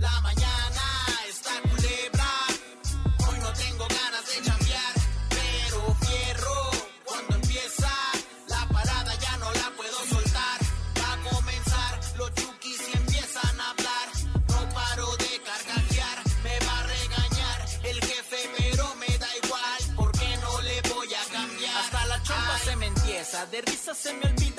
La 0.00 0.20
mañana 0.22 0.82
está 1.28 1.52
culebra. 1.68 2.30
Hoy 3.28 3.38
no 3.40 3.52
tengo 3.52 3.86
ganas 3.86 4.24
de 4.30 4.42
chambear, 4.46 4.94
pero 5.28 5.94
fierro. 6.06 6.70
Cuando 7.04 7.34
empieza 7.34 7.90
la 8.48 8.66
parada 8.68 9.14
ya 9.16 9.36
no 9.36 9.52
la 9.52 9.70
puedo 9.76 9.98
soltar. 10.08 10.58
Va 11.00 11.12
a 11.12 11.30
comenzar 11.30 12.00
los 12.16 12.34
chukis 12.34 12.80
y 12.88 12.96
empiezan 12.96 13.60
a 13.60 13.70
hablar. 13.72 14.06
No 14.48 14.74
paro 14.74 15.16
de 15.18 15.32
carcajear, 15.48 16.18
me 16.44 16.58
va 16.66 16.78
a 16.80 16.86
regañar 16.86 17.58
el 17.84 18.00
jefe, 18.00 18.38
pero 18.56 18.94
me 18.94 19.18
da 19.18 19.28
igual 19.44 19.80
porque 19.96 20.28
no 20.38 20.60
le 20.62 20.80
voy 20.94 21.12
a 21.12 21.24
cambiar. 21.30 21.76
Hasta 21.76 22.06
la 22.06 22.22
chompa 22.22 22.58
se 22.64 22.76
me 22.76 22.86
empieza, 22.86 23.44
de 23.46 23.60
risa 23.60 23.94
se 23.94 24.14
me 24.14 24.24
olvida 24.24 24.49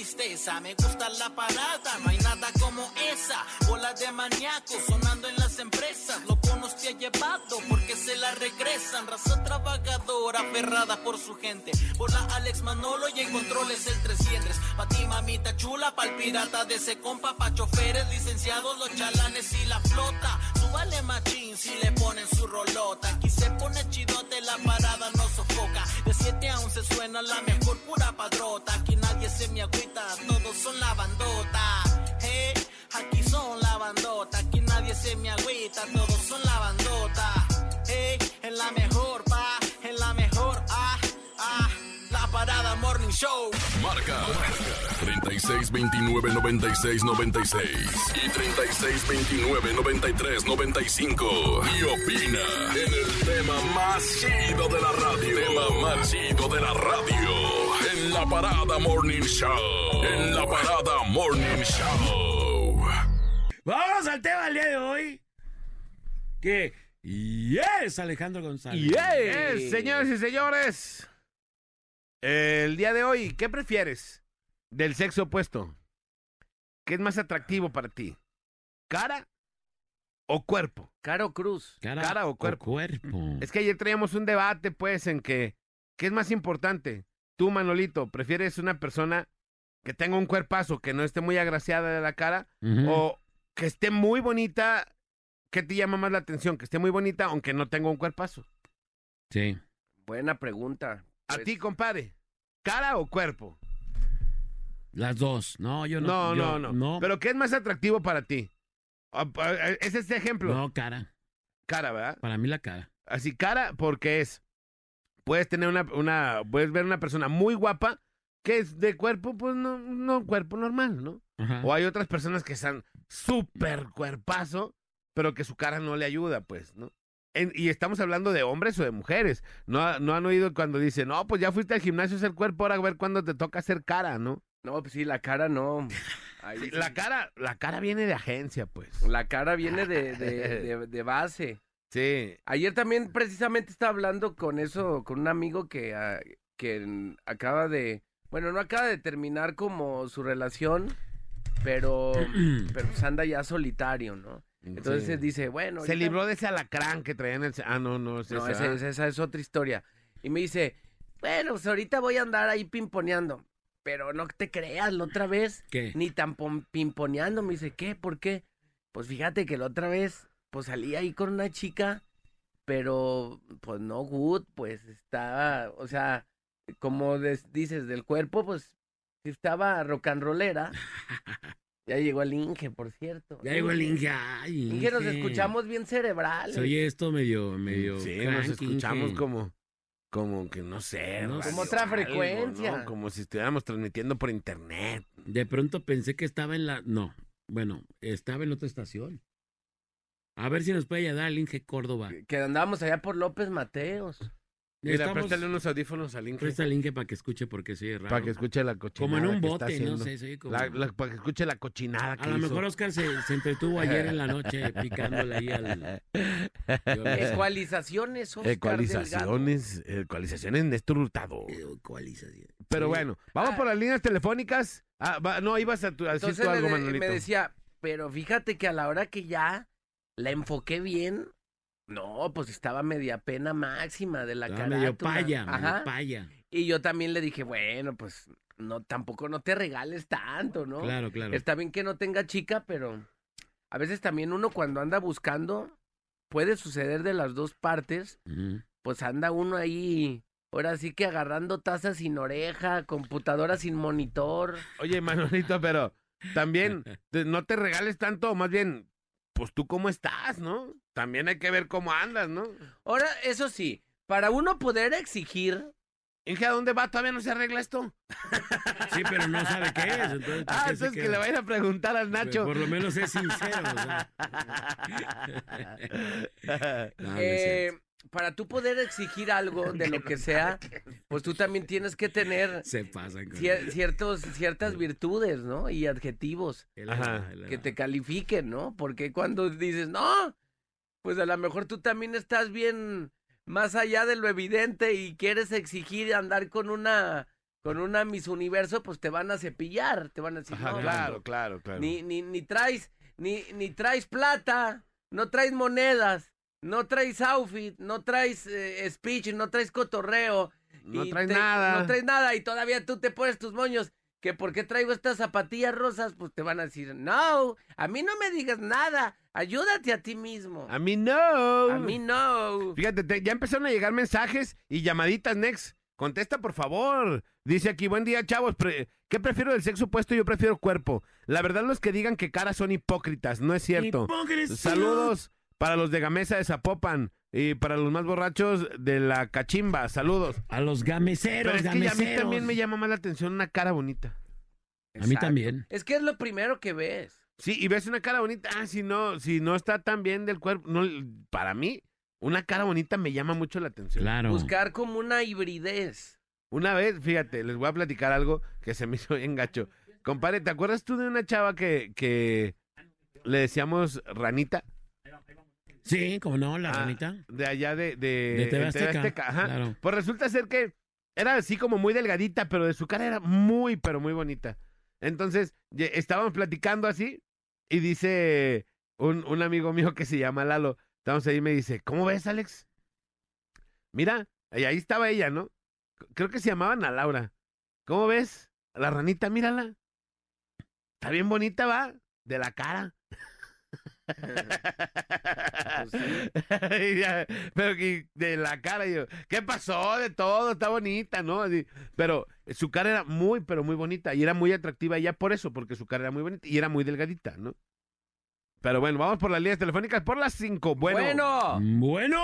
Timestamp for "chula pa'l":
15.56-16.16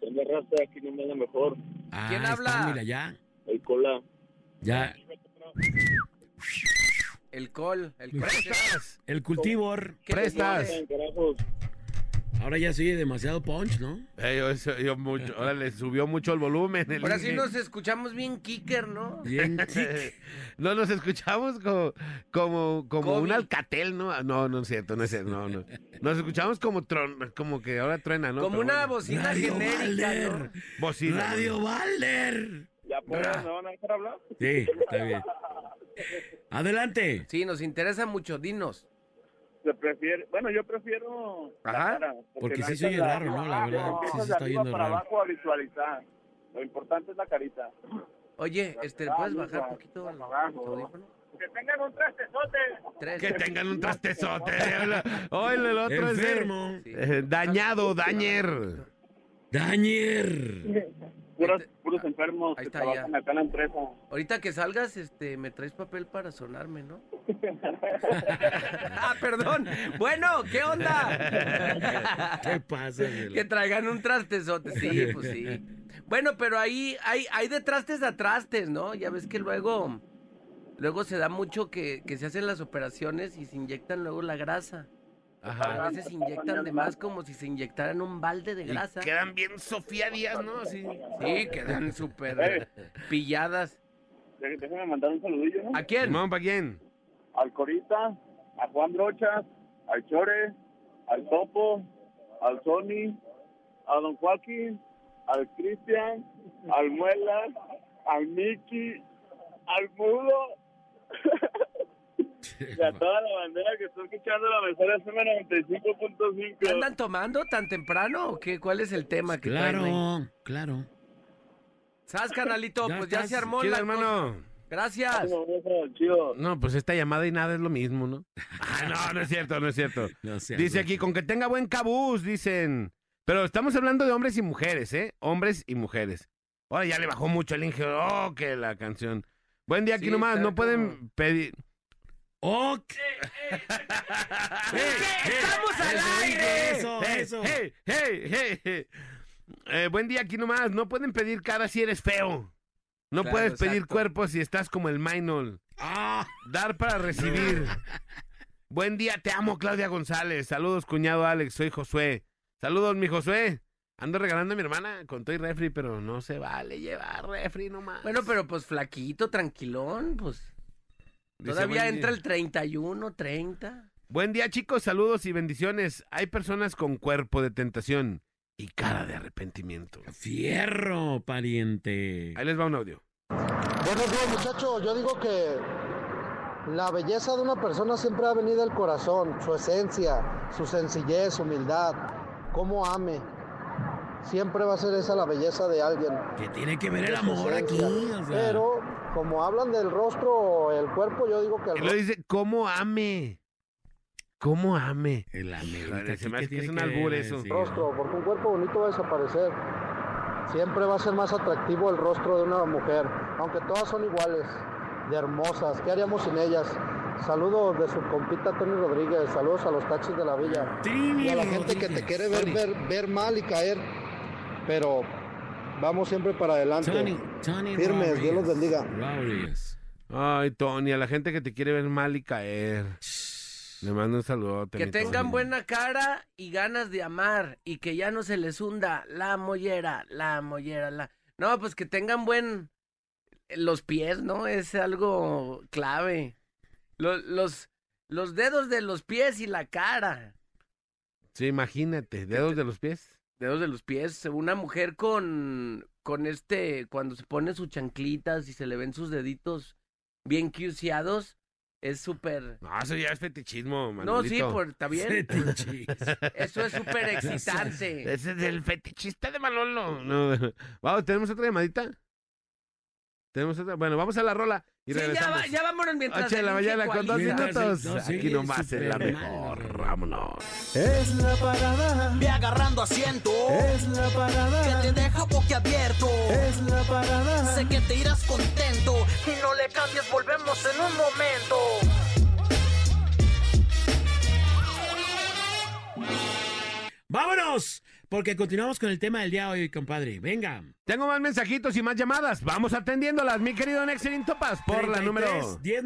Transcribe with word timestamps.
La 0.00 0.24
raza 0.24 0.56
aquí 0.68 0.80
no 0.82 0.90
me 0.92 1.06
da 1.06 1.14
mejor. 1.14 1.56
Ah, 1.92 2.06
¿Quién 2.08 2.22
está, 2.22 2.32
habla? 2.34 2.66
mira, 2.66 2.82
ya. 2.82 3.14
El 3.46 3.60
cola. 3.62 4.00
Ya. 4.62 4.94
El 7.34 7.50
col, 7.50 7.94
el 7.98 8.10
prestas, 8.12 9.00
El 9.06 9.22
cultivor. 9.22 9.96
¿Qué 10.04 10.14
les 10.14 10.34
prestas. 10.34 10.70
Ahora 12.40 12.58
ya 12.58 12.70
oye 12.70 12.94
demasiado 12.96 13.40
punch, 13.42 13.80
¿no? 13.80 13.98
Eh, 14.18 14.54
yo- 14.82 14.96
mucho, 14.98 15.34
ahora 15.38 15.54
le 15.54 15.70
subió 15.70 16.06
mucho 16.06 16.34
el 16.34 16.38
volumen. 16.38 16.90
el 16.92 17.00
Ahora 17.02 17.18
sí 17.18 17.32
nos 17.32 17.54
escuchamos 17.54 18.14
bien 18.14 18.38
kicker, 18.40 18.86
¿no? 18.88 19.22
Bien. 19.22 19.56
No, 20.58 20.74
nos 20.76 20.88
escuchamos 20.90 21.58
como, 21.58 21.94
como, 22.30 22.86
como 22.88 23.16
un 23.18 23.32
alcatel, 23.32 23.96
¿no? 23.96 24.22
No, 24.22 24.48
no 24.48 24.60
es 24.60 24.68
cierto, 24.68 24.94
no 24.94 25.02
es 25.02 25.10
cierto, 25.10 25.30
no, 25.30 25.48
no. 25.48 25.64
Nos 26.00 26.16
escuchamos 26.18 26.60
como 26.60 26.84
tron, 26.84 27.32
como 27.34 27.60
que 27.60 27.78
ahora 27.80 27.98
truena, 27.98 28.30
¿no? 28.30 28.42
Como 28.42 28.58
Pero 28.58 28.62
una 28.62 28.74
bueno. 28.86 28.94
bocina 28.94 29.22
Radio 29.24 29.52
genérica, 29.54 29.78
Valder. 30.08 30.32
¿no? 30.32 30.50
Bocina. 30.78 31.20
Radio 31.30 31.60
Valder. 31.60 32.68
¿Ya 32.84 32.98
Ah. 32.98 33.02
me 33.42 33.50
van 33.50 33.66
a 33.66 33.70
dejar 33.70 33.90
hablar? 33.92 34.16
Sí, 34.38 34.66
está 34.80 35.04
bien. 35.04 35.22
Adelante. 36.54 37.24
Sí, 37.28 37.44
nos 37.44 37.60
interesa 37.60 38.06
mucho, 38.06 38.38
dinos. 38.38 38.86
Bueno, 40.30 40.50
yo 40.50 40.62
prefiero 40.64 41.50
Ajá. 41.64 41.92
cara, 41.98 42.14
Porque 42.38 42.58
la 42.58 42.66
sí 42.66 42.76
se 42.76 42.86
oye 42.86 42.98
la- 42.98 43.18
raro, 43.18 43.26
¿no? 43.30 43.46
La 43.46 43.62
ah, 43.62 43.66
verdad, 43.66 43.88
empiezas 43.92 44.20
sí 44.20 44.26
se 44.26 44.32
está 44.32 44.44
oyendo 44.44 44.72
para 44.72 44.84
raro. 44.84 44.96
abajo 44.96 45.22
a 45.22 45.24
visualizar. 45.24 46.02
Lo 46.54 46.62
importante 46.62 47.10
es 47.12 47.16
la 47.16 47.26
carita. 47.26 47.70
Oye, 48.36 48.76
este, 48.82 49.06
¿puedes 49.06 49.32
no, 49.32 49.38
bajar 49.40 49.60
no, 49.60 49.62
un 49.68 49.68
poquito 49.70 50.10
el 50.10 50.18
no, 50.18 50.24
audífono? 50.24 50.90
Que 51.38 51.48
tengan 51.48 51.80
un 51.80 51.92
trastezote. 51.94 52.58
Tres. 53.00 53.20
Que 53.20 53.32
tengan 53.32 53.66
un 53.68 53.80
trastezote. 53.80 54.52
Oye, 55.30 55.54
el 55.70 55.78
otro 55.78 56.08
es 56.10 56.18
Enfermo. 56.18 56.78
Sí. 56.84 56.92
eh, 56.94 57.22
dañado, 57.26 57.94
dañer. 57.94 58.86
Dañer. 59.50 60.88
Puros, 61.36 61.62
puros 61.82 62.04
enfermos 62.04 62.56
ahí 62.58 62.64
que 62.64 62.68
está, 62.68 62.80
trabajan 62.80 63.12
ya. 63.12 63.18
acá 63.18 63.30
en 63.32 63.36
la 63.36 63.42
empresa. 63.42 63.74
Ahorita 64.10 64.40
que 64.40 64.52
salgas, 64.52 64.96
este, 64.96 65.36
me 65.36 65.50
traes 65.50 65.72
papel 65.72 66.06
para 66.06 66.30
sonarme, 66.30 66.82
¿no? 66.82 67.00
ah, 68.92 69.14
perdón. 69.20 69.66
Bueno, 69.98 70.28
¿qué 70.50 70.62
onda? 70.62 72.40
¿Qué 72.42 72.60
pasa? 72.60 73.04
Que 73.32 73.44
traigan 73.44 73.88
un 73.88 74.00
trastezote, 74.00 74.70
sí, 74.72 75.06
pues 75.12 75.30
sí. 75.30 75.64
Bueno, 76.06 76.32
pero 76.38 76.58
ahí 76.58 76.96
hay, 77.02 77.26
hay 77.32 77.48
de 77.48 77.60
trastes 77.60 78.02
a 78.02 78.16
trastes, 78.16 78.68
¿no? 78.68 78.94
Ya 78.94 79.10
ves 79.10 79.26
que 79.26 79.38
luego, 79.38 80.00
luego 80.78 81.04
se 81.04 81.18
da 81.18 81.28
mucho 81.28 81.70
que, 81.70 82.02
que 82.06 82.16
se 82.16 82.26
hacen 82.26 82.46
las 82.46 82.60
operaciones 82.60 83.36
y 83.36 83.46
se 83.46 83.56
inyectan 83.56 84.04
luego 84.04 84.22
la 84.22 84.36
grasa. 84.36 84.86
A 85.44 85.50
Ajá. 85.50 85.88
veces 85.90 86.06
se 86.06 86.14
inyectan 86.14 86.64
de 86.64 86.72
más 86.72 86.96
como 86.96 87.22
si 87.22 87.34
se 87.34 87.46
inyectaran 87.46 88.00
un 88.00 88.18
balde 88.20 88.54
de 88.54 88.62
Y 88.62 88.66
grasa. 88.68 89.00
quedan 89.00 89.34
bien 89.34 89.58
Sofía 89.58 90.08
Díaz, 90.10 90.42
¿no? 90.42 90.56
Así. 90.62 90.82
Sí, 91.20 91.48
quedan 91.52 91.92
súper 91.92 92.68
pilladas. 93.10 93.78
Dé- 94.40 94.56
Déjame 94.56 94.86
mandar 94.86 95.10
un 95.10 95.20
saludillo, 95.20 95.62
¿no? 95.64 95.70
¿A 95.78 95.82
quién? 95.82 96.04
Simón, 96.06 96.30
¿para 96.30 96.40
quién? 96.42 96.80
Al 97.34 97.52
Corita, 97.52 98.16
a 98.58 98.68
Juan 98.72 98.92
Brochas, 98.94 99.44
al 99.88 100.06
Chore, 100.06 100.54
al 101.08 101.28
Topo, 101.28 101.82
al 102.40 102.62
Sony, 102.64 103.14
a 103.86 104.00
Don 104.00 104.16
Joaquín, 104.16 104.80
al 105.26 105.46
Cristian, 105.56 106.24
al 106.74 106.90
Muela, 106.90 107.42
al 108.06 108.26
Miki, 108.28 109.02
al 109.66 109.90
Mudo. 109.96 110.56
y 112.60 112.82
a 112.82 112.92
toda 112.92 113.20
la 113.20 113.34
bandera 113.40 113.70
que 113.78 113.84
está 113.84 114.02
escuchando 114.02 114.48
la 114.48 114.62
mejor 114.62 114.94
FM 115.00 115.46
95.5. 115.48 116.70
¿Andan 116.72 116.96
tomando 116.96 117.44
tan 117.46 117.68
temprano 117.68 118.28
o 118.30 118.38
qué? 118.40 118.58
¿Cuál 118.60 118.80
es 118.80 118.92
el 118.92 119.06
tema 119.06 119.38
que 119.40 119.50
traen 119.50 119.76
ahí? 119.76 119.82
Claro, 119.82 120.28
claro. 120.44 120.86
¿Sabes, 122.06 122.32
canalito? 122.32 122.88
Ya 122.88 122.98
pues 122.98 123.10
ya 123.10 123.26
se 123.26 123.36
armó 123.36 123.62
la 123.62 123.78
hermano. 123.78 124.36
Gracias. 124.68 125.30
Chido. 125.94 126.34
No, 126.36 126.58
pues 126.58 126.74
esta 126.74 126.94
llamada 126.94 127.26
y 127.26 127.32
nada 127.32 127.54
es 127.54 127.60
lo 127.60 127.70
mismo, 127.70 128.06
¿no? 128.06 128.24
Ah, 128.60 128.88
no, 128.88 129.12
no 129.14 129.20
es 129.20 129.28
cierto, 129.28 129.60
no 129.60 129.68
es 129.68 129.74
cierto. 129.74 130.08
No 130.22 130.38
Dice 130.38 130.80
aquí, 130.80 130.98
con 130.98 131.12
que 131.12 131.22
tenga 131.22 131.46
buen 131.46 131.66
cabuz, 131.66 132.22
dicen. 132.22 132.92
Pero 133.24 133.44
estamos 133.44 133.74
hablando 133.76 134.04
de 134.04 134.12
hombres 134.12 134.36
y 134.36 134.42
mujeres, 134.42 134.92
¿eh? 134.92 135.14
Hombres 135.20 135.62
y 135.66 135.74
mujeres. 135.76 136.28
Ahora 136.70 136.84
ya 136.86 136.98
le 136.98 137.06
bajó 137.06 137.28
mucho 137.28 137.54
el 137.54 137.64
Inge. 137.64 137.84
Oh, 137.86 138.34
que 138.34 138.56
la 138.56 138.76
canción. 138.76 139.24
Buen 139.66 139.84
día 139.84 139.94
aquí 139.94 140.06
Sí, 140.06 140.10
nomás. 140.10 140.40
No 140.40 140.54
pueden 140.54 140.90
como- 140.90 141.08
pedir. 141.14 141.54
¡Oh! 142.46 142.76
¡Estamos 144.74 145.80
al 145.80 145.96
Eso, 145.96 146.20
aire! 146.20 146.70
Eso, 146.72 147.00
Hey, 147.02 147.20
eso. 147.22 147.42
hey, 147.42 147.72
hey, 147.86 148.22
hey, 148.30 148.60
hey. 148.62 148.86
Eh, 149.66 149.88
buen 149.90 150.08
día 150.08 150.20
aquí 150.20 150.36
nomás. 150.36 150.70
No 150.70 150.86
pueden 150.86 151.14
pedir 151.14 151.40
cara 151.40 151.68
si 151.68 151.82
eres 151.82 152.02
feo. 152.02 152.52
No 153.10 153.22
Claro, 153.22 153.30
puedes 153.34 153.52
pedir 153.58 153.74
exacto. 153.76 153.94
cuerpo 153.94 154.28
si 154.28 154.40
estás 154.42 154.68
como 154.68 154.90
el 154.90 154.98
Minor. 154.98 155.58
¡Ah! 155.78 156.26
Dar 156.50 156.76
para 156.76 156.98
recibir. 156.98 157.66
Buen 158.68 158.98
día, 158.98 159.14
te 159.22 159.30
amo, 159.30 159.56
Claudia 159.58 159.86
González. 159.88 160.48
Saludos, 160.48 160.84
cuñado 160.84 161.26
Alex, 161.26 161.54
soy 161.54 161.70
Josué. 161.70 162.24
Saludos, 162.60 162.94
mi 162.96 163.06
Josué. 163.08 163.62
Ando 163.96 164.18
regalando 164.18 164.52
a 164.52 164.56
mi 164.56 164.62
hermana 164.62 165.04
con 165.06 165.24
todo 165.24 165.34
y 165.34 165.38
refri, 165.38 165.70
pero 165.70 166.00
no 166.02 166.20
se 166.20 166.38
vale 166.38 166.80
llevar 166.80 167.26
refri 167.26 167.70
nomás. 167.70 168.02
Bueno, 168.02 168.20
pero 168.26 168.46
pues 168.46 168.66
flaquito, 168.66 169.30
tranquilón, 169.30 170.16
pues. 170.18 170.42
Todavía 171.42 171.82
buen 171.82 171.94
entra 171.94 172.10
día. 172.10 172.16
el 172.16 172.22
31, 172.22 173.14
30. 173.14 173.90
Buen 174.08 174.32
día, 174.32 174.48
chicos. 174.48 174.82
Saludos 174.84 175.26
y 175.26 175.32
bendiciones. 175.32 176.04
Hay 176.10 176.26
personas 176.26 176.76
con 176.76 176.96
cuerpo 176.96 177.42
de 177.42 177.50
tentación 177.50 178.22
y 178.56 178.68
cara 178.68 179.04
de 179.06 179.14
arrepentimiento. 179.16 180.02
Fierro, 180.12 181.20
pariente. 181.24 182.34
Ahí 182.36 182.44
les 182.44 182.58
va 182.58 182.66
un 182.66 182.76
audio. 182.76 183.02
Buenos 183.28 184.10
días 184.10 184.28
muchachos, 184.30 184.82
yo 184.82 184.94
digo 184.94 185.18
que 185.20 185.58
la 186.72 186.90
belleza 186.90 187.34
de 187.36 187.42
una 187.42 187.60
persona 187.60 187.96
siempre 187.96 188.26
ha 188.26 188.32
venido 188.32 188.60
del 188.64 188.72
corazón, 188.72 189.34
su 189.44 189.54
esencia, 189.54 190.48
su 190.56 190.64
sencillez, 190.66 191.34
su 191.34 191.42
humildad, 191.42 191.92
cómo 192.52 192.86
ame. 192.86 193.20
Siempre 194.24 194.64
va 194.64 194.74
a 194.74 194.76
ser 194.76 194.94
esa 194.94 195.14
la 195.14 195.26
belleza 195.26 195.68
de 195.68 195.82
alguien. 195.82 196.12
Que 196.36 196.48
tiene 196.48 196.78
que 196.78 196.90
ver 196.90 197.04
el 197.04 197.16
amor 197.16 197.52
aquí. 197.52 197.76
esencia. 197.76 198.18
o 198.18 198.24
sea. 198.24 198.36
Pero 198.36 198.80
como 199.14 199.44
hablan 199.44 199.70
del 199.70 199.90
rostro 199.90 200.30
o 200.32 200.72
el 200.72 200.86
cuerpo, 200.90 201.28
yo 201.28 201.42
digo 201.42 201.62
que 201.62 201.70
el 201.70 201.86
lo 201.86 201.92
dice, 201.92 202.24
¿cómo 202.26 202.68
ame? 202.68 203.38
¿Cómo 204.38 204.76
ame? 204.76 205.26
El 205.32 205.54
aquí 205.54 206.16
se 206.16 206.28
me 206.28 206.38
hace 206.38 206.48
que 206.48 206.58
es 206.58 206.68
un 206.68 206.78
albur 206.78 207.12
ver, 207.12 207.20
eso. 207.20 207.38
sí. 207.38 207.48
rostro, 207.48 207.94
porque 207.96 208.16
un 208.16 208.22
cuerpo 208.22 208.50
bonito 208.50 208.78
va 208.78 208.86
a 208.86 208.90
desaparecer. 208.90 209.52
Siempre 210.52 210.84
va 210.84 210.96
a 210.96 210.98
ser 210.98 211.14
más 211.14 211.32
atractivo 211.32 211.88
el 211.90 211.96
rostro 211.96 212.38
de 212.38 212.42
una 212.42 212.64
mujer, 212.64 213.06
aunque 213.38 213.58
todas 213.60 213.88
son 213.88 214.04
iguales, 214.04 214.46
de 215.10 215.16
hermosas. 215.16 215.80
¿Qué 215.80 215.92
haríamos 215.92 216.22
sin 216.22 216.36
ellas? 216.36 216.70
Saludos 217.24 217.78
de 217.78 217.88
su 217.88 218.00
compita 218.10 218.52
Tony 218.58 218.74
Rodríguez, 218.74 219.30
saludos 219.32 219.64
a 219.64 219.70
los 219.70 219.88
taxis 219.88 220.14
de 220.16 220.24
la 220.24 220.36
villa. 220.36 220.78
Trini 220.82 221.24
Y 221.24 221.28
a 221.30 221.36
la 221.36 221.46
gente 221.46 221.76
que 221.76 221.88
te 221.88 222.04
quiere 222.04 222.28
ver, 222.28 222.52
ver, 222.52 222.74
ver 222.88 223.08
mal 223.08 223.38
y 223.38 223.42
caer, 223.42 223.78
pero 224.66 225.02
vamos 225.80 226.08
siempre 226.08 226.32
para 226.34 226.54
adelante. 226.54 226.90
Tony, 226.90 227.16
Tony 227.42 227.76
Firmes, 227.76 228.20
Dios 228.20 228.34
los 228.34 228.46
bendiga. 228.48 228.82
Rodríguez. 228.84 229.78
Ay, 230.08 230.50
Tony, 230.50 230.92
a 230.92 230.96
la 230.96 231.08
gente 231.08 231.32
que 231.32 231.40
te 231.40 231.54
quiere 231.54 231.72
ver 231.72 231.84
mal 231.84 232.14
y 232.16 232.22
caer. 232.22 232.86
Le 233.80 233.92
mando 233.92 234.18
un 234.18 234.22
saludo. 234.22 234.66
Que 234.68 234.86
tengan 234.86 235.30
buena 235.30 235.64
cara 235.64 236.26
y 236.36 236.50
ganas 236.50 236.90
de 236.90 237.02
amar 237.02 237.58
y 237.64 237.78
que 237.78 237.96
ya 237.96 238.10
no 238.10 238.22
se 238.22 238.36
les 238.36 238.60
hunda 238.60 239.04
la 239.08 239.36
mollera, 239.36 240.06
la 240.08 240.40
mollera, 240.40 240.90
la... 240.90 241.10
No, 241.36 241.58
pues 241.58 241.74
que 241.74 241.84
tengan 241.86 242.24
buen... 242.24 242.70
Los 243.50 243.82
pies, 243.82 244.22
¿no? 244.22 244.46
Es 244.46 244.74
algo 244.74 245.62
clave. 245.70 246.38
Lo- 246.96 247.18
los, 247.18 247.68
los 248.08 248.34
dedos 248.34 248.70
de 248.70 248.80
los 248.80 249.02
pies 249.02 249.38
y 249.38 249.46
la 249.46 249.66
cara. 249.66 250.34
Sí, 251.34 251.48
imagínate, 251.48 252.24
dedos 252.24 252.56
de 252.56 252.64
los 252.64 252.78
pies. 252.78 253.10
Dedos 253.44 253.60
de 253.60 253.68
los 253.68 253.82
pies. 253.82 254.24
Una 254.24 254.54
mujer 254.54 254.96
con, 254.96 255.86
con 256.02 256.26
este, 256.26 256.86
cuando 256.86 257.14
se 257.14 257.24
pone 257.24 257.54
sus 257.54 257.68
chanclitas 257.68 258.48
y 258.48 258.54
se 258.54 258.66
le 258.66 258.74
ven 258.76 258.94
sus 258.94 259.10
deditos 259.10 259.76
bien 260.24 260.50
cuseados, 260.50 261.36
es 261.82 262.00
súper... 262.00 262.56
No, 262.62 262.78
eso 262.82 262.96
ya 262.96 263.08
es 263.08 263.18
fetichismo, 263.18 263.92
No, 263.92 264.22
sí, 264.22 264.40
por, 264.40 264.70
está 264.70 264.88
bien. 264.88 265.26
Eso 266.34 266.64
es 266.64 266.72
súper 266.72 267.10
excitante. 267.10 268.10
Ese 268.14 268.32
es 268.32 268.42
el 268.42 268.62
fetichista 268.62 269.30
de 269.30 269.38
Manolo. 269.38 270.02
No. 270.02 270.54
Vamos, 270.80 271.04
¿tenemos 271.04 271.28
otra 271.28 271.44
llamadita? 271.44 271.90
Tenemos 273.34 273.58
otra. 273.58 273.74
Bueno, 273.74 273.98
vamos 273.98 274.16
a 274.16 274.22
la 274.22 274.32
rola 274.32 274.64
y 274.86 274.94
Sí, 274.94 275.00
ya, 275.12 275.28
va- 275.28 275.46
ya 275.46 275.62
vámonos 275.62 275.96
mientras... 275.96 276.26
Ocho 276.26 276.36
de 276.36 276.42
la 276.44 276.54
mañana 276.54 276.86
con 276.86 277.04
dos 277.04 277.18
minutos. 277.18 277.84
no, 277.84 278.00
sí, 278.00 278.16
Aquí 278.16 278.30
nomás 278.32 278.72
en 278.72 278.88
la 278.88 278.96
mejor. 278.96 279.73
Vámonos. 279.94 280.74
Es 280.74 281.14
la 281.14 281.36
parada. 281.36 282.16
Ve 282.18 282.28
agarrando 282.28 282.82
asiento. 282.82 283.30
Es 283.48 283.86
la 283.90 284.08
parada. 284.08 284.82
Que 284.82 284.88
te 284.88 285.00
deja 285.02 285.22
boquiabierto. 285.22 286.08
Es 286.30 286.60
la 286.62 286.82
parada. 286.82 287.54
Sé 287.54 287.64
que 287.68 287.78
te 287.78 287.94
irás 287.94 288.24
contento. 288.24 289.06
Y 289.24 289.40
no 289.40 289.54
le 289.54 289.68
cambies, 289.72 290.10
volvemos 290.10 290.58
en 290.64 290.80
un 290.80 290.96
momento. 290.96 291.56
¡Vámonos! 297.06 297.84
Porque 298.08 298.34
continuamos 298.34 298.80
con 298.80 298.90
el 298.90 298.98
tema 298.98 299.20
del 299.20 299.30
día 299.30 299.46
de 299.46 299.52
hoy, 299.52 299.70
compadre. 299.70 300.18
Venga. 300.18 300.64
Tengo 300.84 301.06
más 301.06 301.20
mensajitos 301.20 301.76
y 301.76 301.82
más 301.82 301.94
llamadas. 301.94 302.42
Vamos 302.42 302.72
atendiéndolas, 302.72 303.40
mi 303.40 303.54
querido 303.54 303.86
Nexelin 303.86 304.24
Topas, 304.24 304.58
por 304.66 304.88
la 304.88 304.98
33 304.98 305.04
número. 305.04 305.58
10 305.62 305.84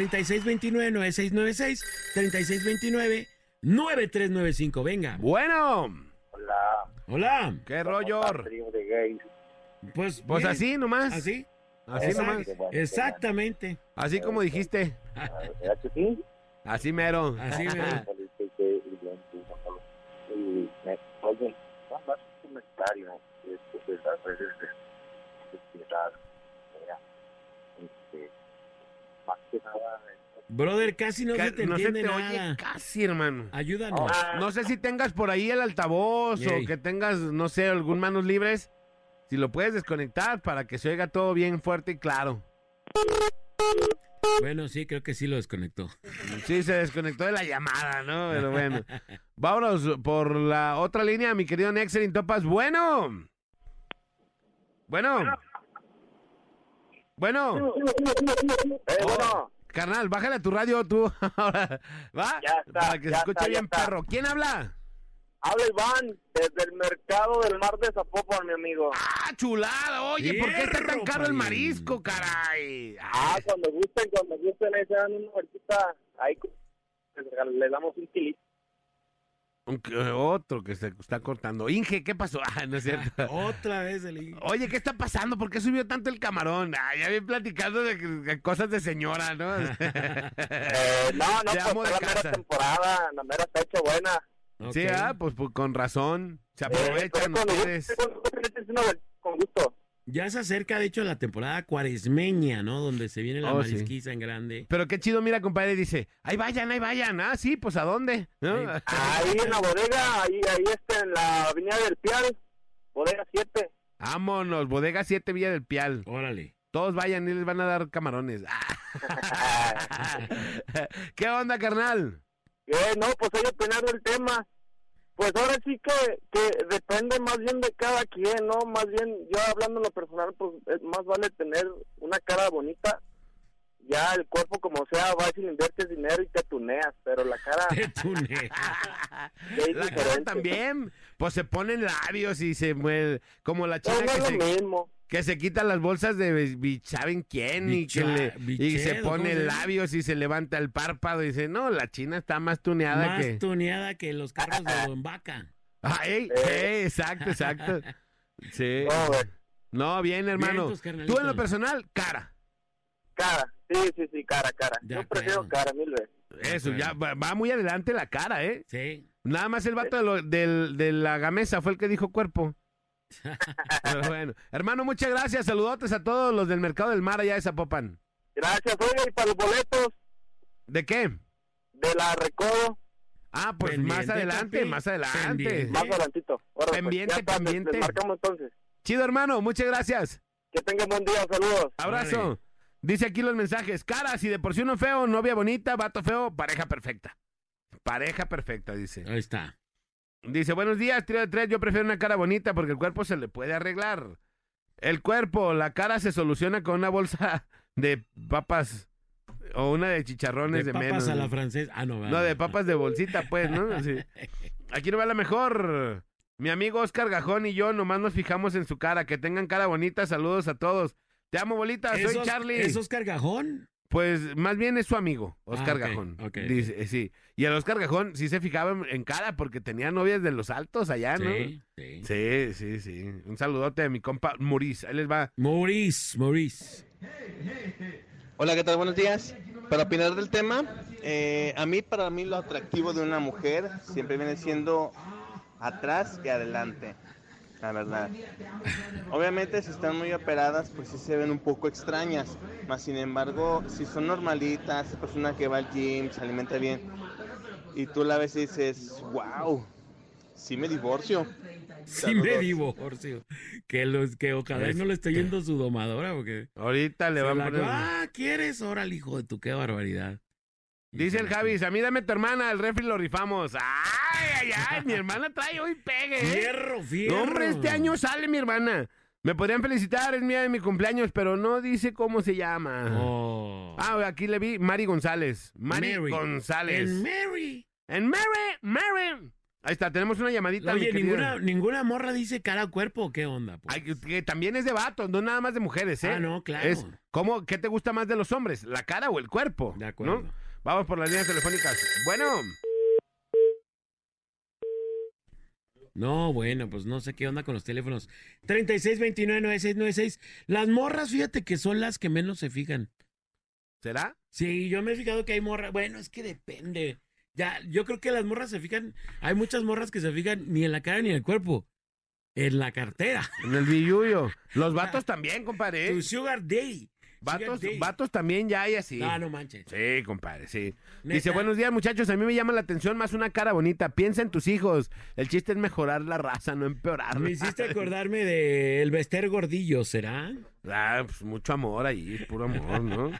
96 0.00 0.42
81 0.42 1.00
13 1.00 1.30
36 1.30 1.32
29 1.34 1.74
9696 2.12 2.12
36 2.14 2.64
29 2.64 3.26
9395. 3.62 4.82
Venga. 4.84 5.16
Bueno, 5.18 5.84
Hola, 6.32 6.84
Hola. 7.08 7.54
qué 7.66 7.82
rollo. 7.82 8.20
Pues, 9.94 10.22
Pues 10.26 10.42
bien. 10.42 10.50
así 10.52 10.76
nomás. 10.76 11.12
Así. 11.14 11.46
Así 11.86 12.06
Exact- 12.08 12.26
nomás. 12.26 12.72
Exactamente. 12.72 13.78
Así 13.94 14.20
como 14.20 14.42
dijiste. 14.42 14.94
Así 16.64 16.92
mero. 16.92 17.36
Así, 17.40 17.64
mero. 17.68 18.04
Y 20.34 20.68
me- 20.84 20.98
Oye, 21.22 21.54
nada 21.90 22.02
más 22.06 22.18
un 22.42 22.48
comentario 22.48 23.12
esto 23.44 23.78
de 23.86 23.98
las 24.04 24.22
redes 24.24 24.40
de 24.60 24.66
de 24.66 25.58
sociedad. 25.72 26.12
Mira, 26.80 26.98
este, 27.78 28.30
más 29.26 29.38
que 29.60 29.64
nada, 29.64 30.02
Brother, 30.48 30.94
casi 30.94 31.24
no 31.24 31.34
Ca- 31.34 31.46
se 31.46 31.52
te 31.52 31.66
no 31.66 31.76
se 31.76 31.82
entiende 31.86 32.08
te 32.08 32.16
nada. 32.16 32.28
oye 32.50 32.56
casi, 32.56 33.04
hermano. 33.04 33.48
Ayúdanos. 33.52 34.10
No 34.38 34.52
sé 34.52 34.62
si 34.64 34.76
tengas 34.76 35.12
por 35.12 35.30
ahí 35.30 35.50
el 35.50 35.60
altavoz 35.60 36.40
o 36.46 36.64
que 36.66 36.76
tengas, 36.76 37.18
no 37.18 37.48
sé, 37.48 37.66
algún 37.68 37.98
manos 37.98 38.24
libres. 38.24 38.70
Si 39.28 39.36
lo 39.36 39.50
puedes 39.50 39.74
desconectar 39.74 40.40
para 40.42 40.68
que 40.68 40.78
se 40.78 40.88
oiga 40.88 41.08
todo 41.08 41.34
bien 41.34 41.60
fuerte 41.60 41.92
y 41.92 41.98
claro. 41.98 42.44
Bueno, 44.40 44.68
sí, 44.68 44.86
creo 44.86 45.02
que 45.02 45.14
sí 45.14 45.26
lo 45.26 45.34
desconectó. 45.36 45.88
Sí, 46.44 46.62
se 46.62 46.74
desconectó 46.74 47.24
de 47.24 47.32
la 47.32 47.42
llamada, 47.42 48.02
¿no? 48.02 48.30
Pero 48.32 48.50
bueno. 48.52 48.84
Vámonos 49.36 49.98
por 50.04 50.36
la 50.36 50.76
otra 50.76 51.02
línea, 51.02 51.34
mi 51.34 51.44
querido 51.44 51.72
Nexelin 51.72 52.12
Topas. 52.12 52.44
Bueno. 52.44 53.28
Bueno. 54.88 55.24
Bueno. 57.18 57.56
Eh, 57.56 59.02
bueno, 59.04 59.50
Carnal, 59.68 60.08
bájale 60.10 60.36
a 60.36 60.42
tu 60.42 60.50
radio 60.50 60.86
tú. 60.86 61.10
Ahora, 61.36 61.80
¿Va? 62.16 62.40
Ya 62.46 62.62
está, 62.66 62.80
Para 62.80 62.98
que 63.00 63.08
se 63.08 63.14
escuche 63.14 63.30
está, 63.38 63.48
bien, 63.48 63.64
está. 63.64 63.84
perro. 63.84 64.02
¿Quién 64.04 64.26
habla? 64.26 64.76
habla 65.40 65.64
Iván 65.68 66.18
desde 66.34 66.64
el 66.64 66.72
mercado 66.72 67.40
del 67.42 67.58
mar 67.58 67.78
de 67.78 67.90
Zapopan, 67.92 68.46
mi 68.46 68.52
amigo. 68.52 68.90
Ah, 68.94 69.30
chulada. 69.36 70.02
Oye, 70.12 70.34
¿por 70.40 70.52
qué 70.52 70.62
está 70.64 70.84
tan 70.84 71.00
caro 71.04 71.24
el 71.24 71.32
marisco, 71.32 72.02
caray? 72.02 72.96
Ah, 73.00 73.38
cuando 73.44 73.70
gusten, 73.70 74.10
cuando 74.10 74.36
gusten, 74.38 74.74
ahí 74.74 74.84
se 74.86 74.94
dan 74.94 75.12
una 75.12 75.30
vueltita, 75.30 75.94
ahí 76.18 76.36
les- 77.16 77.54
le 77.54 77.68
damos 77.70 77.96
un 77.96 78.06
kilito. 78.08 78.38
Eh, 79.66 80.10
Otro 80.12 80.62
que 80.62 80.76
se 80.76 80.88
está 81.00 81.18
cortando. 81.20 81.68
Inge, 81.68 82.04
¿qué 82.04 82.14
pasó? 82.14 82.40
Ah, 82.56 82.66
no 82.66 82.76
es 82.76 82.84
cierto. 82.84 83.26
Otra 83.30 83.82
vez 83.82 84.04
el 84.04 84.36
Oye, 84.42 84.68
¿qué 84.68 84.76
está 84.76 84.92
pasando? 84.92 85.36
¿Por 85.36 85.50
qué 85.50 85.60
subió 85.60 85.86
tanto 85.86 86.08
el 86.10 86.18
camarón? 86.20 86.72
Ah, 86.78 86.94
ya 86.96 87.08
vi 87.08 87.20
platicando 87.20 87.82
de, 87.82 87.96
de 87.96 88.40
cosas 88.40 88.70
de 88.70 88.80
señora, 88.80 89.34
¿no? 89.34 89.56
Eh, 89.58 91.10
no, 91.14 91.42
no, 91.42 91.52
Te 91.52 91.74
pues 91.74 91.90
la 91.90 91.98
mera 92.00 92.14
casa. 92.14 92.32
temporada, 92.32 93.10
la 93.14 93.24
mera 93.24 93.44
fecha 93.52 93.80
buena. 93.84 94.72
Sí, 94.72 94.86
Ok. 94.86 94.92
ah, 94.96 95.14
pues, 95.18 95.34
pues, 95.34 95.50
con 95.52 95.74
razón. 95.74 96.40
Se 96.54 96.64
Eh, 96.64 96.68
aprovechan 96.68 97.32
cuando 97.32 97.52
ustedes. 97.52 97.94
vuelta, 97.96 99.00
con 99.20 99.36
gusto. 99.36 99.74
Ya 100.08 100.30
se 100.30 100.38
acerca, 100.38 100.78
de 100.78 100.84
hecho, 100.86 101.02
la 101.02 101.18
temporada 101.18 101.64
cuaresmeña, 101.64 102.62
¿no? 102.62 102.80
Donde 102.80 103.08
se 103.08 103.22
viene 103.22 103.40
la 103.40 103.52
Oh, 103.52 103.64
sí. 103.64 103.72
marisquiza 103.72 104.12
en 104.12 104.20
grande. 104.20 104.66
Pero 104.68 104.86
qué 104.86 105.00
chido, 105.00 105.20
mira, 105.20 105.40
compadre, 105.40 105.74
dice, 105.74 106.08
ahí 106.22 106.36
vayan, 106.36 106.70
ahí 106.70 106.78
vayan. 106.78 107.20
Ah, 107.20 107.36
sí, 107.36 107.56
pues 107.56 107.76
¿a 107.76 107.82
dónde? 107.82 108.28
¿No? 108.40 108.54
Ahí. 108.56 108.66
Ahí 108.86 109.36
en 109.42 109.50
la 109.50 109.58
bodega, 109.58 110.22
ahí, 110.22 110.40
ahí 110.48 110.64
está 110.72 111.00
en 111.00 111.10
la 111.12 111.48
avenida 111.48 111.76
del 111.84 111.96
Pial, 111.96 112.38
bodega 112.94 113.26
7. 113.32 113.70
Vámonos, 113.98 114.68
bodega 114.68 115.02
7 115.02 115.32
Villa 115.32 115.50
del 115.50 115.64
Pial. 115.64 116.04
Órale. 116.06 116.54
Todos 116.70 116.94
vayan 116.94 117.28
y 117.28 117.34
les 117.34 117.44
van 117.44 117.60
a 117.60 117.64
dar 117.64 117.90
camarones. 117.90 118.44
¿Qué 121.14 121.28
onda, 121.28 121.58
carnal? 121.58 122.20
Eh, 122.66 122.74
no, 122.98 123.06
pues 123.18 123.30
ellos 123.34 123.52
opinando 123.52 123.92
el 123.92 124.02
tema. 124.02 124.46
Pues 125.16 125.32
ahora 125.34 125.54
sí 125.64 125.80
que, 125.82 126.18
que 126.30 126.64
depende 126.68 127.18
más 127.20 127.38
bien 127.38 127.60
de 127.60 127.72
cada 127.72 128.04
quien, 128.04 128.46
¿no? 128.46 128.66
Más 128.66 128.86
bien, 128.86 129.16
yo 129.30 129.38
hablando 129.50 129.80
en 129.80 129.84
lo 129.84 129.90
personal, 129.90 130.32
pues 130.36 130.52
es 130.66 130.82
más 130.82 131.04
vale 131.06 131.30
tener 131.30 131.66
una 131.98 132.18
cara 132.20 132.48
bonita. 132.50 133.00
Ya 133.88 134.14
el 134.14 134.26
cuerpo 134.26 134.58
como 134.58 134.84
sea, 134.90 135.14
vas 135.14 135.32
y 135.36 135.42
le 135.42 135.52
inviertes 135.52 135.88
dinero 135.88 136.20
y 136.22 136.26
te 136.26 136.42
tuneas, 136.42 136.92
pero 137.04 137.24
la 137.24 137.38
cara 137.38 137.66
Te 137.68 137.88
tunea. 137.88 139.32
es 139.56 139.74
La 139.76 139.88
cara 139.88 140.22
también. 140.24 140.92
Pues 141.16 141.34
se 141.34 141.44
ponen 141.44 141.84
labios 141.84 142.40
y 142.40 142.54
se 142.54 142.74
mueve 142.74 143.22
como 143.42 143.66
la 143.66 143.76
No, 143.76 143.82
china 143.82 144.00
no 144.00 144.06
que 144.12 144.18
es 144.18 144.24
se... 144.24 144.32
lo 144.32 144.44
mismo. 144.44 144.90
Que 145.08 145.22
se 145.22 145.38
quita 145.38 145.62
las 145.64 145.78
bolsas 145.80 146.16
de 146.18 146.80
¿saben 146.84 147.22
quién? 147.22 147.72
Y, 147.72 147.86
que 147.86 148.00
y 148.00 148.02
se 148.02 148.32
bichedo, 148.40 149.02
¿cómo 149.02 149.16
pone 149.16 149.34
labios 149.36 149.94
y 149.94 150.02
se 150.02 150.14
levanta 150.16 150.58
el 150.58 150.70
párpado 150.70 151.22
y 151.22 151.28
dice, 151.28 151.48
no, 151.48 151.70
la 151.70 151.88
china 151.90 152.16
está 152.18 152.40
más 152.40 152.60
tuneada 152.60 153.06
Más 153.06 153.24
que... 153.24 153.34
tuneada 153.34 153.94
que 153.94 154.12
los 154.12 154.32
carros 154.32 154.64
de 154.64 154.72
Don 154.86 155.02
Vaca. 155.02 155.52
Ay, 155.82 156.28
Eh. 156.48 156.82
exacto, 156.84 157.30
exacto. 157.30 157.80
Sí. 158.52 158.84
No, 159.72 160.02
bien, 160.02 160.28
hermano. 160.28 160.66
Vientos, 160.68 160.82
Tú 161.06 161.18
en 161.20 161.26
lo 161.26 161.34
personal, 161.34 161.86
cara. 161.92 162.34
Cara, 163.14 163.52
sí, 163.70 163.78
sí, 163.96 164.02
sí, 164.12 164.24
cara, 164.24 164.50
cara. 164.52 164.78
Yo 164.82 165.06
prefiero 165.08 165.48
cara 165.48 165.72
mil 165.72 165.90
veces. 165.90 166.10
Eso, 166.54 166.70
ya 166.76 166.92
va, 166.92 167.14
va 167.14 167.34
muy 167.34 167.50
adelante 167.50 167.94
la 167.94 168.06
cara, 168.08 168.44
¿eh? 168.44 168.62
Sí. 168.68 169.08
Nada 169.24 169.48
más 169.48 169.64
el 169.64 169.74
vato 169.74 169.96
de, 169.96 170.02
lo- 170.02 170.22
del- 170.22 170.76
de 170.76 170.92
la 170.92 171.16
gamesa 171.16 171.62
fue 171.62 171.72
el 171.72 171.78
que 171.78 171.88
dijo 171.88 172.12
cuerpo. 172.12 172.54
Pero 173.82 174.02
bueno. 174.08 174.34
Hermano, 174.50 174.84
muchas 174.84 175.10
gracias. 175.10 175.46
Saludotes 175.46 175.92
a 175.92 176.02
todos 176.02 176.34
los 176.34 176.48
del 176.48 176.60
Mercado 176.60 176.90
del 176.90 177.02
Mar 177.02 177.20
allá 177.20 177.34
de 177.34 177.42
Zapopan. 177.42 177.98
Gracias, 178.34 178.76
oiga, 178.80 179.02
y 179.06 179.10
para 179.12 179.26
los 179.28 179.36
boletos 179.36 179.88
¿De 180.66 180.84
qué? 180.84 181.08
de 181.72 181.94
la 181.94 182.14
Recodo, 182.16 182.78
Ah, 183.32 183.54
pues 183.58 183.72
Pendiente, 183.72 183.96
más 183.96 184.08
adelante, 184.08 184.58
papi. 184.58 184.68
más 184.70 184.86
adelante. 184.86 185.26
Pendiente. 185.28 185.66
más 185.72 185.82
adelantito. 185.82 186.34
Órale, 186.54 186.70
pues, 186.70 186.80
Pendiente, 186.80 187.14
está, 187.20 187.34
pendiente. 187.36 187.72
Les 187.72 187.80
marcamos 187.80 188.14
entonces. 188.16 188.52
Chido, 188.84 189.04
hermano, 189.04 189.40
muchas 189.42 189.66
gracias. 189.66 190.20
Que 190.50 190.62
tengan 190.62 190.88
buen 190.88 191.04
día, 191.04 191.26
saludos. 191.30 191.66
Abrazo. 191.76 192.40
Dice 192.80 193.06
aquí 193.06 193.20
los 193.22 193.34
mensajes. 193.34 193.84
Cara, 193.84 194.16
si 194.16 194.28
de 194.28 194.38
por 194.38 194.54
sí 194.54 194.62
uno 194.62 194.76
feo, 194.78 195.06
novia 195.06 195.34
bonita, 195.34 195.76
vato 195.76 196.02
feo, 196.02 196.34
pareja 196.34 196.66
perfecta. 196.66 197.16
Pareja 197.82 198.26
perfecta, 198.26 198.74
dice. 198.74 199.04
Ahí 199.06 199.18
está. 199.18 199.58
Dice, 200.28 200.52
buenos 200.54 200.78
días, 200.78 201.04
trío 201.06 201.20
de 201.20 201.28
tres, 201.28 201.48
yo 201.48 201.60
prefiero 201.60 201.84
una 201.84 201.98
cara 201.98 202.16
bonita 202.16 202.52
porque 202.54 202.72
el 202.72 202.78
cuerpo 202.78 203.04
se 203.04 203.16
le 203.16 203.28
puede 203.28 203.54
arreglar. 203.54 204.18
El 204.78 205.00
cuerpo, 205.00 205.54
la 205.54 205.72
cara 205.72 206.00
se 206.00 206.12
soluciona 206.12 206.62
con 206.62 206.74
una 206.76 206.88
bolsa 206.88 207.46
de 207.76 208.04
papas 208.28 208.88
o 209.54 209.72
una 209.72 209.88
de 209.88 210.04
chicharrones 210.04 210.64
De 210.64 210.72
de, 210.72 210.72
papas 210.72 210.86
menos. 210.88 211.08
a 211.08 211.14
la 211.14 211.28
francesa. 211.28 211.72
Ah, 211.74 211.86
no, 211.86 211.98
No, 212.08 212.20
de 212.20 212.36
papas 212.36 212.66
de 212.66 212.74
bolsita, 212.74 213.28
pues, 213.28 213.50
¿no? 213.50 213.68
Aquí 214.72 214.90
no 214.90 214.98
va 214.98 215.06
la 215.06 215.14
mejor. 215.14 216.04
Mi 216.38 216.50
amigo 216.50 216.80
Oscar 216.80 217.08
Gajón 217.08 217.46
y 217.46 217.54
yo 217.54 217.72
nomás 217.72 218.00
nos 218.00 218.12
fijamos 218.12 218.54
en 218.54 218.66
su 218.66 218.76
cara. 218.78 219.06
Que 219.06 219.16
tengan 219.16 219.46
cara 219.46 219.66
bonita. 219.66 220.06
Saludos 220.06 220.48
a 220.48 220.54
todos. 220.56 220.96
Te 221.30 221.38
amo, 221.38 221.56
bolita. 221.56 221.92
Soy 221.94 222.02
¿Es 222.04 222.16
Os- 222.16 222.26
Charlie. 222.26 222.60
¿Es 222.60 222.76
Oscar 222.76 223.04
Gajón? 223.04 223.68
Pues 223.88 224.36
más 224.36 224.56
bien 224.56 224.76
es 224.78 224.86
su 224.86 224.96
amigo, 224.96 225.36
Oscar 225.44 225.70
Ah, 225.70 225.72
ok, 225.74 225.80
Gajón. 225.80 226.16
ok, 226.20 226.38
Dice, 226.48 226.74
eh, 226.80 226.86
sí. 226.86 227.12
Y 227.36 227.44
el 227.44 227.52
Oscar 227.52 227.78
Gajón 227.78 228.16
sí 228.16 228.28
se 228.28 228.40
fijaba 228.40 228.72
en, 228.72 228.84
en 228.90 229.04
cara 229.04 229.36
porque 229.36 229.60
tenía 229.60 229.90
novias 229.92 230.22
de 230.22 230.32
los 230.32 230.50
altos 230.50 230.90
allá, 230.90 231.16
¿no? 231.18 231.30
Sí, 231.32 231.62
sí. 231.76 232.02
Sí, 232.04 232.54
sí, 232.54 232.80
sí. 232.80 233.02
Un 233.24 233.36
saludote 233.38 233.82
a 233.82 233.88
mi 233.88 234.00
compa 234.00 234.34
Maurice. 234.38 234.86
Ahí 234.88 234.94
les 234.94 235.08
va. 235.10 235.30
Maurice, 235.36 236.18
Maurice. 236.18 236.86
Hola, 238.38 238.54
¿qué 238.54 238.64
tal? 238.64 238.76
Buenos 238.76 238.96
días. 238.96 239.34
Para 239.70 239.84
opinar 239.84 240.14
del 240.14 240.30
tema, 240.30 240.64
eh, 241.02 241.54
a 241.56 241.66
mí, 241.66 241.82
para 241.82 242.08
mí, 242.10 242.24
lo 242.24 242.36
atractivo 242.36 242.92
de 242.92 243.02
una 243.02 243.18
mujer 243.18 243.68
siempre 243.82 244.16
viene 244.16 244.36
siendo 244.36 244.92
atrás 245.58 246.20
y 246.24 246.28
adelante, 246.28 246.94
la 247.60 247.72
verdad. 247.72 248.10
Obviamente, 249.10 249.62
si 249.62 249.70
están 249.70 249.96
muy 249.96 250.12
operadas, 250.12 250.70
pues 250.70 250.88
sí 250.88 250.98
se 250.98 251.16
ven 251.16 251.30
un 251.30 251.38
poco 251.38 251.68
extrañas. 251.68 252.36
Más 252.68 252.82
sin 252.82 252.96
embargo, 252.96 253.64
si 253.68 253.86
son 253.86 254.06
normalitas, 254.06 254.88
esa 254.88 255.00
persona 255.00 255.36
que 255.36 255.48
va 255.48 255.58
al 255.58 255.70
gym, 255.70 256.10
se 256.10 256.20
alimenta 256.20 256.58
bien, 256.58 256.80
y 257.74 257.86
tú 257.86 258.04
la 258.04 258.18
ves 258.18 258.34
y 258.36 258.40
dices, 258.40 259.02
wow, 259.12 259.64
sí 260.34 260.56
me 260.56 260.68
divorcio. 260.68 261.26
Sí 261.84 262.14
me 262.14 262.22
Saludos. 262.22 262.40
divorcio. 262.40 263.24
Que, 263.68 263.86
los, 263.86 264.16
que 264.16 264.34
ojalá 264.34 264.72
no 264.72 264.84
le 264.84 264.94
esté 264.94 265.12
yendo 265.12 265.40
su 265.40 265.56
domadora 265.56 266.14
porque... 266.14 266.48
Ahorita 266.56 267.10
le 267.10 267.22
van 267.22 267.40
a 267.40 267.44
poner... 267.44 267.62
Ah, 267.64 268.10
¿quieres? 268.12 268.60
Órale, 268.60 268.96
hijo 268.96 269.16
de 269.16 269.22
tu, 269.22 269.38
qué 269.38 269.52
barbaridad. 269.52 270.18
Dice 270.96 271.18
el 271.18 271.28
Javis, 271.28 271.62
a 271.62 271.70
mí 271.70 271.80
dame 271.80 272.02
tu 272.02 272.12
hermana, 272.12 272.50
el 272.50 272.58
refri 272.58 272.84
lo 272.84 272.96
rifamos. 272.98 273.54
Ay, 273.54 274.28
ay, 274.40 274.50
ay, 274.70 274.84
mi 274.84 274.92
hermana 274.94 275.30
trae 275.30 275.60
hoy 275.60 275.74
pegue, 275.74 276.20
¿eh? 276.20 276.40
Fierro, 276.40 276.82
fierro. 276.82 277.16
No, 277.16 277.22
hombre, 277.22 277.48
este 277.48 277.68
año 277.68 277.96
sale 277.96 278.28
mi 278.28 278.38
hermana. 278.38 278.88
Me 279.22 279.34
podrían 279.34 279.60
felicitar, 279.60 280.14
es 280.14 280.22
mía 280.22 280.42
de 280.42 280.48
mi 280.48 280.60
cumpleaños, 280.60 281.10
pero 281.12 281.36
no 281.36 281.60
dice 281.60 281.92
cómo 281.92 282.22
se 282.22 282.36
llama. 282.36 282.96
Oh. 282.98 283.76
Ah, 283.78 284.00
aquí 284.06 284.26
le 284.28 284.38
vi 284.38 284.58
Mari 284.58 284.84
González. 284.86 285.52
Mari 285.58 285.98
Mary. 285.98 286.10
González. 286.12 286.88
En 286.90 287.02
Mary. 287.02 287.66
En 287.88 288.08
Mary, 288.08 288.56
Mary. 288.62 289.32
Ahí 289.62 289.72
está, 289.72 289.90
tenemos 289.90 290.20
una 290.20 290.30
llamadita. 290.30 290.72
Oye, 290.72 290.92
ninguna, 290.92 291.38
ninguna 291.40 291.82
morra 291.82 292.12
dice 292.12 292.40
cara 292.40 292.62
a 292.62 292.66
cuerpo, 292.68 293.10
¿qué 293.12 293.26
onda? 293.26 293.58
pues? 293.58 293.74
Ay, 293.74 293.82
que- 293.82 293.98
que 294.00 294.22
también 294.22 294.54
es 294.54 294.64
de 294.64 294.72
vatos, 294.72 295.10
no 295.10 295.20
nada 295.20 295.40
más 295.40 295.54
de 295.54 295.60
mujeres, 295.60 296.04
¿eh? 296.04 296.12
Ah, 296.12 296.20
no, 296.20 296.44
claro. 296.44 296.68
Es, 296.68 296.86
¿cómo, 297.10 297.44
¿Qué 297.44 297.58
te 297.58 297.66
gusta 297.66 297.92
más 297.92 298.06
de 298.06 298.14
los 298.14 298.30
hombres? 298.30 298.62
¿La 298.62 298.84
cara 298.84 299.10
o 299.10 299.18
el 299.18 299.28
cuerpo? 299.28 299.74
De 299.76 299.86
acuerdo. 299.86 300.22
¿No? 300.22 300.45
Vamos 300.66 300.84
por 300.84 300.98
las 300.98 301.08
líneas 301.08 301.28
telefónicas. 301.28 301.80
Bueno, 302.04 302.24
No, 305.94 306.32
bueno, 306.32 306.68
pues 306.68 306.84
no 306.84 307.00
sé 307.00 307.14
qué 307.14 307.28
onda 307.28 307.44
con 307.44 307.54
los 307.54 307.62
teléfonos. 307.62 308.08
36299696. 308.48 310.20
Las 310.48 310.66
morras, 310.66 311.10
fíjate 311.10 311.42
que 311.42 311.56
son 311.56 311.78
las 311.80 312.00
que 312.00 312.08
menos 312.08 312.40
se 312.40 312.50
fijan. 312.50 312.90
¿será? 313.80 314.18
Sí, 314.28 314.68
yo 314.68 314.82
me 314.82 314.92
he 314.92 314.96
fijado 314.96 315.24
que 315.24 315.34
hay 315.34 315.40
morras. 315.40 315.70
Bueno, 315.70 316.00
es 316.00 316.10
que 316.10 316.24
depende. 316.24 316.98
Ya, 317.32 317.60
yo 317.68 317.84
creo 317.84 318.00
que 318.00 318.10
las 318.10 318.24
morras 318.24 318.50
se 318.50 318.58
fijan. 318.58 318.96
Hay 319.20 319.36
muchas 319.36 319.62
morras 319.62 319.92
que 319.92 320.00
se 320.00 320.10
fijan 320.10 320.52
ni 320.52 320.64
en 320.64 320.72
la 320.72 320.80
cara 320.80 321.00
ni 321.00 321.10
en 321.10 321.16
el 321.16 321.22
cuerpo. 321.22 321.68
En 322.34 322.58
la 322.58 322.72
cartera. 322.72 323.30
En 323.44 323.54
el 323.54 323.64
billuyo. 323.66 324.30
Los 324.54 324.74
vatos 324.74 325.04
también, 325.04 325.44
compadre. 325.44 325.92
Tu 325.92 326.02
sugar 326.02 326.44
day. 326.44 326.90
Vatos, 327.78 328.10
también 328.10 328.48
ya 328.48 328.62
hay 328.62 328.76
así. 328.76 328.98
No, 328.98 329.18
no 329.18 329.28
manches. 329.28 329.66
Sí, 329.68 330.02
compadre, 330.04 330.46
sí. 330.46 330.74
Neta. 331.02 331.14
Dice, 331.14 331.30
buenos 331.30 331.56
días, 331.56 331.72
muchachos. 331.72 332.08
A 332.08 332.16
mí 332.16 332.24
me 332.24 332.34
llama 332.34 332.52
la 332.52 332.60
atención 332.60 332.96
más 332.96 333.12
una 333.12 333.30
cara 333.30 333.52
bonita. 333.52 333.90
Piensa 333.90 334.22
en 334.22 334.30
tus 334.30 334.46
hijos. 334.46 334.90
El 335.16 335.28
chiste 335.28 335.52
es 335.52 335.58
mejorar 335.58 336.02
la 336.02 336.18
raza, 336.18 336.54
no 336.54 336.66
empeorarla. 336.66 337.20
Me 337.20 337.32
hiciste 337.32 337.64
acordarme 337.70 338.24
de 338.24 338.82
el 338.82 338.90
Bester 338.90 339.28
Gordillo, 339.28 339.84
¿será? 339.84 340.32
Ah, 340.68 341.02
pues 341.04 341.22
mucho 341.22 341.52
amor 341.52 341.86
ahí, 341.86 342.24
puro 342.28 342.44
amor, 342.44 342.82
¿no? 342.82 343.12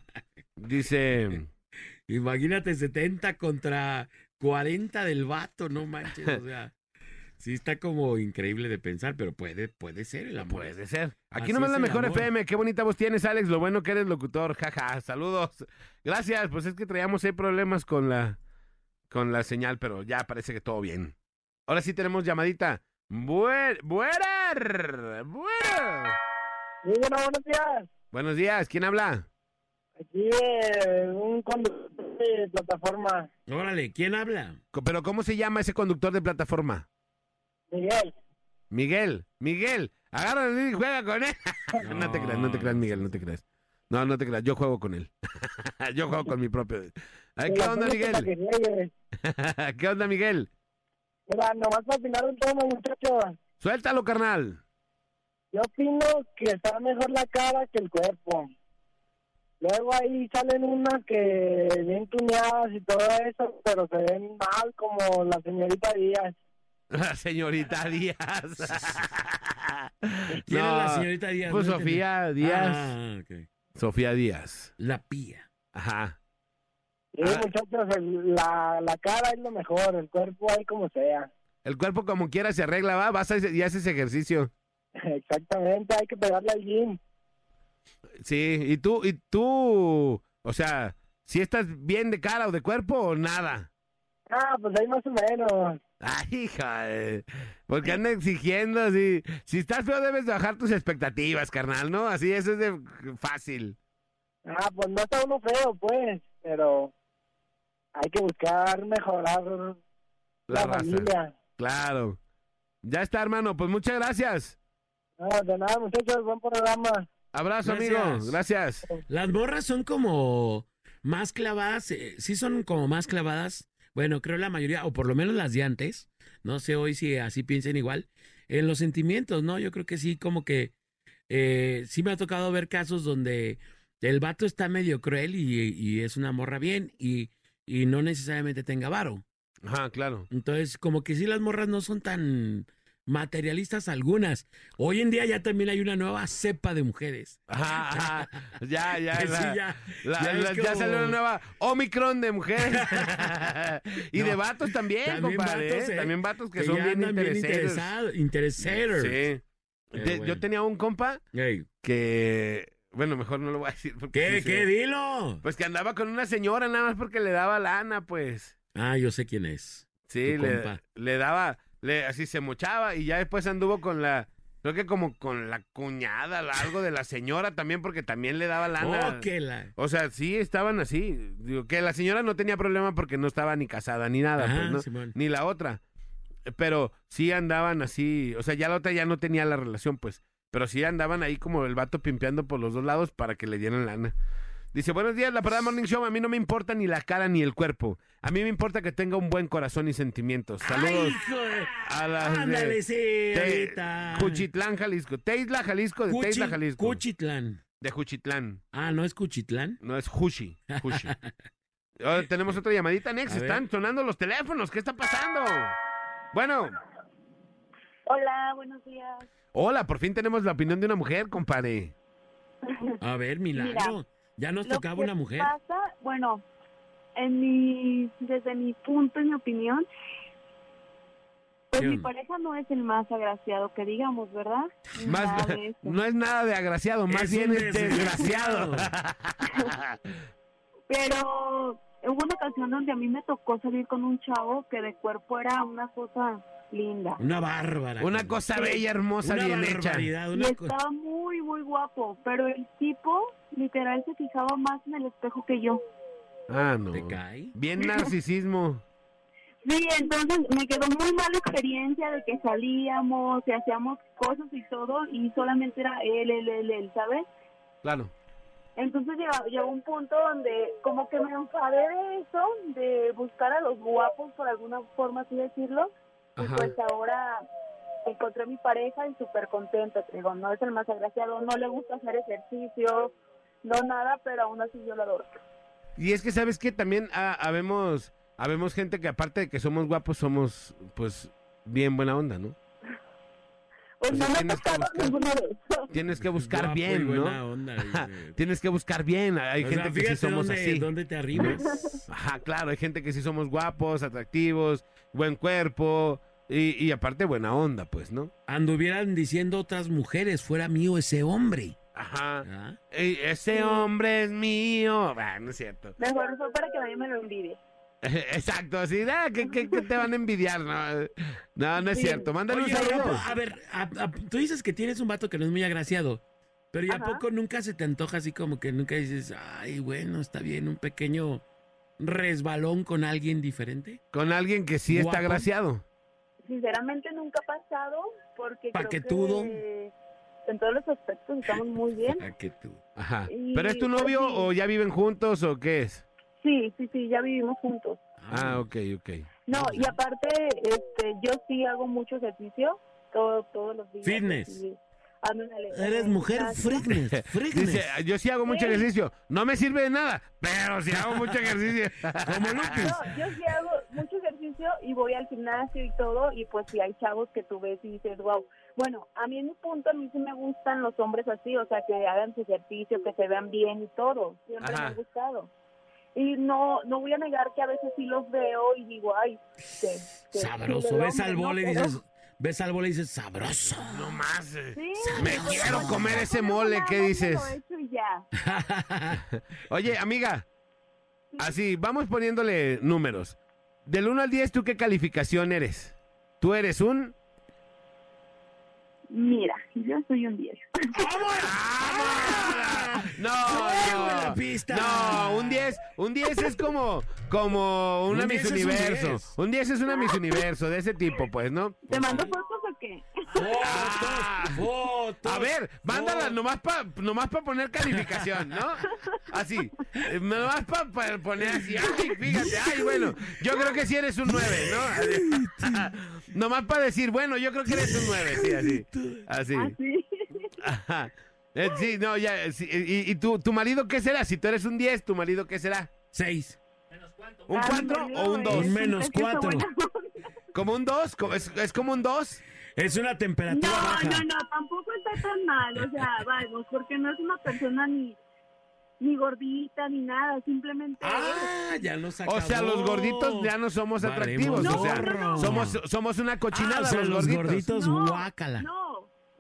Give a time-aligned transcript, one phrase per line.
[0.54, 1.46] Dice,
[2.08, 6.72] Imagínate 70 contra 40 del vato, no manches, o sea.
[7.38, 10.62] Sí está como increíble de pensar, pero puede, puede ser el amor.
[10.62, 11.16] puede ser.
[11.30, 12.18] Aquí Así nomás es la mejor amor.
[12.18, 12.44] FM.
[12.46, 13.48] Qué bonita voz tienes, Alex.
[13.48, 14.54] Lo bueno que eres locutor.
[14.56, 15.64] Jaja, saludos.
[16.02, 16.48] Gracias.
[16.48, 18.38] Pues es que traíamos ahí problemas con la,
[19.10, 21.14] con la señal, pero ya parece que todo bien.
[21.66, 22.82] Ahora sí tenemos llamadita.
[23.08, 24.52] Buen, buena,
[25.24, 26.18] buena.
[26.84, 27.88] Muy bueno, buenos días.
[28.10, 28.68] Buenos días.
[28.68, 29.28] ¿Quién habla?
[30.00, 34.56] Aquí eh, un conductor de plataforma, Órale, ¿quién habla?
[34.84, 36.88] Pero ¿cómo se llama ese conductor de plataforma?
[37.76, 38.14] Miguel.
[38.70, 41.34] Miguel, Miguel, agárralo y juega con él.
[41.96, 43.44] No, te creas, no te creas, Miguel, no te creas.
[43.90, 45.10] No, no te creas, yo juego con él.
[45.94, 46.82] yo juego con mi propio.
[47.36, 48.92] Ay, ¿Qué onda, Miguel?
[49.78, 50.50] ¿Qué onda, Miguel?
[51.28, 53.36] Mira, nomás para opinar un tema, muchachos.
[53.58, 54.64] Suéltalo, carnal.
[55.52, 58.48] Yo opino que está mejor la cara que el cuerpo.
[59.60, 65.24] Luego ahí salen unas que bien tuneadas y todo eso, pero se ven mal como
[65.24, 66.34] la señorita Díaz.
[66.88, 68.16] La señorita Díaz.
[70.46, 71.50] ¿Quién No, es la señorita Díaz?
[71.52, 71.92] Pues No entendí.
[71.92, 72.76] Sofía Díaz.
[72.76, 73.18] Ah.
[73.74, 74.74] Sofía Díaz.
[74.76, 75.50] La pía.
[75.72, 76.20] Ajá.
[77.14, 77.40] Sí, Ah.
[77.42, 81.30] muchachos, el- la, la cara es lo mejor, el cuerpo ahí como sea.
[81.64, 84.50] El cuerpo como quiera se arregla, va, vas a- y haces ejercicio.
[84.94, 86.98] Exactamente, hay que pegarle al gym.
[88.24, 90.94] Sí, y tú, y tú, o sea,
[91.24, 93.72] si estás bien de cara o de cuerpo o nada.
[94.30, 95.80] Ah, pues ahí más o menos.
[95.98, 97.24] Ay, hija, de-
[97.66, 99.22] porque anda exigiendo así.
[99.44, 102.06] Si estás feo, debes de bajar tus expectativas, carnal, ¿no?
[102.06, 102.80] Así, eso es de
[103.18, 103.78] fácil.
[104.44, 106.94] Ah, pues no está uno feo, pues, pero
[107.94, 109.76] hay que buscar mejorar la,
[110.48, 110.78] La raza.
[110.80, 111.34] familia.
[111.56, 112.18] Claro.
[112.82, 113.56] Ya está, hermano.
[113.56, 114.58] Pues muchas gracias.
[115.18, 117.08] No, de nada, muchachos, buen programa.
[117.32, 118.00] Abrazo, Gracias.
[118.04, 118.26] amigo.
[118.30, 118.86] Gracias.
[119.08, 120.66] Las morras son como
[121.02, 123.68] más clavadas, eh, sí son como más clavadas.
[123.96, 126.10] Bueno, creo la mayoría, o por lo menos las de antes.
[126.42, 128.10] No sé hoy si así piensen igual.
[128.46, 129.58] En los sentimientos, ¿no?
[129.58, 130.74] Yo creo que sí, como que
[131.30, 133.58] eh, sí me ha tocado ver casos donde
[134.02, 137.30] el vato está medio cruel y, y es una morra bien y,
[137.64, 139.24] y no necesariamente tenga varo.
[139.62, 140.26] Ajá, claro.
[140.30, 142.66] Entonces, como que sí las morras no son tan
[143.06, 144.46] materialistas algunas.
[144.76, 147.40] Hoy en día ya también hay una nueva cepa de mujeres.
[147.46, 148.28] Ajá, ajá.
[148.66, 149.16] Ya, ya.
[149.20, 152.66] Sí, ya, la- ya la- ya salió una nueva Omicron de mujeres.
[154.12, 155.70] y de No, vatos también, también compadre.
[155.70, 155.92] vatos, ¿eh?
[155.92, 155.96] ¿eh?
[155.96, 158.14] También vatos que, que son bien interesados.
[158.14, 159.02] interesados.
[159.02, 159.08] Sí.
[159.08, 159.42] De-
[159.92, 160.24] bueno.
[160.26, 161.20] Yo tenía un compa
[161.82, 162.72] que.
[162.90, 163.94] Bueno, mejor no lo voy a decir.
[164.00, 164.42] porque ¿Qué?
[164.42, 164.66] ¿Qué?
[164.66, 165.38] Dilo.
[165.42, 168.56] Pues que andaba con una señora nada más porque le daba lana, pues.
[168.74, 169.86] Ah, yo sé quién es.
[170.08, 170.36] Sí,
[170.94, 174.28] le daba, le, así se mochaba y ya después anduvo con la,
[174.62, 178.66] creo que como con la cuñada, algo de la señora también, porque también le daba
[178.66, 179.16] lana.
[179.16, 179.72] Oh, que la...
[179.76, 181.16] O sea, sí estaban así.
[181.38, 184.56] Digo, que la señora no tenía problema porque no estaba ni casada ni nada, Ajá,
[184.56, 184.78] pues, ¿no?
[184.80, 185.12] Simón.
[185.14, 185.82] Ni la otra.
[186.56, 190.24] Pero sí andaban así, o sea, ya la otra ya no tenía la relación, pues.
[190.50, 193.58] Pero sí andaban ahí como el vato pimpeando por los dos lados para que le
[193.58, 194.14] dieran lana.
[194.76, 196.04] Dice, buenos días, la parada Morning Show.
[196.04, 197.98] A mí no me importa ni la cara ni el cuerpo.
[198.20, 200.60] A mí me importa que tenga un buen corazón y sentimientos.
[200.60, 204.20] Saludos Ay, hijo de- a las Ándale, de sí.
[204.20, 205.16] Juchitlán, Jalisco.
[205.16, 206.84] Teisla, Jalisco, de Cuchi- Teisla, Jalisco.
[206.84, 207.64] Cuchitlán.
[207.80, 208.60] De Juchitlán.
[208.70, 209.78] Ah, ¿no es Cuchitlán?
[209.80, 210.58] No es Jushi.
[210.82, 211.08] Jushi.
[212.04, 213.32] Ahora tenemos otra llamadita, Nex.
[213.32, 213.44] A ver.
[213.44, 214.70] Están sonando los teléfonos.
[214.70, 215.40] ¿Qué está pasando?
[216.34, 216.68] Bueno,
[218.04, 219.24] Hola, buenos días.
[219.52, 221.94] hola, por fin tenemos la opinión de una mujer, compadre.
[223.00, 224.06] A ver, milagro.
[224.36, 225.40] Ya nos Lo tocaba que una mujer.
[225.40, 226.40] Pasa, bueno,
[227.14, 229.86] en mi, desde mi punto y mi opinión,
[231.70, 234.64] pues ¿Qué mi pareja no es el más agraciado que digamos, ¿verdad?
[235.08, 235.46] Más,
[235.82, 238.76] no es nada de agraciado, más Es bien es desgraciado.
[240.88, 244.94] Pero hubo una ocasión donde a mí me tocó salir con un chavo que de
[244.94, 247.16] cuerpo era una cosa linda.
[247.20, 248.04] Una bárbara.
[248.04, 250.00] Una cosa bella, hermosa, Una bien hecha.
[250.00, 254.94] Y una co- estaba muy, muy guapo, pero el tipo literal se fijaba más en
[254.96, 255.80] el espejo que yo.
[256.48, 256.92] Ah, no.
[256.92, 257.48] ¿Te cae?
[257.54, 258.80] Bien narcisismo.
[259.68, 265.06] Sí, entonces me quedó muy mala experiencia de que salíamos y hacíamos cosas y todo
[265.10, 267.24] y solamente era él, él, él, él, ¿sabes?
[267.82, 268.08] Claro.
[268.76, 272.44] Entonces llegó, llegó un punto donde como que me enfadé de eso,
[272.76, 275.90] de buscar a los guapos por alguna forma así decirlo.
[276.38, 277.38] Y pues ahora
[278.06, 281.56] encontré a mi pareja y súper contenta, te digo, no es el más agraciado, no
[281.56, 283.12] le gusta hacer ejercicio,
[283.62, 285.24] no nada, pero aún así yo lo adoro.
[285.96, 286.72] Y es que, ¿sabes qué?
[286.72, 291.30] También ah, habemos, habemos gente que aparte de que somos guapos, somos, pues,
[291.64, 292.54] bien buena onda, ¿no?
[293.98, 295.88] Pues O sea, no me ha tienes que buscar- ninguno de esos.
[295.90, 297.52] Tienes que buscar Guapo y bien, buena ¿no?
[297.52, 297.74] onda.
[298.34, 299.38] Tienes que buscar bien.
[299.38, 300.78] Hay O gente sea, que sí somos dónde, así.
[300.78, 302.06] dónde te arrimas.
[302.10, 307.54] Ajá, claro, hay gente que sí somos guapos, atractivos, buen cuerpo y, y aparte buena
[307.54, 308.30] onda, pues, ¿no?
[308.46, 311.76] Anduvieran diciendo otras mujeres, fuera mío ese hombre.
[311.94, 312.44] Ajá.
[312.46, 312.78] ¿Ah?
[312.90, 315.14] Ese hombre es mío.
[315.18, 315.94] Ah, no es cierto.
[315.98, 317.56] Mejor fue para que nadie me lo envidie.
[318.02, 320.74] Exacto, así, ah, que, que- que te van a envidiar, ¿no?
[321.54, 322.04] No, no es Sí.
[322.04, 322.34] cierto.
[322.34, 322.90] Mándale un Oye, saludo.
[323.04, 325.64] pero, a ver, a- a- tú dices que tienes un vato que no es muy
[325.64, 326.22] agraciado,
[326.70, 330.20] pero ¿y a poco nunca se te antoja así como que nunca dices, ay, bueno,
[330.20, 331.42] está bien, un pequeño
[331.98, 334.00] resbalón con alguien diferente?
[334.10, 335.84] Con alguien que sí está agraciado.
[336.46, 338.02] Sinceramente nunca ha pasado
[338.36, 339.42] porque creo Paquetudo.
[339.42, 339.92] que
[340.48, 342.22] en todos los aspectos estamos muy bien.
[342.22, 342.72] ¿A que tú?
[342.94, 343.26] Ajá.
[343.30, 344.34] Y, ¿Pero es tu pues, novio sí.
[344.36, 346.06] o ya viven juntos o qué es?
[346.42, 347.98] Sí, sí, sí, ya vivimos juntos.
[348.30, 349.10] Ah, ok, ok.
[349.46, 352.78] No, y aparte, este, yo sí hago mucho ejercicio
[353.12, 354.04] todo, todos los días.
[354.04, 354.62] Fitness.
[354.62, 354.76] Y
[355.30, 357.54] ándale, Eres mujer fitness, fitness.
[357.54, 358.72] Dice, yo sí hago mucho Sí.
[358.72, 359.12] ejercicio.
[359.28, 361.86] No me sirve de nada, pero sí hago mucho ejercicio.
[362.34, 362.84] Como Lupis.
[362.84, 366.80] No, yo sí hago mucho ejercicio y voy al gimnasio y todo, y pues sí
[366.80, 368.46] hay chavos que tú ves y dices, wow.
[368.76, 371.66] Bueno, a mí en mi punto, a mí sí me gustan los hombres así, o
[371.66, 374.36] sea, que hagan su ejercicio, que se vean bien y todo.
[374.46, 374.82] Siempre Ajá.
[374.84, 375.50] me ha gustado.
[376.14, 379.38] Y no no voy a negar que a veces sí los veo y digo, ay,
[379.80, 379.88] que,
[380.32, 380.96] que Sabroso.
[380.96, 382.02] Ves al mole y Pero- dices,
[382.38, 383.76] ves al mole y dices, sabroso.
[383.98, 384.54] No más.
[384.54, 384.74] eh.
[384.74, 387.40] Sí, Me quiero comer ese mole, ¿qué dices?
[389.70, 390.46] Oye, amiga,
[391.38, 393.38] así, vamos poniéndole números.
[393.84, 395.94] Del 1 al 10, ¿tú qué calificación eres?
[396.40, 397.14] ¿Tú eres un...?
[399.08, 400.58] Mira, yo soy un 10.
[400.98, 401.04] No,
[404.68, 409.08] No, un 10, un 10 es como, como una Un Miss 10 es un Universo.
[409.08, 409.34] 10.
[409.36, 411.76] Un 10 es una Miss Universo, de ese tipo, pues, ¿no?
[411.90, 413.02] ¿Te mando fotos o qué?
[413.32, 415.32] Fotos, fotos.
[415.32, 418.72] A ver, mándalas nomás para nomás pa poner calificación, ¿no?
[419.32, 424.16] Así, eh, nomás para poner así, ay, fíjate, ay, bueno, yo creo que sí eres
[424.18, 424.80] un 9, ¿no?
[424.80, 425.86] Así.
[426.34, 428.86] nomás para decir, bueno, yo creo que eres un 9, sí, así.
[429.26, 429.54] Así.
[429.54, 430.06] Así.
[430.62, 431.12] Ajá.
[431.58, 434.24] Eh, sí, no, ya, eh, sí, ¿y, y tu, tu marido qué será?
[434.24, 435.90] Si tú eres un 10, ¿tu marido qué será?
[436.10, 436.60] Seis.
[437.48, 438.64] ¿Un Ah, 4 mi o un marido 2?
[438.66, 439.50] es- menos es que está cuatro.
[439.50, 439.86] buena onda.
[440.54, 441.16] ¿Como un 2?
[441.34, 442.40] ¿Es, es como un 2?
[442.76, 444.02] Es una temperatura No, baja.
[444.08, 448.14] no, no, tampoco está tan mal, o sea, vamos, porque no es una persona ni
[448.98, 452.38] ni gordita ni nada, simplemente Ah, ya nos acabó.
[452.38, 455.36] O sea, los gorditos ya no somos Valemos atractivos, o sea, gorro.
[455.36, 457.86] somos, somos una Ah, cochinada o sea, los, los gorditos.
[457.86, 458.62] gorditos, No, guácala.
[458.62, 458.85] No,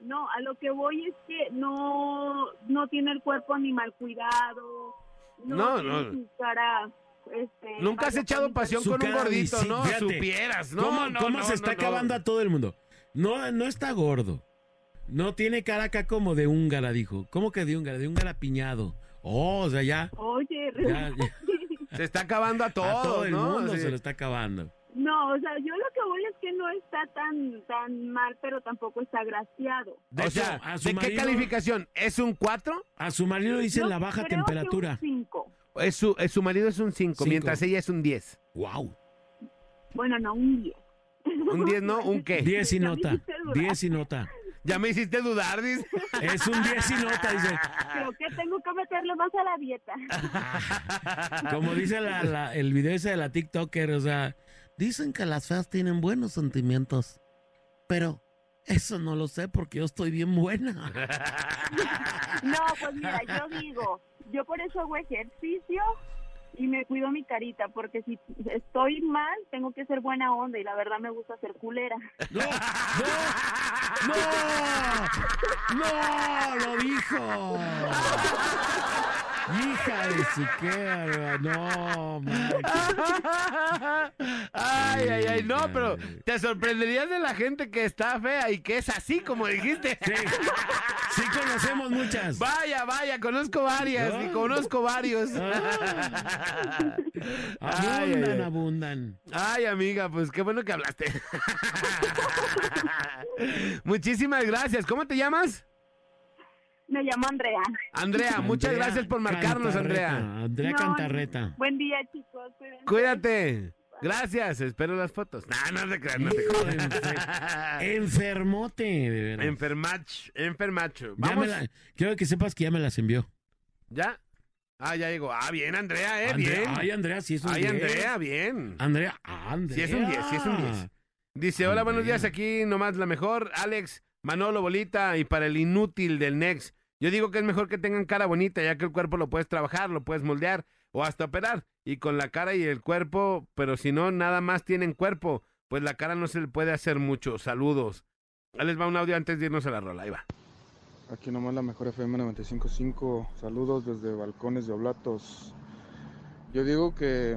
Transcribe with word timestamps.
no, 0.00 0.28
a 0.30 0.40
lo 0.40 0.54
que 0.56 0.70
voy 0.70 1.06
es 1.06 1.14
que 1.26 1.50
no 1.52 2.46
no 2.68 2.88
tiene 2.88 3.12
el 3.12 3.20
cuerpo 3.22 3.56
ni 3.58 3.72
mal 3.72 3.92
cuidado, 3.94 4.94
no, 5.44 5.56
No, 5.56 5.74
tiene 5.80 5.90
no. 5.90 6.10
su 6.12 6.28
cara 6.38 6.90
este 7.34 7.80
Nunca 7.80 8.06
has 8.06 8.16
echado 8.16 8.52
pasión 8.52 8.84
con 8.84 9.02
un 9.04 9.12
gordito, 9.12 9.56
visi- 9.58 9.68
¿no? 9.68 9.82
fíjate. 9.82 10.14
Supieras, 10.14 10.72
¿no? 10.72 10.82
¿Cómo, 10.84 11.08
no, 11.08 11.20
cómo 11.20 11.38
no, 11.38 11.44
se 11.44 11.54
está 11.54 11.68
no, 11.68 11.72
acabando 11.72 12.14
no. 12.14 12.20
a 12.20 12.24
todo 12.24 12.40
el 12.40 12.50
mundo? 12.50 12.74
No, 13.14 13.50
no 13.50 13.64
está 13.66 13.90
gordo. 13.92 14.42
No 15.08 15.34
tiene 15.34 15.62
cara 15.64 15.84
acá 15.84 16.06
como 16.06 16.34
de 16.34 16.46
húngara, 16.46 16.92
dijo. 16.92 17.26
¿Cómo 17.30 17.50
que 17.52 17.64
de 17.64 17.76
húngara? 17.76 17.98
De 17.98 18.06
húngara 18.08 18.34
piñado. 18.34 18.94
Oh, 19.22 19.60
o 19.64 19.70
sea, 19.70 19.82
ya. 19.82 20.10
Oye, 20.16 20.72
ya- 20.78 21.10
ya 21.16 21.16
Se 21.96 22.04
está 22.04 22.20
acabando 22.20 22.62
a 22.64 22.70
todo, 22.70 22.84
a 22.84 23.02
todo 23.02 23.24
el 23.24 23.32
¿no? 23.32 23.50
mundo 23.50 23.72
Sí. 23.74 23.80
se 23.80 23.90
lo 23.90 23.96
está 23.96 24.10
acabando. 24.10 24.70
No, 24.96 25.28
o 25.34 25.38
sea, 25.38 25.50
yo 25.58 25.76
lo 25.76 25.84
que 25.92 26.00
voy 26.08 26.24
es 26.24 26.34
que 26.40 26.52
no 26.54 26.68
está 26.70 27.06
tan 27.14 27.62
tan 27.66 28.08
mal, 28.08 28.36
pero 28.40 28.62
tampoco 28.62 29.02
está 29.02 29.22
graciado. 29.24 29.98
De 30.10 30.24
o 30.24 30.30
sea, 30.30 30.54
a 30.64 30.78
su 30.78 30.88
¿de 30.88 30.94
qué 30.94 31.00
marido- 31.00 31.22
calificación? 31.22 31.88
¿Es 31.94 32.18
un 32.18 32.34
4? 32.34 32.82
A 32.96 33.10
su 33.10 33.26
marido 33.26 33.58
dicen 33.58 33.82
Yo 33.82 33.88
la 33.90 33.98
baja 33.98 34.22
creo 34.24 34.24
que 34.24 34.34
temperatura. 34.36 34.92
un 34.92 34.98
cinco. 34.98 35.52
Es 35.76 35.96
su, 35.96 36.16
es 36.18 36.32
su 36.32 36.40
marido 36.42 36.68
es 36.68 36.78
un 36.78 36.92
5, 36.92 37.12
Cinco. 37.14 37.28
mientras 37.28 37.60
ella 37.60 37.78
es 37.78 37.90
un 37.90 38.02
10. 38.02 38.40
Wow. 38.54 38.96
Bueno, 39.92 40.18
no, 40.18 40.32
un 40.32 40.62
10. 40.62 40.74
¿Un 41.52 41.64
10 41.66 41.82
no? 41.82 42.00
¿Un 42.00 42.22
qué? 42.24 42.40
10 42.40 42.72
y 42.72 42.80
nota. 42.80 43.12
hiciste 43.12 43.34
dudar. 43.44 43.54
10 43.58 43.84
y 43.84 43.90
nota. 43.90 44.28
Ya 44.64 44.78
me 44.78 44.88
hiciste 44.88 45.20
dudar, 45.20 45.60
dice. 45.62 45.86
Es 46.22 46.46
un 46.48 46.62
10 46.62 46.90
y 46.90 46.94
nota, 46.94 47.32
dice. 47.32 47.54
Creo 47.92 48.10
que 48.12 48.34
tengo 48.34 48.58
que 48.60 48.72
meterle 48.72 49.14
más 49.14 49.30
a 49.34 49.44
la 49.44 49.56
dieta. 49.58 49.92
Como 51.50 51.74
dice 51.74 52.00
la- 52.00 52.24
la- 52.24 52.54
el 52.54 52.72
video 52.72 52.92
ese 52.94 53.10
de 53.10 53.16
la 53.16 53.30
TikToker, 53.30 53.90
o 53.92 54.00
sea, 54.00 54.34
dicen 54.76 55.12
que 55.12 55.26
las 55.26 55.46
feas 55.46 55.68
tienen 55.68 56.00
buenos 56.00 56.32
sentimientos, 56.32 57.20
pero 57.88 58.22
eso 58.64 58.98
no 58.98 59.14
lo 59.16 59.28
sé 59.28 59.48
porque 59.48 59.78
yo 59.78 59.84
estoy 59.84 60.10
bien 60.10 60.34
buena. 60.34 60.92
No, 62.42 62.58
pues 62.78 62.94
mira, 62.94 63.20
yo 63.26 63.48
digo, 63.58 64.00
yo 64.30 64.44
por 64.44 64.60
eso 64.60 64.80
hago 64.80 64.96
ejercicio 64.96 65.82
y 66.58 66.66
me 66.66 66.84
cuido 66.84 67.10
mi 67.10 67.24
carita, 67.24 67.68
porque 67.68 68.02
si 68.02 68.18
estoy 68.52 69.00
mal, 69.00 69.34
tengo 69.50 69.72
que 69.72 69.86
ser 69.86 70.00
buena 70.00 70.34
onda 70.34 70.58
y 70.58 70.62
la 70.62 70.74
verdad 70.74 70.98
me 71.00 71.10
gusta 71.10 71.36
ser 71.38 71.54
culera. 71.54 71.96
¡No! 72.30 72.42
¡No! 74.06 74.14
¡No! 75.76 76.66
¡Lo 76.66 76.76
dijo! 76.76 77.58
Hija 79.48 80.08
de 80.08 80.24
su 80.34 80.44
qué, 80.60 81.38
no, 81.40 82.20
man. 82.20 82.52
Ay, 84.52 85.08
ay, 85.08 85.24
ay, 85.26 85.42
no, 85.44 85.70
pero 85.72 85.96
te 86.24 86.38
sorprenderías 86.38 87.08
de 87.08 87.18
la 87.20 87.34
gente 87.34 87.70
que 87.70 87.84
está 87.84 88.20
fea 88.20 88.50
y 88.50 88.58
que 88.58 88.78
es 88.78 88.88
así 88.88 89.20
como 89.20 89.46
dijiste. 89.46 89.98
Sí, 90.04 90.14
sí 91.14 91.22
conocemos 91.32 91.90
muchas. 91.90 92.38
Vaya, 92.38 92.84
vaya, 92.84 93.20
conozco 93.20 93.62
varias 93.62 94.12
y 94.24 94.28
conozco 94.32 94.82
varios. 94.82 95.30
Ah. 95.36 96.96
Abundan, 97.60 98.32
ay. 98.32 98.42
abundan. 98.42 99.20
Ay, 99.32 99.64
amiga, 99.66 100.08
pues 100.08 100.30
qué 100.30 100.42
bueno 100.42 100.64
que 100.64 100.72
hablaste. 100.72 101.06
Muchísimas 103.84 104.44
gracias. 104.44 104.86
¿Cómo 104.86 105.06
te 105.06 105.16
llamas? 105.16 105.64
Me 106.88 107.02
llamo 107.02 107.26
Andrea. 107.28 107.58
Andrea, 107.92 108.40
muchas 108.40 108.70
Andrea 108.70 108.86
gracias 108.86 109.06
por 109.06 109.20
marcarnos, 109.20 109.74
Cantarreta, 109.74 110.16
Andrea. 110.16 110.44
Andrea 110.44 110.70
No, 110.70 110.76
Cantarreta. 110.76 111.54
Buen 111.58 111.78
día, 111.78 111.96
chicos. 112.12 112.52
cuídense. 112.58 112.84
Cuídate. 112.84 113.72
Gracias, 114.02 114.60
espero 114.60 114.94
las 114.94 115.10
fotos. 115.10 115.44
No, 115.48 115.80
no 115.84 115.90
te 115.90 115.98
creas, 116.00 116.18
no 116.20 116.28
te 116.30 116.36
creas. 116.46 116.76
enfer- 116.76 117.82
Enfermote, 117.96 118.84
de 118.84 119.10
veras. 119.22 119.46
Enfermach, 119.46 120.10
enfermacho. 120.34 121.14
Vamos. 121.16 121.48
la- 121.48 121.66
quiero 121.96 122.14
que 122.14 122.26
sepas 122.26 122.54
que 122.54 122.64
ya 122.64 122.70
me 122.70 122.78
las 122.78 122.98
envió. 122.98 123.26
¿Ya? 123.88 124.20
Ah, 124.78 124.94
ya 124.96 125.10
llegó. 125.10 125.32
Ah, 125.32 125.50
bien, 125.50 125.74
Andrea, 125.74 126.22
eh, 126.22 126.30
Andrea- 126.30 126.58
bien. 126.60 126.74
Ay, 126.76 126.90
Andrea, 126.90 127.20
sí 127.22 127.34
es 127.36 127.44
un 127.44 127.52
Ay, 127.52 127.62
10. 127.62 127.72
Andrea, 127.72 128.18
bien. 128.18 128.76
Andrea, 128.78 129.18
ah, 129.24 129.52
Andrea. 129.52 129.74
Sí 129.76 129.82
es 129.82 129.98
un 129.98 130.06
10, 130.10 130.26
sí 130.28 130.36
es 130.36 130.44
un 130.46 130.56
10. 130.58 130.88
Dice, 131.34 131.66
hola, 131.66 131.82
buenos 131.82 132.04
días, 132.04 132.22
aquí 132.24 132.64
nomás 132.66 132.96
la 132.96 133.06
mejor. 133.06 133.50
Alex, 133.54 134.02
Manolo, 134.22 134.60
Bolita, 134.60 135.16
y 135.16 135.24
para 135.24 135.46
el 135.46 135.56
inútil 135.56 136.18
del 136.18 136.38
Next. 136.38 136.75
Yo 136.98 137.10
digo 137.10 137.30
que 137.30 137.38
es 137.38 137.44
mejor 137.44 137.68
que 137.68 137.78
tengan 137.78 138.06
cara 138.06 138.26
bonita, 138.26 138.62
ya 138.62 138.76
que 138.76 138.86
el 138.86 138.92
cuerpo 138.92 139.16
lo 139.16 139.28
puedes 139.28 139.48
trabajar, 139.48 139.90
lo 139.90 140.02
puedes 140.02 140.22
moldear 140.22 140.64
o 140.92 141.04
hasta 141.04 141.26
operar. 141.26 141.66
Y 141.84 141.98
con 141.98 142.16
la 142.16 142.30
cara 142.30 142.54
y 142.54 142.62
el 142.62 142.80
cuerpo, 142.80 143.46
pero 143.54 143.76
si 143.76 143.92
no, 143.92 144.10
nada 144.10 144.40
más 144.40 144.64
tienen 144.64 144.94
cuerpo, 144.94 145.42
pues 145.68 145.82
la 145.82 145.94
cara 145.94 146.14
no 146.14 146.26
se 146.26 146.40
le 146.40 146.48
puede 146.48 146.72
hacer 146.72 146.98
mucho. 146.98 147.38
Saludos. 147.38 148.04
Ahí 148.58 148.66
les 148.66 148.80
va 148.80 148.86
un 148.86 148.96
audio 148.96 149.14
antes 149.14 149.38
de 149.38 149.46
irnos 149.46 149.66
a 149.66 149.70
la 149.70 149.80
rola, 149.80 150.04
ahí 150.04 150.10
va. 150.10 150.24
Aquí 151.12 151.30
nomás 151.30 151.54
la 151.54 151.62
mejor 151.62 151.88
FM 151.88 152.18
95.5. 152.18 153.28
Saludos 153.40 153.84
desde 153.84 154.14
Balcones 154.14 154.66
de 154.66 154.72
Oblatos. 154.72 155.54
Yo 156.52 156.64
digo 156.64 156.94
que 156.94 157.36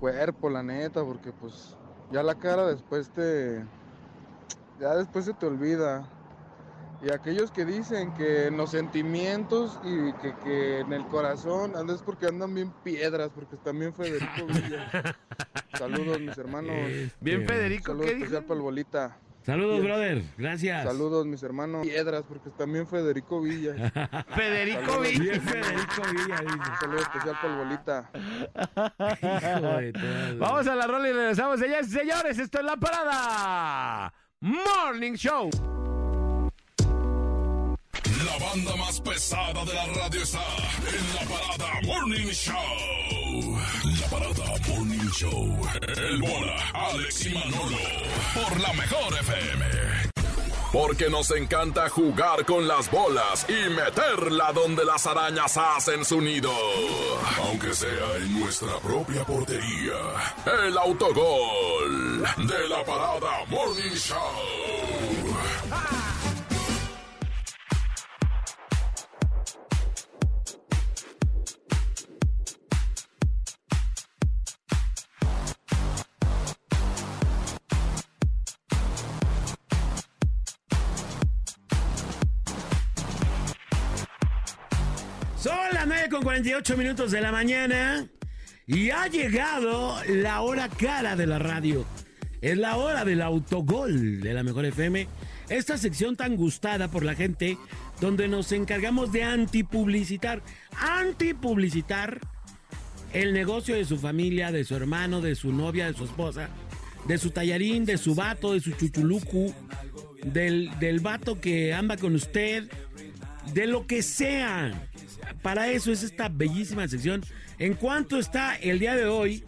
cuerpo, 0.00 0.50
la 0.50 0.64
neta, 0.64 1.04
porque 1.04 1.30
pues 1.32 1.76
ya 2.10 2.22
la 2.22 2.34
cara 2.34 2.66
después 2.66 3.08
te... 3.10 3.64
Ya 4.80 4.96
después 4.96 5.24
se 5.24 5.32
te 5.32 5.46
olvida. 5.46 6.08
Y 7.04 7.10
aquellos 7.12 7.50
que 7.50 7.64
dicen 7.64 8.14
que 8.14 8.46
en 8.46 8.56
los 8.56 8.70
sentimientos 8.70 9.80
y 9.82 10.12
que, 10.22 10.34
que 10.44 10.80
en 10.80 10.92
el 10.92 11.04
corazón 11.08 11.74
andan 11.76 11.96
es 11.96 12.02
porque 12.02 12.26
andan 12.26 12.54
bien 12.54 12.72
piedras, 12.84 13.30
porque 13.34 13.56
están 13.56 13.76
bien 13.78 13.92
Federico 13.92 14.46
Villa. 14.46 14.88
Saludos 15.76 16.20
mis 16.20 16.38
hermanos. 16.38 16.72
Bien, 17.20 17.40
Este, 17.42 17.52
Federico, 17.54 17.86
Saludos 17.86 18.06
¿qué 18.06 18.12
dijo? 18.14 18.24
especial 18.26 18.44
para 18.44 18.54
el 18.56 18.62
bolita. 18.62 19.18
Saludos, 19.44 19.80
Bien. 19.80 19.84
brother. 19.86 20.22
Gracias. 20.38 20.84
Saludos 20.84 21.26
mis 21.26 21.42
hermanos. 21.42 21.82
Piedras, 21.82 22.22
porque 22.28 22.50
también 22.50 22.86
Federico 22.86 23.40
Villa. 23.40 23.74
Federico 24.36 24.80
Saludos. 24.82 25.02
Villa. 25.10 25.18
Bien, 25.24 25.40
Federico 25.42 26.02
Villa, 26.12 26.36
dice. 26.40 26.54
Un 26.70 26.76
saludo 26.80 26.98
especial 27.00 27.36
para 27.42 27.52
el 27.52 27.58
bolita. 27.58 28.10
Vamos 30.38 30.66
a 30.68 30.74
la 30.76 30.86
rola 30.86 31.08
y 31.08 31.12
regresamos. 31.12 31.58
Señores 31.58 31.88
y 31.88 31.90
señores, 31.90 32.38
esto 32.38 32.58
es 32.60 32.64
La 32.64 32.76
Parada 32.76 34.14
Morning 34.40 35.14
Show. 35.14 35.50
La 38.04 38.38
banda 38.44 38.76
más 38.76 39.00
pesada 39.00 39.64
de 39.64 39.74
la 39.74 39.86
radio 39.86 40.22
está 40.22 40.44
en 40.88 41.14
la 41.14 41.34
parada 41.34 41.80
Morning 41.84 42.32
Show. 42.32 43.58
La 44.00 44.06
parada 44.08 44.58
Morning 44.68 45.10
Show. 45.10 45.68
El 45.96 46.20
bola, 46.20 46.56
Alex 46.74 47.26
y 47.26 47.34
Manolo. 47.34 47.78
Por 48.34 48.60
la 48.60 48.72
mejor 48.72 49.14
FM. 49.20 50.12
Porque 50.72 51.10
nos 51.10 51.30
encanta 51.30 51.88
jugar 51.90 52.44
con 52.46 52.66
las 52.66 52.90
bolas 52.90 53.46
y 53.48 53.68
meterla 53.70 54.52
donde 54.52 54.84
las 54.84 55.06
arañas 55.06 55.56
hacen 55.56 56.04
su 56.04 56.20
nido. 56.20 56.50
Aunque 57.44 57.74
sea 57.74 58.16
en 58.16 58.40
nuestra 58.40 58.78
propia 58.78 59.24
portería. 59.24 59.94
El 60.66 60.76
autogol 60.78 62.24
de 62.38 62.68
la 62.68 62.84
parada 62.84 63.44
Morning 63.48 63.94
Show. 63.94 64.16
48 86.32 86.78
minutos 86.78 87.10
de 87.10 87.20
la 87.20 87.30
mañana. 87.30 88.08
Y 88.66 88.88
ha 88.88 89.06
llegado 89.06 90.02
la 90.08 90.40
hora 90.40 90.70
cara 90.70 91.14
de 91.14 91.26
la 91.26 91.38
radio. 91.38 91.84
Es 92.40 92.56
la 92.56 92.78
hora 92.78 93.04
del 93.04 93.20
autogol 93.20 94.22
de 94.22 94.32
la 94.32 94.42
Mejor 94.42 94.64
FM. 94.64 95.08
Esta 95.50 95.76
sección 95.76 96.16
tan 96.16 96.36
gustada 96.36 96.88
por 96.88 97.04
la 97.04 97.14
gente, 97.14 97.58
donde 98.00 98.28
nos 98.28 98.50
encargamos 98.52 99.12
de 99.12 99.24
antipublicitar, 99.24 100.42
antipublicitar 100.80 102.18
el 103.12 103.34
negocio 103.34 103.74
de 103.74 103.84
su 103.84 103.98
familia, 103.98 104.50
de 104.52 104.64
su 104.64 104.74
hermano, 104.74 105.20
de 105.20 105.34
su 105.34 105.52
novia, 105.52 105.84
de 105.84 105.92
su 105.92 106.04
esposa, 106.04 106.48
de 107.06 107.18
su 107.18 107.30
tallarín, 107.30 107.84
de 107.84 107.98
su 107.98 108.14
vato, 108.14 108.54
de 108.54 108.60
su 108.60 108.70
chuchulucu, 108.72 109.52
del, 110.24 110.70
del 110.80 111.00
vato 111.00 111.42
que 111.42 111.74
anda 111.74 111.98
con 111.98 112.14
usted, 112.14 112.70
de 113.52 113.66
lo 113.66 113.86
que 113.86 114.02
sea. 114.02 114.88
Para 115.42 115.70
eso 115.70 115.92
es 115.92 116.02
esta 116.02 116.28
bellísima 116.28 116.86
sección. 116.88 117.22
En 117.58 117.74
cuanto 117.74 118.18
está 118.18 118.56
el 118.56 118.78
día 118.78 118.94
de 118.94 119.06
hoy 119.06 119.44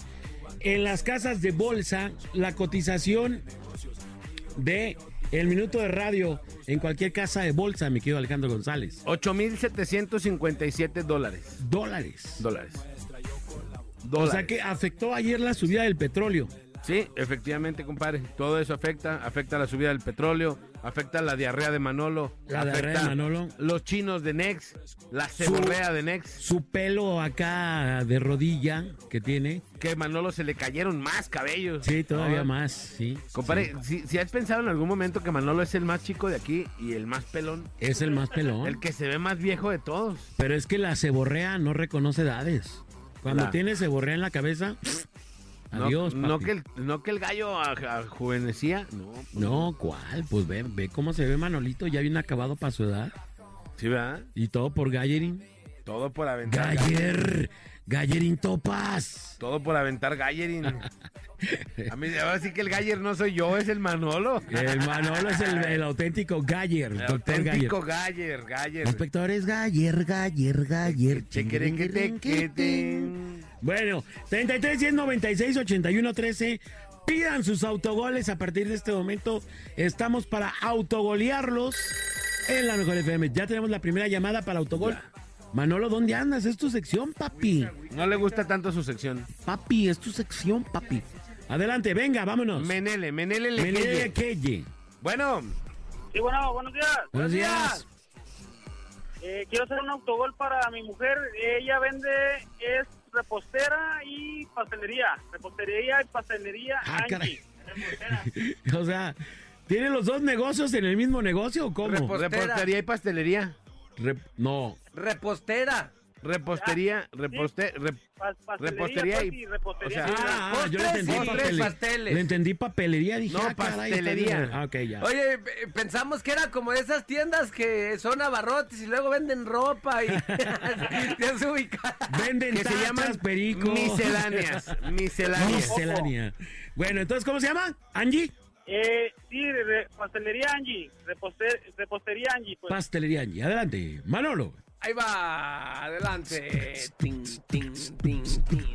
en 0.61 0.85
las 0.85 1.02
casas 1.02 1.40
de 1.40 1.52
bolsa 1.52 2.11
la 2.33 2.54
cotización 2.54 3.42
de 4.57 4.96
el 5.30 5.48
minuto 5.48 5.78
de 5.78 5.88
radio 5.88 6.40
en 6.66 6.78
cualquier 6.78 7.12
casa 7.12 7.42
de 7.42 7.52
bolsa, 7.52 7.90
mi 7.90 8.00
querido 8.00 8.18
Alejandro 8.18 8.50
González. 8.50 9.02
8,757 9.04 11.02
dólares. 11.02 11.59
Dólares. 11.68 12.37
Dólares. 12.38 12.72
O 14.11 14.26
sea 14.28 14.46
que 14.46 14.61
afectó 14.61 15.14
ayer 15.14 15.40
la 15.40 15.54
subida 15.54 15.83
del 15.83 15.96
petróleo. 15.96 16.48
Sí, 16.84 17.08
efectivamente, 17.16 17.84
compadre. 17.84 18.20
Todo 18.36 18.60
eso 18.60 18.74
afecta. 18.74 19.24
Afecta 19.24 19.58
la 19.58 19.66
subida 19.66 19.88
del 19.88 20.00
petróleo, 20.00 20.58
afecta 20.82 21.22
la 21.22 21.34
diarrea 21.34 21.70
de 21.70 21.78
Manolo. 21.78 22.32
La 22.48 22.64
diarrea 22.64 23.00
de 23.02 23.08
Manolo. 23.08 23.48
Los 23.58 23.84
chinos 23.84 24.22
de 24.22 24.34
Nex, 24.34 24.74
la 25.10 25.26
ceborrea 25.28 25.92
de 25.92 26.02
Nex. 26.02 26.30
Su 26.30 26.62
pelo 26.64 27.22
acá 27.22 28.04
de 28.04 28.18
rodilla 28.18 28.84
que 29.08 29.20
tiene. 29.20 29.62
Que 29.80 29.96
Manolo 29.96 30.30
se 30.32 30.44
le 30.44 30.54
cayeron 30.54 31.00
más 31.00 31.28
cabellos. 31.30 31.86
Sí, 31.86 32.04
todavía 32.04 32.40
Ah. 32.40 32.44
más, 32.44 32.72
sí. 32.72 33.16
Compadre, 33.32 33.74
sí. 33.82 34.00
si, 34.00 34.06
si 34.08 34.18
has 34.18 34.30
pensado 34.30 34.60
en 34.62 34.68
algún 34.68 34.88
momento 34.88 35.22
que 35.22 35.30
Manolo 35.30 35.62
es 35.62 35.74
el 35.74 35.84
más 35.86 36.02
chico 36.04 36.28
de 36.28 36.36
aquí 36.36 36.66
y 36.78 36.92
el 36.92 37.06
más 37.06 37.24
pelón, 37.24 37.64
Es 37.80 38.02
el 38.02 38.10
más 38.10 38.28
pelón. 38.28 38.66
el 38.66 38.78
que 38.78 38.92
se 38.92 39.08
ve 39.08 39.18
más 39.18 39.38
viejo 39.38 39.70
de 39.70 39.78
todos. 39.78 40.18
Pero 40.36 40.54
es 40.54 40.66
que 40.66 40.76
la 40.78 40.94
ceborrea 40.96 41.56
no 41.58 41.72
reconoce 41.72 42.22
edades. 42.22 42.82
Cuando 43.22 43.44
La- 43.44 43.50
tiene 43.50 43.74
ceborrea 43.74 44.14
en 44.14 44.20
la 44.20 44.28
cabeza, 44.30 44.76
adiós. 45.74 46.14
No, 46.14 46.28
papi. 46.38 46.44
que 46.44 46.50
el, 46.52 46.62
no 46.76 47.02
que 47.02 47.10
el 47.10 47.18
gallo 47.18 47.58
a- 47.58 47.72
a- 47.72 48.02
juvenecía, 48.08 48.87
no. 48.92 49.12
No, 49.32 49.76
¿cuál? 49.78 50.24
Pues 50.30 50.46
ve, 50.46 50.64
ve 50.66 50.88
cómo 50.88 51.12
se 51.12 51.26
ve 51.26 51.37
Manolito, 51.37 51.87
ya 51.87 52.00
bien 52.00 52.16
acabado 52.16 52.56
para 52.56 52.70
su 52.70 52.84
edad. 52.84 53.12
Sí, 53.76 53.88
¿verdad? 53.88 54.20
Y 54.34 54.48
todo 54.48 54.72
por 54.72 54.90
Gallerin. 54.90 55.42
Todo 55.84 56.10
por 56.12 56.28
aventar. 56.28 56.74
Galler, 56.76 57.50
Gallerin 57.87 58.37
Topas. 58.38 59.37
Todo 59.38 59.62
por 59.62 59.76
aventar 59.76 60.16
Gallerin. 60.16 60.64
A 61.90 61.96
mí, 61.96 62.08
ahora 62.16 62.38
sí 62.38 62.52
que 62.52 62.62
el 62.62 62.70
Galler 62.70 63.00
no 63.00 63.14
soy 63.14 63.34
yo, 63.34 63.58
es 63.58 63.68
el 63.68 63.78
Manolo. 63.78 64.40
El 64.48 64.78
Manolo 64.87 65.28
es 65.28 65.40
el, 65.40 65.62
el 65.64 65.82
auténtico 65.82 66.40
Galler, 66.40 66.92
El 66.92 66.98
doctor 67.06 67.34
auténtico 67.37 67.82
Galler, 67.82 68.44
Galler. 68.44 68.87
Inspectores 68.87 69.44
Galler, 69.44 70.04
Galler, 70.06 70.64
Galler. 70.64 71.28
Chequerenquetequete. 71.28 73.02
Bueno, 73.64 74.05
33 74.29 74.79
10 74.79 74.92
96 74.92 75.57
81 75.57 76.12
13. 76.12 76.61
Pidan 77.07 77.42
sus 77.42 77.64
autogoles 77.64 78.29
a 78.29 78.37
partir 78.37 78.68
de 78.68 78.74
este 78.74 78.92
momento. 78.92 79.42
Estamos 79.77 80.27
para 80.27 80.53
autogolearlos 80.61 81.74
en 82.48 82.66
la 82.66 82.77
mejor 82.77 82.98
FM. 82.98 83.31
Ya 83.31 83.46
tenemos 83.46 83.70
la 83.70 83.79
primera 83.79 84.07
llamada 84.07 84.42
para 84.42 84.59
autogol. 84.59 84.98
Manolo, 85.55 85.88
¿dónde 85.88 86.14
andas? 86.14 86.44
Es 86.44 86.59
tu 86.59 86.68
sección, 86.68 87.14
papi. 87.14 87.66
No 87.92 88.07
le 88.07 88.16
gusta 88.16 88.46
tanto 88.46 88.70
su 88.70 88.83
sección. 88.83 89.24
Papi, 89.46 89.88
es 89.88 89.98
tu 89.98 90.12
sección, 90.12 90.62
papi. 90.64 91.00
Adelante, 91.48 91.94
venga, 91.94 92.27
vámonos. 92.27 92.66
Menele, 92.66 93.12
Menele 93.12 93.50
Menele 93.62 93.94
Lequeye. 94.05 94.12
Queye. 94.12 94.64
Bueno, 95.00 95.40
Sí, 96.12 96.20
bueno, 96.20 96.53
buenos 96.53 96.72
días. 96.74 96.98
Buenos 97.12 97.33
días. 97.33 97.87
Eh, 99.22 99.46
quiero 99.48 99.64
hacer 99.64 99.79
un 99.81 99.88
autogol 99.90 100.35
para 100.37 100.70
mi 100.70 100.83
mujer. 100.83 101.16
Ella 101.59 101.79
vende, 101.79 102.09
es 102.61 102.87
repostera 103.14 104.00
y 104.05 104.44
pastelería. 104.46 105.07
Repostería 105.33 106.03
y 106.03 106.05
pastelería. 106.07 106.77
Ah, 106.85 106.96
Angie. 106.98 107.09
caray. 107.09 107.40
Repostera. 107.66 108.24
O 108.81 108.85
sea, 108.85 109.14
¿tiene 109.66 109.90
los 109.90 110.07
dos 110.07 110.20
negocios 110.20 110.74
en 110.74 110.85
el 110.85 110.96
mismo 110.96 111.22
negocio 111.22 111.66
o 111.66 111.74
cómo? 111.74 111.88
Repo- 111.96 112.18
repostería 112.18 112.79
y 112.79 112.83
pastelería. 112.83 113.57
Rep- 113.96 114.22
no. 114.37 114.77
Repostera. 114.94 115.92
Repostería, 116.24 117.08
reposte, 117.12 117.74
rep- 117.74 117.98
Repostería 118.58 119.16
pues, 119.18 119.32
y- 119.32 119.46
repostería. 119.46 120.04
o 120.04 120.08
sea, 120.08 120.16
Sí, 120.16 120.22
Ah, 120.26 120.52
ah, 120.64 120.66
yo 120.70 120.78
le 120.78 120.88
entendí 120.88 121.58
pasteles. 121.58 122.14
Le 122.14 122.20
entendí 122.20 122.54
papelería, 122.54 123.18
dije, 123.18 123.34
No, 123.34 123.40
ah, 123.46 123.54
caray, 123.54 123.90
pastelería. 123.90 124.50
Ah, 124.52 124.64
ok, 124.64 124.76
ya. 124.88 125.02
Oye, 125.04 125.38
pe- 125.38 125.68
pensamos 125.74 126.22
que 126.22 126.32
era 126.32 126.50
como 126.50 126.72
de 126.72 126.80
esas 126.80 127.06
tiendas 127.06 127.52
que 127.52 127.98
son 127.98 128.22
abarrotes 128.22 128.80
y 128.80 128.87
luego 128.87 129.10
venden 129.10 129.44
ropa 129.46 130.02
y 130.04 130.06
ya 131.18 131.38
se 131.38 131.50
ubica. 131.50 131.96
Venden 132.18 132.52
que 132.52 132.58
se 132.58 132.64
tachas, 132.64 132.82
llaman 132.82 133.14
perico. 133.22 133.70
misceláneas. 133.70 134.76
Misceláneas. 134.90 135.52
Miscelánea. 135.52 136.34
Bueno, 136.74 137.00
entonces, 137.02 137.24
¿cómo 137.24 137.40
se 137.40 137.48
llama? 137.48 137.76
¿Angie? 137.92 138.30
Eh, 138.66 139.12
sí, 139.28 139.52
re- 139.52 139.88
pastelería 139.96 140.46
Angie. 140.54 140.90
Reposter- 141.06 141.60
repostería 141.76 142.28
Angie. 142.34 142.56
Pues. 142.60 142.70
Pastelería 142.70 143.20
Angie. 143.20 143.42
Adelante. 143.42 144.00
Manolo. 144.06 144.54
Ahí 144.84 144.92
va, 144.92 145.84
adelante. 145.84 146.92
Tin, 146.98 147.24
tin, 147.46 147.72
tin, 147.96 148.22
tin. 148.22 148.74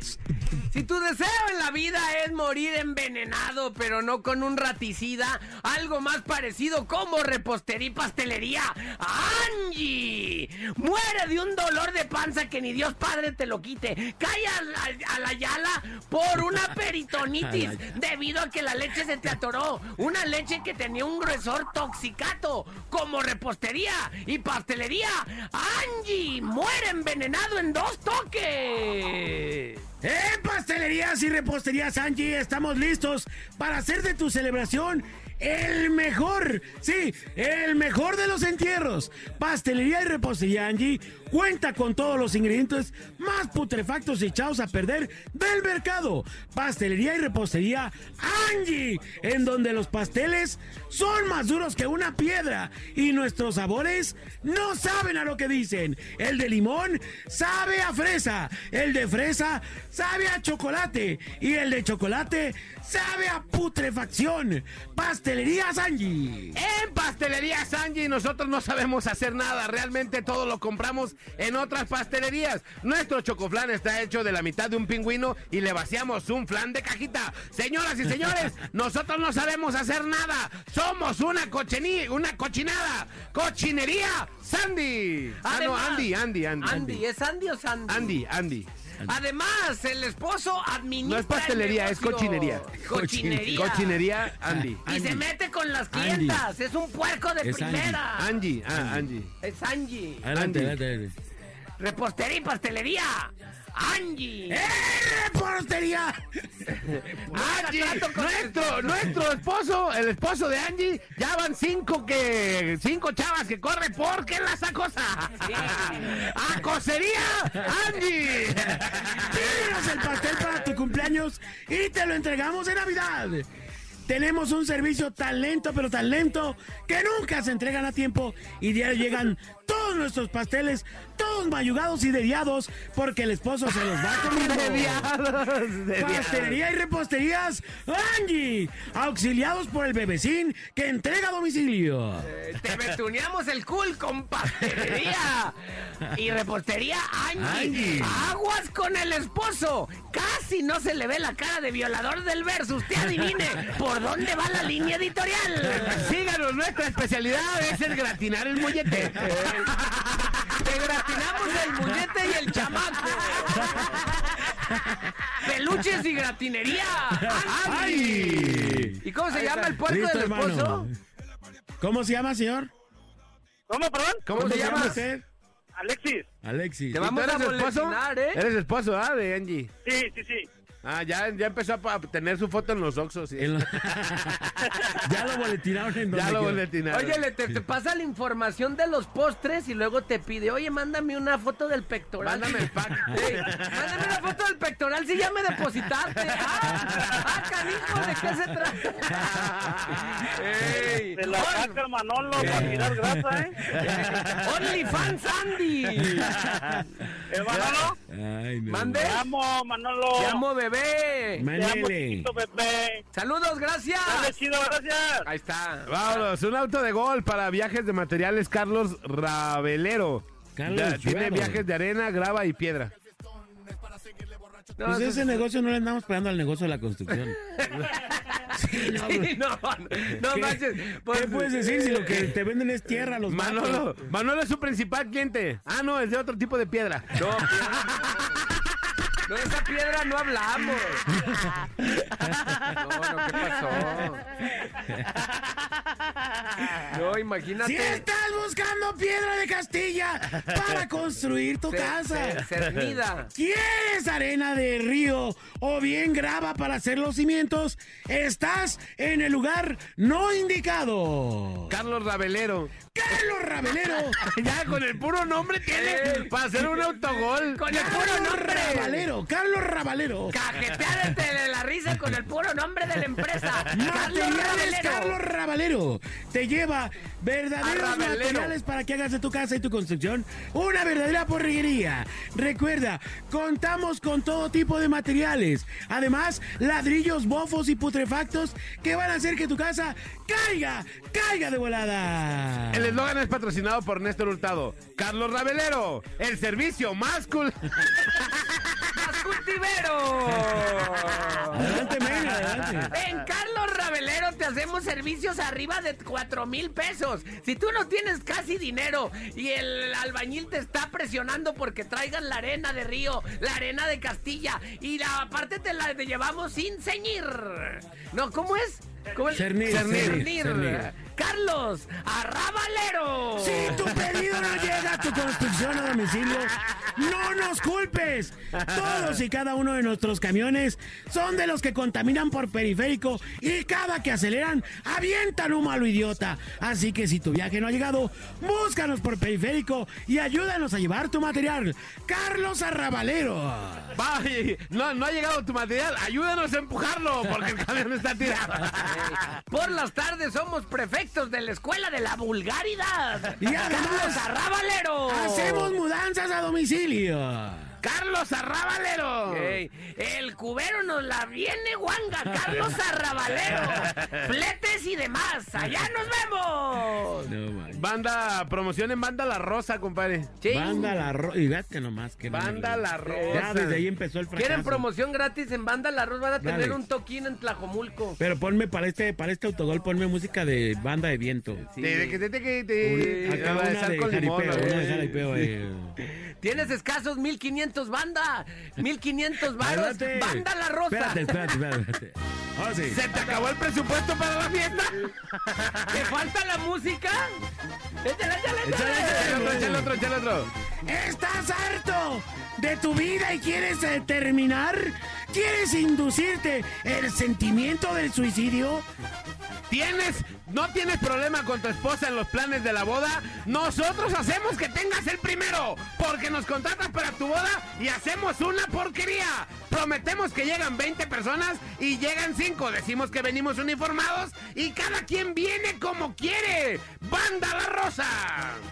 Si 0.72 0.82
tu 0.82 0.98
deseo 0.98 1.28
en 1.52 1.58
la 1.60 1.70
vida 1.70 2.00
es 2.24 2.32
morir 2.32 2.74
envenenado, 2.74 3.72
pero 3.72 4.02
no 4.02 4.20
con 4.20 4.42
un 4.42 4.56
raticida, 4.56 5.40
algo 5.62 6.00
más 6.00 6.22
parecido 6.22 6.88
como 6.88 7.18
repostería 7.22 7.88
y 7.88 7.90
pastelería, 7.90 8.62
Angie. 8.98 10.48
Muere 10.76 11.28
de 11.28 11.40
un 11.40 11.54
dolor 11.54 11.92
de 11.92 12.04
panza 12.06 12.48
que 12.48 12.60
ni 12.60 12.72
Dios 12.72 12.94
Padre 12.94 13.30
te 13.30 13.46
lo 13.46 13.62
quite. 13.62 14.16
Cae 14.18 14.46
a 14.46 14.62
la, 14.62 15.14
a 15.14 15.20
la 15.20 15.32
yala 15.32 15.82
por 16.08 16.42
una 16.42 16.74
peritonitis 16.74 17.70
debido 17.96 18.40
a 18.40 18.50
que 18.50 18.62
la 18.62 18.74
leche 18.74 19.04
se 19.04 19.16
te 19.16 19.28
atoró. 19.28 19.80
Una 19.96 20.24
leche 20.24 20.60
que 20.64 20.74
tenía 20.74 21.04
un 21.04 21.20
gruesor 21.20 21.68
toxicato, 21.72 22.64
como 22.88 23.22
repostería 23.22 23.94
y 24.26 24.38
pastelería. 24.38 25.10
Angie 25.52 25.99
muere 26.42 26.88
envenenado 26.90 27.58
en 27.58 27.72
dos 27.72 27.98
toques. 28.00 29.78
En 30.02 30.42
pastelerías 30.42 31.22
y 31.22 31.28
reposterías 31.28 31.98
Angie 31.98 32.38
estamos 32.38 32.78
listos 32.78 33.26
para 33.58 33.78
hacer 33.78 34.02
de 34.02 34.14
tu 34.14 34.30
celebración 34.30 35.04
el 35.40 35.90
mejor, 35.90 36.62
sí, 36.80 37.14
el 37.34 37.74
mejor 37.74 38.16
de 38.16 38.28
los 38.28 38.42
entierros. 38.42 39.10
Pastelería 39.38 40.02
y 40.02 40.04
repostería 40.04 40.66
Angie 40.66 41.00
cuenta 41.30 41.72
con 41.72 41.94
todos 41.94 42.18
los 42.18 42.34
ingredientes 42.34 42.92
más 43.18 43.48
putrefactos 43.48 44.20
echados 44.22 44.60
a 44.60 44.66
perder 44.66 45.08
del 45.32 45.62
mercado. 45.62 46.24
Pastelería 46.54 47.16
y 47.16 47.18
repostería 47.18 47.92
Angie, 48.52 49.00
en 49.22 49.44
donde 49.44 49.72
los 49.72 49.86
pasteles 49.86 50.58
son 50.88 51.28
más 51.28 51.48
duros 51.48 51.74
que 51.74 51.86
una 51.86 52.16
piedra 52.16 52.70
y 52.94 53.12
nuestros 53.12 53.54
sabores 53.54 54.16
no 54.42 54.74
saben 54.74 55.16
a 55.16 55.24
lo 55.24 55.36
que 55.36 55.48
dicen. 55.48 55.96
El 56.18 56.38
de 56.38 56.48
limón 56.48 57.00
sabe 57.28 57.80
a 57.80 57.94
fresa, 57.94 58.50
el 58.70 58.92
de 58.92 59.08
fresa 59.08 59.62
sabe 59.88 60.28
a 60.28 60.42
chocolate 60.42 61.18
y 61.40 61.54
el 61.54 61.70
de 61.70 61.82
chocolate 61.82 62.54
sabe 62.82 63.28
a 63.28 63.42
putrefacción. 63.42 64.64
Pastelería 65.30 65.66
Angie. 65.84 66.52
En 66.56 66.92
Pastelería 66.92 67.64
Sanji 67.64 68.08
nosotros 68.08 68.48
no 68.48 68.60
sabemos 68.60 69.06
hacer 69.06 69.32
nada, 69.32 69.68
realmente 69.68 70.22
todo 70.22 70.44
lo 70.44 70.58
compramos 70.58 71.14
en 71.38 71.54
otras 71.54 71.84
pastelerías. 71.84 72.62
Nuestro 72.82 73.20
chocoflan 73.20 73.70
está 73.70 74.02
hecho 74.02 74.24
de 74.24 74.32
la 74.32 74.42
mitad 74.42 74.68
de 74.68 74.76
un 74.76 74.88
pingüino 74.88 75.36
y 75.52 75.60
le 75.60 75.72
vaciamos 75.72 76.30
un 76.30 76.48
flan 76.48 76.72
de 76.72 76.82
cajita. 76.82 77.32
Señoras 77.50 78.00
y 78.00 78.06
señores, 78.06 78.54
nosotros 78.72 79.20
no 79.20 79.32
sabemos 79.32 79.76
hacer 79.76 80.04
nada. 80.04 80.50
Somos 80.72 81.20
una 81.20 81.48
cochení, 81.48 82.08
una 82.08 82.36
cochinada. 82.36 83.06
Cochinería 83.32 84.28
Sandy. 84.42 85.32
Ah, 85.44 85.60
no, 85.62 85.76
Andy, 85.76 86.12
Andy, 86.12 86.44
Andy. 86.44 86.68
Andy, 86.68 87.04
¿es 87.04 87.22
Andy 87.22 87.50
o 87.50 87.56
Sandy? 87.56 87.94
Andy, 87.94 88.26
Andy. 88.28 88.66
Además, 89.08 89.84
el 89.84 90.04
esposo 90.04 90.62
administra. 90.66 91.16
No 91.16 91.20
es 91.20 91.26
pastelería, 91.26 91.86
el 91.86 91.92
es 91.92 92.00
cochinería. 92.00 92.62
Cochinería. 92.88 93.60
Cochinería 93.60 94.34
Andy. 94.40 94.76
Y 94.94 95.00
se 95.00 95.14
mete 95.14 95.50
con 95.50 95.70
las 95.72 95.88
Andy. 95.92 96.14
clientas. 96.16 96.60
Es 96.60 96.74
un 96.74 96.90
puerco 96.90 97.32
de 97.34 97.50
Es 97.50 97.56
primera. 97.56 98.18
Angie, 98.18 98.62
ah, 98.66 98.94
Angie. 98.94 99.22
Es 99.42 99.62
Angie. 99.62 100.20
Adelante, 100.22 100.66
adelante. 100.66 101.10
Repostería 101.78 102.36
y 102.36 102.40
pastelería. 102.40 103.02
Angie. 103.74 104.54
¡Eh, 104.54 104.60
repostería! 105.24 106.14
Angie, 107.66 107.84
nuestro, 108.16 108.82
nuestro 108.82 109.32
esposo, 109.32 109.92
el 109.92 110.08
esposo 110.08 110.48
de 110.48 110.58
Angie, 110.58 111.00
ya 111.18 111.36
van 111.36 111.54
cinco 111.54 112.04
que 112.04 112.78
cinco 112.80 113.12
chavas 113.12 113.46
que 113.46 113.60
corre 113.60 113.90
porque 113.90 114.40
la 114.40 114.56
sacosa. 114.56 115.02
¡A 116.34 116.60
cocería, 116.60 117.20
Angie! 117.86 118.46
Pídenos 118.54 119.88
el 119.92 119.98
pastel 120.00 120.36
para 120.36 120.64
tu 120.64 120.74
cumpleaños 120.74 121.40
y 121.68 121.90
te 121.90 122.06
lo 122.06 122.14
entregamos 122.14 122.68
en 122.68 122.74
Navidad. 122.74 123.28
Tenemos 124.10 124.50
un 124.50 124.66
servicio 124.66 125.12
tan 125.12 125.40
lento, 125.40 125.72
pero 125.72 125.88
tan 125.88 126.10
lento, 126.10 126.56
que 126.88 127.00
nunca 127.04 127.44
se 127.44 127.52
entregan 127.52 127.84
a 127.84 127.92
tiempo 127.92 128.34
y 128.60 128.72
diario 128.72 128.96
llegan 128.96 129.38
todos 129.66 129.94
nuestros 129.94 130.28
pasteles, 130.28 130.84
todos 131.20 131.48
mayugados 131.48 132.02
y 132.04 132.10
dediados, 132.10 132.70
porque 132.94 133.24
el 133.24 133.30
esposo 133.30 133.70
se 133.70 133.84
los 133.84 133.96
va 133.96 134.16
comiendo. 134.28 134.54
Dediados, 134.54 135.86
dediados. 135.86 136.16
Pastelería 136.16 136.72
y 136.72 136.74
reposterías, 136.74 137.62
Angie, 138.18 138.68
auxiliados 138.94 139.66
por 139.68 139.86
el 139.86 139.92
bebecín 139.92 140.54
que 140.74 140.88
entrega 140.88 141.28
a 141.28 141.32
domicilio. 141.32 142.14
Te 142.62 142.76
betuneamos 142.76 143.48
el 143.48 143.64
cool 143.64 143.96
con 143.96 144.26
pastelería 144.26 145.52
y 146.16 146.30
repostería 146.30 146.98
Angie. 147.28 148.00
Angie. 148.00 148.04
Aguas 148.30 148.70
con 148.70 148.96
el 148.96 149.12
esposo. 149.12 149.88
Casi 150.12 150.62
no 150.62 150.80
se 150.80 150.94
le 150.94 151.06
ve 151.06 151.18
la 151.18 151.34
cara 151.34 151.60
de 151.60 151.70
violador 151.70 152.24
del 152.24 152.44
verso. 152.44 152.76
Usted 152.76 152.96
adivine 152.96 153.46
por 153.78 154.00
dónde 154.00 154.34
va 154.34 154.48
la 154.48 154.62
línea 154.62 154.96
editorial. 154.96 155.84
Síganos, 156.08 156.54
nuestra 156.54 156.86
especialidad 156.88 157.60
es 157.70 157.80
el 157.80 157.96
gratinar 157.96 158.46
el 158.46 158.60
mollete. 158.60 159.12
Te 161.10 161.16
gratinamos 161.16 161.64
el 161.64 161.72
muñete 161.72 162.26
y 162.26 162.44
el 162.44 162.52
chamaco. 162.52 163.08
Peluches 165.46 166.04
y 166.04 166.14
gratinería. 166.14 166.84
¡Ay! 167.66 169.00
¿Y 169.04 169.12
cómo 169.12 169.30
se 169.30 169.44
llama 169.44 169.66
el 169.66 169.76
puerco 169.76 169.94
Listo, 169.96 170.18
del 170.18 170.22
hermano. 170.22 170.48
esposo? 170.48 170.86
¿Cómo 171.80 172.04
se 172.04 172.12
llama, 172.12 172.34
señor? 172.34 172.70
¿Cómo, 173.66 173.90
perdón? 173.90 174.14
¿Cómo, 174.26 174.48
se 174.48 174.58
llama? 174.58 174.84
usted? 174.84 175.22
Alexis. 175.74 176.24
Alexis. 176.42 176.92
Te 176.92 176.98
¿Y 176.98 177.00
vamos 177.00 177.22
a 177.22 177.36
eres 177.36 177.40
esposo? 177.40 177.92
¿eh? 178.16 178.32
Eres 178.34 178.54
esposo, 178.54 178.96
¿ah? 178.98 179.14
De 179.14 179.34
Angie. 179.34 179.70
Sí, 179.86 180.12
sí, 180.14 180.24
sí. 180.24 180.50
Ah, 180.82 181.02
ya, 181.02 181.28
ya 181.28 181.46
empezó 181.48 181.74
a 181.74 182.00
tener 182.00 182.38
su 182.38 182.48
foto 182.48 182.72
en 182.72 182.80
los 182.80 182.96
Oxxos. 182.96 183.28
sí. 183.30 183.36
Ya 185.10 185.24
lo 185.26 185.36
boletinaron 185.38 185.96
en 185.98 186.12
Ya 186.12 186.30
lo 186.30 186.42
boletinaron. 186.42 187.04
Oye, 187.04 187.18
le 187.18 187.30
te, 187.32 187.48
te 187.48 187.60
pasa 187.60 187.94
la 187.94 188.02
información 188.02 188.76
de 188.76 188.86
los 188.86 189.06
postres 189.06 189.68
y 189.68 189.74
luego 189.74 190.02
te 190.02 190.18
pide, 190.18 190.50
oye, 190.50 190.70
mándame 190.70 191.16
una 191.16 191.38
foto 191.38 191.68
del 191.68 191.82
pectoral. 191.82 192.38
Mándame 192.40 192.64
el 192.64 192.70
pack. 192.70 192.90
Sí, 193.20 193.34
mándame 193.34 194.04
una 194.06 194.20
foto 194.28 194.44
del 194.46 194.56
pectoral 194.56 195.06
si 195.06 195.18
ya 195.18 195.30
me 195.30 195.42
depositaste. 195.42 196.26
Ah, 196.62 196.86
ah, 197.26 197.42
canijo, 197.50 197.98
¿de 198.06 198.14
qué 198.14 198.34
se 198.36 198.44
trata? 198.44 198.72
Ey, 200.42 201.14
Se 201.16 201.26
la 201.26 201.44
saca 201.44 201.80
el 201.82 201.88
Manolo 201.88 202.30
para 202.30 202.60
tirar 202.60 202.94
grasa, 202.96 203.40
¿eh? 203.40 203.52
OnlyFans 204.56 205.22
Andy. 205.42 205.84
¿El 205.84 207.44
Manolo? 207.44 207.96
Ay, 208.12 208.60
no. 208.60 208.72
Mande. 208.72 209.00
Te 209.00 209.08
amo, 209.08 209.64
Manolo. 209.64 210.08
Te 210.20 210.26
amo, 210.26 210.54
bebé. 210.54 210.69
Manele. 211.42 212.24
bebé. 212.34 213.04
Saludos, 213.12 213.58
gracias. 213.58 214.00
Dale, 214.06 214.32
chido, 214.34 214.58
gracias. 214.70 215.22
Ahí 215.26 215.36
está. 215.36 215.84
Vámonos, 215.90 216.42
un 216.42 216.56
auto 216.56 216.82
de 216.82 216.92
gol 216.92 217.22
para 217.22 217.50
viajes 217.50 217.84
de 217.86 217.92
materiales 217.92 218.48
Carlos 218.48 218.96
Ravelero. 219.02 220.24
Carlos 220.54 220.78
Ya, 220.78 220.98
tiene 220.98 221.20
Chuelo. 221.20 221.34
viajes 221.36 221.66
de 221.66 221.74
arena, 221.74 222.10
grava 222.10 222.44
y 222.46 222.52
piedra. 222.52 222.92
No, 224.78 224.86
Pues 224.86 225.00
ese 225.00 225.26
negocio 225.26 225.60
no 225.60 225.68
le 225.68 225.76
andamos 225.76 226.04
pegando 226.04 226.30
al 226.30 226.38
negocio 226.38 226.64
de 226.64 226.70
la 226.70 226.78
construcción. 226.80 227.28
Sí, 228.58 228.90
no, 228.92 229.06
Sí, 229.08 229.36
no, 229.38 229.48
no 230.20 230.34
¿Qué, 230.34 230.40
manches. 230.40 230.74
Pues, 231.02 231.20
¿Qué 231.22 231.28
puedes 231.28 231.52
decir 231.52 231.80
si 231.82 231.88
lo 231.90 232.04
que 232.04 232.24
te 232.24 232.44
venden 232.44 232.68
es 232.70 232.82
tierra 232.82 233.18
los 233.18 233.32
Manolo, 233.32 233.86
vatos? 233.86 234.10
Manolo 234.10 234.42
es 234.42 234.48
su 234.48 234.58
principal 234.60 235.08
cliente. 235.08 235.60
Ah, 235.64 235.82
no, 235.82 235.98
es 235.98 236.10
de 236.10 236.18
otro 236.18 236.36
tipo 236.36 236.58
de 236.58 236.66
piedra. 236.66 237.02
No, 237.20 237.30
piedra 237.36 237.38
no. 239.30 239.36
Esa 239.36 239.64
piedra 239.64 240.04
no 240.04 240.18
hablamos. 240.18 240.76
No, 241.78 242.88
no, 243.12 243.26
¿qué 243.26 243.32
pasó? 243.32 243.70
No, 246.98 247.18
imagínate. 247.18 247.70
Si 247.70 247.76
estás 247.76 248.16
buscando 248.44 248.94
piedra 248.96 249.36
de 249.36 249.46
Castilla 249.46 250.20
para 250.44 250.88
construir 250.88 251.58
tu 251.58 251.70
casa. 251.70 252.32
ce- 252.32 252.44
cernida. 252.44 253.28
¿Quieres 253.34 254.06
arena 254.08 254.54
de 254.54 254.78
río 254.78 255.34
o 255.60 255.80
bien 255.80 256.12
grava 256.12 256.54
para 256.54 256.74
hacer 256.74 256.98
los 256.98 257.16
cimientos? 257.16 257.78
Estás 258.08 258.78
en 258.96 259.20
el 259.22 259.32
lugar 259.32 259.78
no 259.96 260.34
indicado. 260.34 261.68
Carlos 261.70 262.04
Ravelero. 262.04 262.68
Carlos 262.92 263.42
Ravelero. 263.42 263.96
Ya 264.42 264.64
con 264.64 264.82
el 264.82 264.98
puro 264.98 265.24
nombre 265.24 265.60
tiene 265.60 266.24
para 266.30 266.44
hacer 266.44 266.66
un 266.66 266.80
autogol. 266.80 267.56
Con 267.56 267.74
el 267.74 267.82
puro 267.84 268.20
nombre. 268.20 268.54
Ravalero. 269.20 269.26
Carlos 269.26 269.62
Ravalero. 269.62 270.28
Cajeteárate 270.32 271.22
de 271.22 271.48
la 271.48 271.62
risa 271.62 271.98
con 271.98 272.14
el 272.14 272.24
puro 272.24 272.54
nombre 272.54 272.86
de 272.86 272.96
la 272.96 273.04
empresa. 273.04 273.64
Carlos 273.64 273.86
Materiales 273.86 274.36
Ravelero. 274.36 274.82
Carlos 274.82 275.20
Ravalero 275.20 276.00
te 276.32 276.48
lleva 276.48 276.90
verdaderos 277.22 277.98
materiales 277.98 278.62
para 278.62 278.84
que 278.84 278.94
hagas 278.94 279.12
de 279.12 279.18
tu 279.18 279.30
casa 279.30 279.56
y 279.56 279.60
tu 279.60 279.70
construcción 279.70 280.24
una 280.54 280.84
verdadera 280.84 281.26
porrería. 281.26 282.06
Recuerda, 282.34 283.00
contamos 283.30 284.00
con 284.00 284.22
todo 284.22 284.50
tipo 284.50 284.78
de 284.78 284.88
materiales. 284.88 285.66
Además, 285.88 286.40
ladrillos, 286.58 287.26
bofos 287.26 287.68
y 287.68 287.76
putrefactos 287.76 288.54
que 288.82 288.94
van 288.96 289.10
a 289.10 289.14
hacer 289.14 289.36
que 289.36 289.48
tu 289.48 289.56
casa 289.56 289.94
caiga, 290.26 290.84
caiga 291.12 291.50
de 291.50 291.58
volada. 291.58 292.72
El 292.72 292.86
eslogan 292.86 293.18
es 293.18 293.26
patrocinado 293.26 293.82
por 293.82 294.00
Néstor 294.00 294.28
Hurtado. 294.28 294.74
Carlos 294.96 295.32
Ravelero, 295.32 296.02
el 296.18 296.38
servicio 296.38 296.94
más 296.94 297.26
cool. 297.26 297.52
¡Más 299.30 299.40
cultivero! 299.40 300.28
Adelante, 301.54 301.98
men, 302.00 302.28
adelante. 302.28 303.00
En 303.08 303.24
Carlos 303.24 303.76
Ravelero 303.76 304.32
te 304.32 304.44
hacemos 304.44 304.84
servicios 304.84 305.38
arriba 305.38 305.80
de 305.80 305.96
4 305.96 306.46
mil 306.46 306.70
pesos. 306.70 307.22
Si 307.44 307.54
tú 307.56 307.66
no 307.72 307.86
tienes 307.86 308.20
casi 308.24 308.58
dinero 308.58 309.10
y 309.36 309.50
el 309.50 309.94
albañil 309.94 310.48
te 310.48 310.58
está 310.58 310.88
presionando 310.90 311.54
porque 311.54 311.84
traigan 311.84 312.28
la 312.28 312.36
arena 312.36 312.72
de 312.72 312.84
Río, 312.84 313.22
la 313.40 313.54
arena 313.54 313.86
de 313.86 314.00
Castilla 314.00 314.60
y 314.80 314.98
la 314.98 315.28
parte 315.30 315.58
te 315.58 315.72
la 315.72 315.94
te 315.94 316.06
llevamos 316.06 316.52
sin 316.52 316.80
ceñir. 316.80 317.24
No, 318.12 318.30
¿cómo 318.30 318.56
es? 318.56 318.80
¿Cómo 319.14 319.28
es? 319.28 319.36
Cernir, 319.36 319.72
cernir, 319.72 320.42
cernir. 320.42 320.92
Carlos, 321.20 321.86
Arrabalero. 322.06 323.38
Si 323.44 323.76
tu 323.76 323.84
pedido 323.84 324.40
no 324.40 324.56
llega 324.56 324.94
a 324.94 324.98
tu 324.98 325.10
construcción 325.12 325.78
a 325.78 325.88
domicilio, 325.90 326.38
no 326.96 327.34
nos 327.34 327.60
culpes. 327.60 328.32
Todos 328.74 329.20
y 329.20 329.28
cada 329.28 329.54
uno 329.54 329.74
de 329.74 329.82
nuestros 329.82 330.18
camiones 330.18 330.78
son 331.12 331.36
de 331.36 331.46
los 331.46 331.60
que 331.60 331.74
contaminan 331.74 332.30
por 332.30 332.48
periférico 332.48 333.20
y 333.40 333.64
cada 333.64 334.02
que 334.02 334.12
aceleran 334.12 334.64
avientan 334.84 335.52
humo 335.52 335.70
a 335.70 335.76
lo 335.76 335.86
idiota. 335.86 336.38
Así 336.58 336.92
que 336.92 337.06
si 337.06 337.20
tu 337.20 337.32
viaje 337.32 337.60
no 337.60 337.66
ha 337.66 337.70
llegado, 337.70 338.10
búscanos 338.40 339.00
por 339.00 339.18
periférico 339.18 339.86
y 340.06 340.20
ayúdanos 340.20 340.72
a 340.72 340.78
llevar 340.78 341.10
tu 341.10 341.20
material. 341.20 341.76
Carlos 342.06 342.62
Arrabalero. 342.62 343.52
No, 344.70 344.94
no 344.94 345.04
ha 345.04 345.10
llegado 345.10 345.44
tu 345.44 345.52
material. 345.52 345.94
Ayúdanos 346.02 346.52
a 346.54 346.58
empujarlo 346.58 347.22
porque 347.30 347.50
el 347.50 347.66
camión 347.66 347.92
está 347.92 348.14
tirado. 348.14 348.54
Por 349.50 349.70
las 349.70 349.92
tardes 349.92 350.32
somos 350.32 350.64
prefectos 350.64 351.09
de 351.14 351.40
la 351.40 351.52
escuela 351.52 351.90
de 351.90 352.00
la 352.00 352.14
vulgaridad. 352.16 353.36
Y 353.40 353.46
además- 353.46 353.68
Carlos 353.68 354.16
Arrabalero. 354.16 355.10
Hacemos 355.10 355.72
mudanzas 355.72 356.30
a 356.30 356.40
domicilio. 356.40 357.18
Carlos 357.80 358.32
Arrabalero. 358.32 359.34
El 359.96 360.34
cubero 360.36 360.82
nos 360.82 361.02
la 361.04 361.26
viene 361.26 361.74
guanga, 361.78 362.22
Carlos 362.44 362.72
Arrabalero. 362.78 364.26
Fletes 364.28 364.86
y 364.86 364.96
demás. 364.96 365.54
Allá 365.54 365.80
nos 365.96 366.06
vemos. 366.08 367.28
No, 367.30 367.52
man. 367.52 367.70
Banda, 367.80 368.46
promoción 368.48 368.90
en 368.90 369.00
Banda 369.00 369.24
La 369.26 369.38
Rosa, 369.38 369.78
compadre. 369.80 370.24
Sí. 370.42 370.50
Banda 370.54 370.94
la 370.94 371.12
Ro- 371.12 371.36
Y 371.38 371.48
vete 371.48 371.80
nomás 371.80 372.16
que 372.16 372.30
Banda 372.30 372.76
La 372.76 372.96
Rosa. 372.96 373.34
Ya 373.34 373.54
desde 373.54 373.76
ahí 373.76 373.86
empezó 373.86 374.20
el 374.20 374.26
fracaso. 374.26 374.46
Quieren 374.46 374.64
promoción 374.64 375.12
gratis 375.12 375.50
en 375.52 375.64
Banda 375.64 375.90
La 375.90 376.04
Rosa, 376.06 376.20
van 376.22 376.32
a 376.34 376.40
tener 376.40 376.72
un 376.72 376.86
toquín 376.86 377.26
en 377.26 377.36
Tlajomulco. 377.36 378.16
Pero 378.18 378.38
ponme 378.38 378.68
para 378.68 378.86
este, 378.86 379.12
para 379.14 379.32
este 379.32 379.46
autogol, 379.46 379.82
ponme 379.82 380.06
música 380.06 380.44
de 380.44 380.76
banda 380.82 381.08
de 381.08 381.18
viento. 381.18 381.56
Sí. 381.74 381.82
Te- 381.82 382.06
te- 382.06 382.18
te- 382.18 382.40
te- 382.40 382.64
te- 382.64 383.28
Acá 383.32 383.52
va 383.54 383.60
a 383.60 383.62
una 383.62 383.70
estar 383.72 383.90
de 383.90 383.96
de 384.20 384.86
jaripeo, 384.88 385.36
eh. 385.36 385.68
Tienes 386.40 386.70
escasos 386.70 387.18
1500 387.18 387.69
banda. 387.88 388.44
1500 388.76 389.56
varos. 389.56 389.96
Banda 389.98 390.54
La 390.54 390.68
Rosa. 390.68 390.96
Espérate, 391.14 391.20
espérate, 391.20 391.52
espérate. 391.80 392.12
sí. 392.74 392.90
¿Se 392.94 393.08
te 393.08 393.20
acabó 393.20 393.48
el 393.48 393.56
presupuesto 393.56 394.14
para 394.16 394.34
la 394.36 394.50
fiesta? 394.50 394.82
¿Te 395.92 396.04
falta 396.06 396.44
la 396.44 396.58
música? 396.58 397.10
Échale, 398.04 398.34
échale, 398.34 398.60
Échale, 398.68 398.92
Échale 398.92 399.34
otro, 399.34 399.52
échale. 399.52 399.56
échale 399.58 399.78
otro, 399.78 399.94
échale 399.94 400.16
otro. 400.16 400.46
¿Estás 400.86 401.50
harto 401.50 402.22
de 402.58 402.76
tu 402.76 402.94
vida 402.94 403.34
y 403.34 403.38
quieres 403.40 403.82
eh, 403.82 404.02
terminar? 404.06 404.76
¿Quieres 405.32 405.74
inducirte 405.74 406.64
el 406.84 407.10
sentimiento 407.10 407.94
del 407.94 408.12
suicidio? 408.12 408.82
¿Tienes, 409.70 410.24
no 410.52 410.68
tienes 410.72 410.98
problema 410.98 411.44
con 411.44 411.60
tu 411.60 411.68
esposa 411.68 412.08
en 412.08 412.16
los 412.16 412.26
planes 412.28 412.62
de 412.64 412.72
la 412.72 412.84
boda? 412.84 413.22
Nosotros 413.46 414.12
hacemos 414.14 414.56
que 414.56 414.68
tengas 414.68 415.06
el 415.06 415.18
primero, 415.18 415.76
porque 415.98 416.30
nos 416.30 416.46
contratas 416.46 416.88
para 416.88 417.10
tu 417.12 417.26
boda 417.28 417.50
y 417.80 417.88
hacemos 417.88 418.40
una 418.40 418.66
porquería. 418.66 419.46
Prometemos 419.68 420.32
que 420.32 420.44
llegan 420.44 420.76
20 420.76 421.06
personas 421.06 421.56
y 421.78 421.98
llegan 421.98 422.34
5. 422.36 422.70
Decimos 422.72 423.10
que 423.10 423.22
venimos 423.22 423.58
uniformados 423.58 424.30
y 424.54 424.70
cada 424.72 425.04
quien 425.04 425.34
viene 425.34 425.78
como 425.78 426.14
quiere. 426.16 426.80
¡Banda 427.02 427.48
la 427.54 427.66
Rosa! 427.82 428.06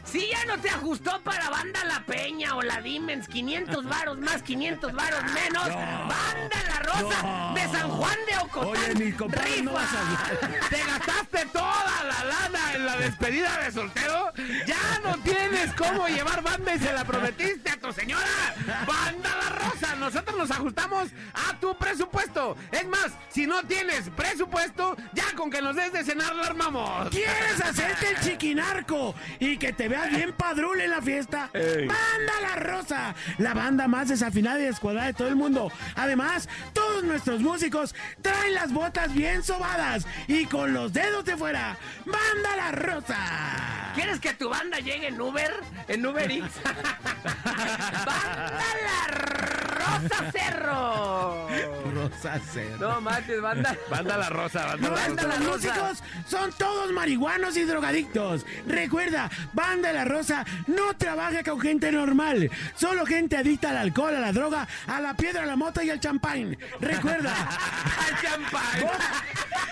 Si 0.04 0.28
ya 0.28 0.44
no 0.46 0.58
te 0.58 0.70
ajustó 0.70 1.20
para 1.22 1.50
Banda 1.50 1.84
La 1.84 2.00
Peña 2.04 2.56
o 2.56 2.62
la 2.62 2.80
Dimens, 2.80 3.28
500 3.28 3.84
varos 3.86 4.18
más, 4.18 4.42
500 4.42 4.92
varos 4.92 5.22
menos, 5.34 5.64
Banda 5.68 6.62
La 6.68 6.78
Rosa 6.80 7.22
No. 7.22 7.54
de 7.54 7.62
San 7.78 7.88
Juan 7.90 8.16
de 8.28 8.38
Ocotán. 8.38 8.68
Oye, 8.68 8.94
mi 9.04 9.12
compadre, 9.12 9.62
no 9.62 9.72
vas 9.72 9.88
a. 9.92 10.68
¿Te 10.68 10.78
gastaste 10.78 11.46
toda 11.68 12.04
la 12.04 12.24
lana 12.24 12.74
en 12.74 12.86
la 12.86 12.96
despedida 12.96 13.58
de 13.64 13.72
soltero? 13.72 14.32
¡Ya 14.66 15.00
no 15.04 15.18
tienes 15.22 15.72
cómo 15.74 16.08
llevar 16.08 16.42
banda 16.42 16.74
y 16.74 16.78
se 16.78 16.92
la 16.92 17.04
prometiste 17.04 17.70
a 17.70 17.76
tu 17.76 17.92
señora! 17.92 18.54
¡Banda 18.86 19.30
la 19.42 19.50
Rosa! 19.50 19.96
Nosotros 19.96 20.36
nos 20.36 20.50
ajustamos 20.50 21.08
a 21.34 21.58
tu 21.58 21.76
presupuesto. 21.76 22.56
Es 22.72 22.86
más, 22.86 23.12
si 23.28 23.46
no 23.46 23.62
tienes 23.64 24.08
presupuesto, 24.10 24.96
ya 25.12 25.24
con 25.36 25.50
que 25.50 25.60
nos 25.60 25.76
des 25.76 25.92
de 25.92 26.04
cenar 26.04 26.34
la 26.34 26.44
armamos. 26.44 27.10
¿Quieres 27.10 27.60
hacerte 27.62 28.10
el 28.10 28.20
chiquinarco 28.20 29.14
y 29.38 29.58
que 29.58 29.72
te 29.72 29.88
veas 29.88 30.10
bien 30.10 30.32
padrul 30.32 30.80
en 30.80 30.90
la 30.90 31.02
fiesta? 31.02 31.50
¡Banda 31.52 32.32
La 32.40 32.56
Rosa! 32.56 33.14
La 33.38 33.54
banda 33.54 33.88
más 33.88 34.08
desafinada 34.08 34.58
y 34.60 34.64
descuadrada 34.64 35.08
de 35.08 35.14
todo 35.14 35.28
el 35.28 35.36
mundo. 35.36 35.70
Además, 35.96 36.48
todos 36.72 37.04
nuestros 37.04 37.40
músicos 37.40 37.94
traen 38.22 38.54
las 38.54 38.72
botas 38.72 39.12
bien 39.12 39.42
sobadas 39.42 40.06
y 40.26 40.46
con 40.46 40.72
los 40.72 40.92
dedos 40.92 41.24
de 41.24 41.36
fuera. 41.36 41.57
¡Banda 42.04 42.56
La 42.56 42.72
Rosa! 42.72 43.92
¿Quieres 43.94 44.20
que 44.20 44.34
tu 44.34 44.48
banda 44.48 44.78
llegue 44.78 45.08
en 45.08 45.20
Uber? 45.20 45.52
En 45.88 46.06
Uber 46.06 46.30
Eats. 46.30 46.62
¡Banda 47.44 48.64
La 48.84 49.06
Rosa 49.08 49.37
Cerro! 50.32 51.48
Rosa 51.94 52.40
Cero. 52.52 52.76
No 52.78 53.00
manches, 53.00 53.40
banda. 53.40 53.76
Banda 53.90 54.16
la 54.16 54.28
Rosa, 54.28 54.66
banda 54.66 54.88
la 54.88 54.94
Banda 54.94 55.22
Rosa. 55.22 55.28
La 55.28 55.36
Los 55.38 55.46
Rosa. 55.46 55.68
músicos 55.68 56.02
son 56.26 56.52
todos 56.52 56.92
marihuanos 56.92 57.56
y 57.56 57.64
drogadictos. 57.64 58.44
Recuerda, 58.66 59.30
Banda 59.52 59.92
La 59.92 60.04
Rosa 60.04 60.44
no 60.66 60.94
trabaja 60.96 61.42
con 61.42 61.60
gente 61.60 61.90
normal, 61.92 62.50
solo 62.76 63.04
gente 63.06 63.36
adicta 63.36 63.70
al 63.70 63.78
alcohol, 63.78 64.14
a 64.16 64.20
la 64.20 64.32
droga, 64.32 64.66
a 64.86 65.00
la 65.00 65.14
piedra, 65.14 65.42
a 65.42 65.46
la 65.46 65.56
moto 65.56 65.82
y 65.82 65.90
al 65.90 66.00
champán. 66.00 66.56
Recuerda, 66.80 67.34
¡Al 68.06 68.22
champán! 68.22 68.90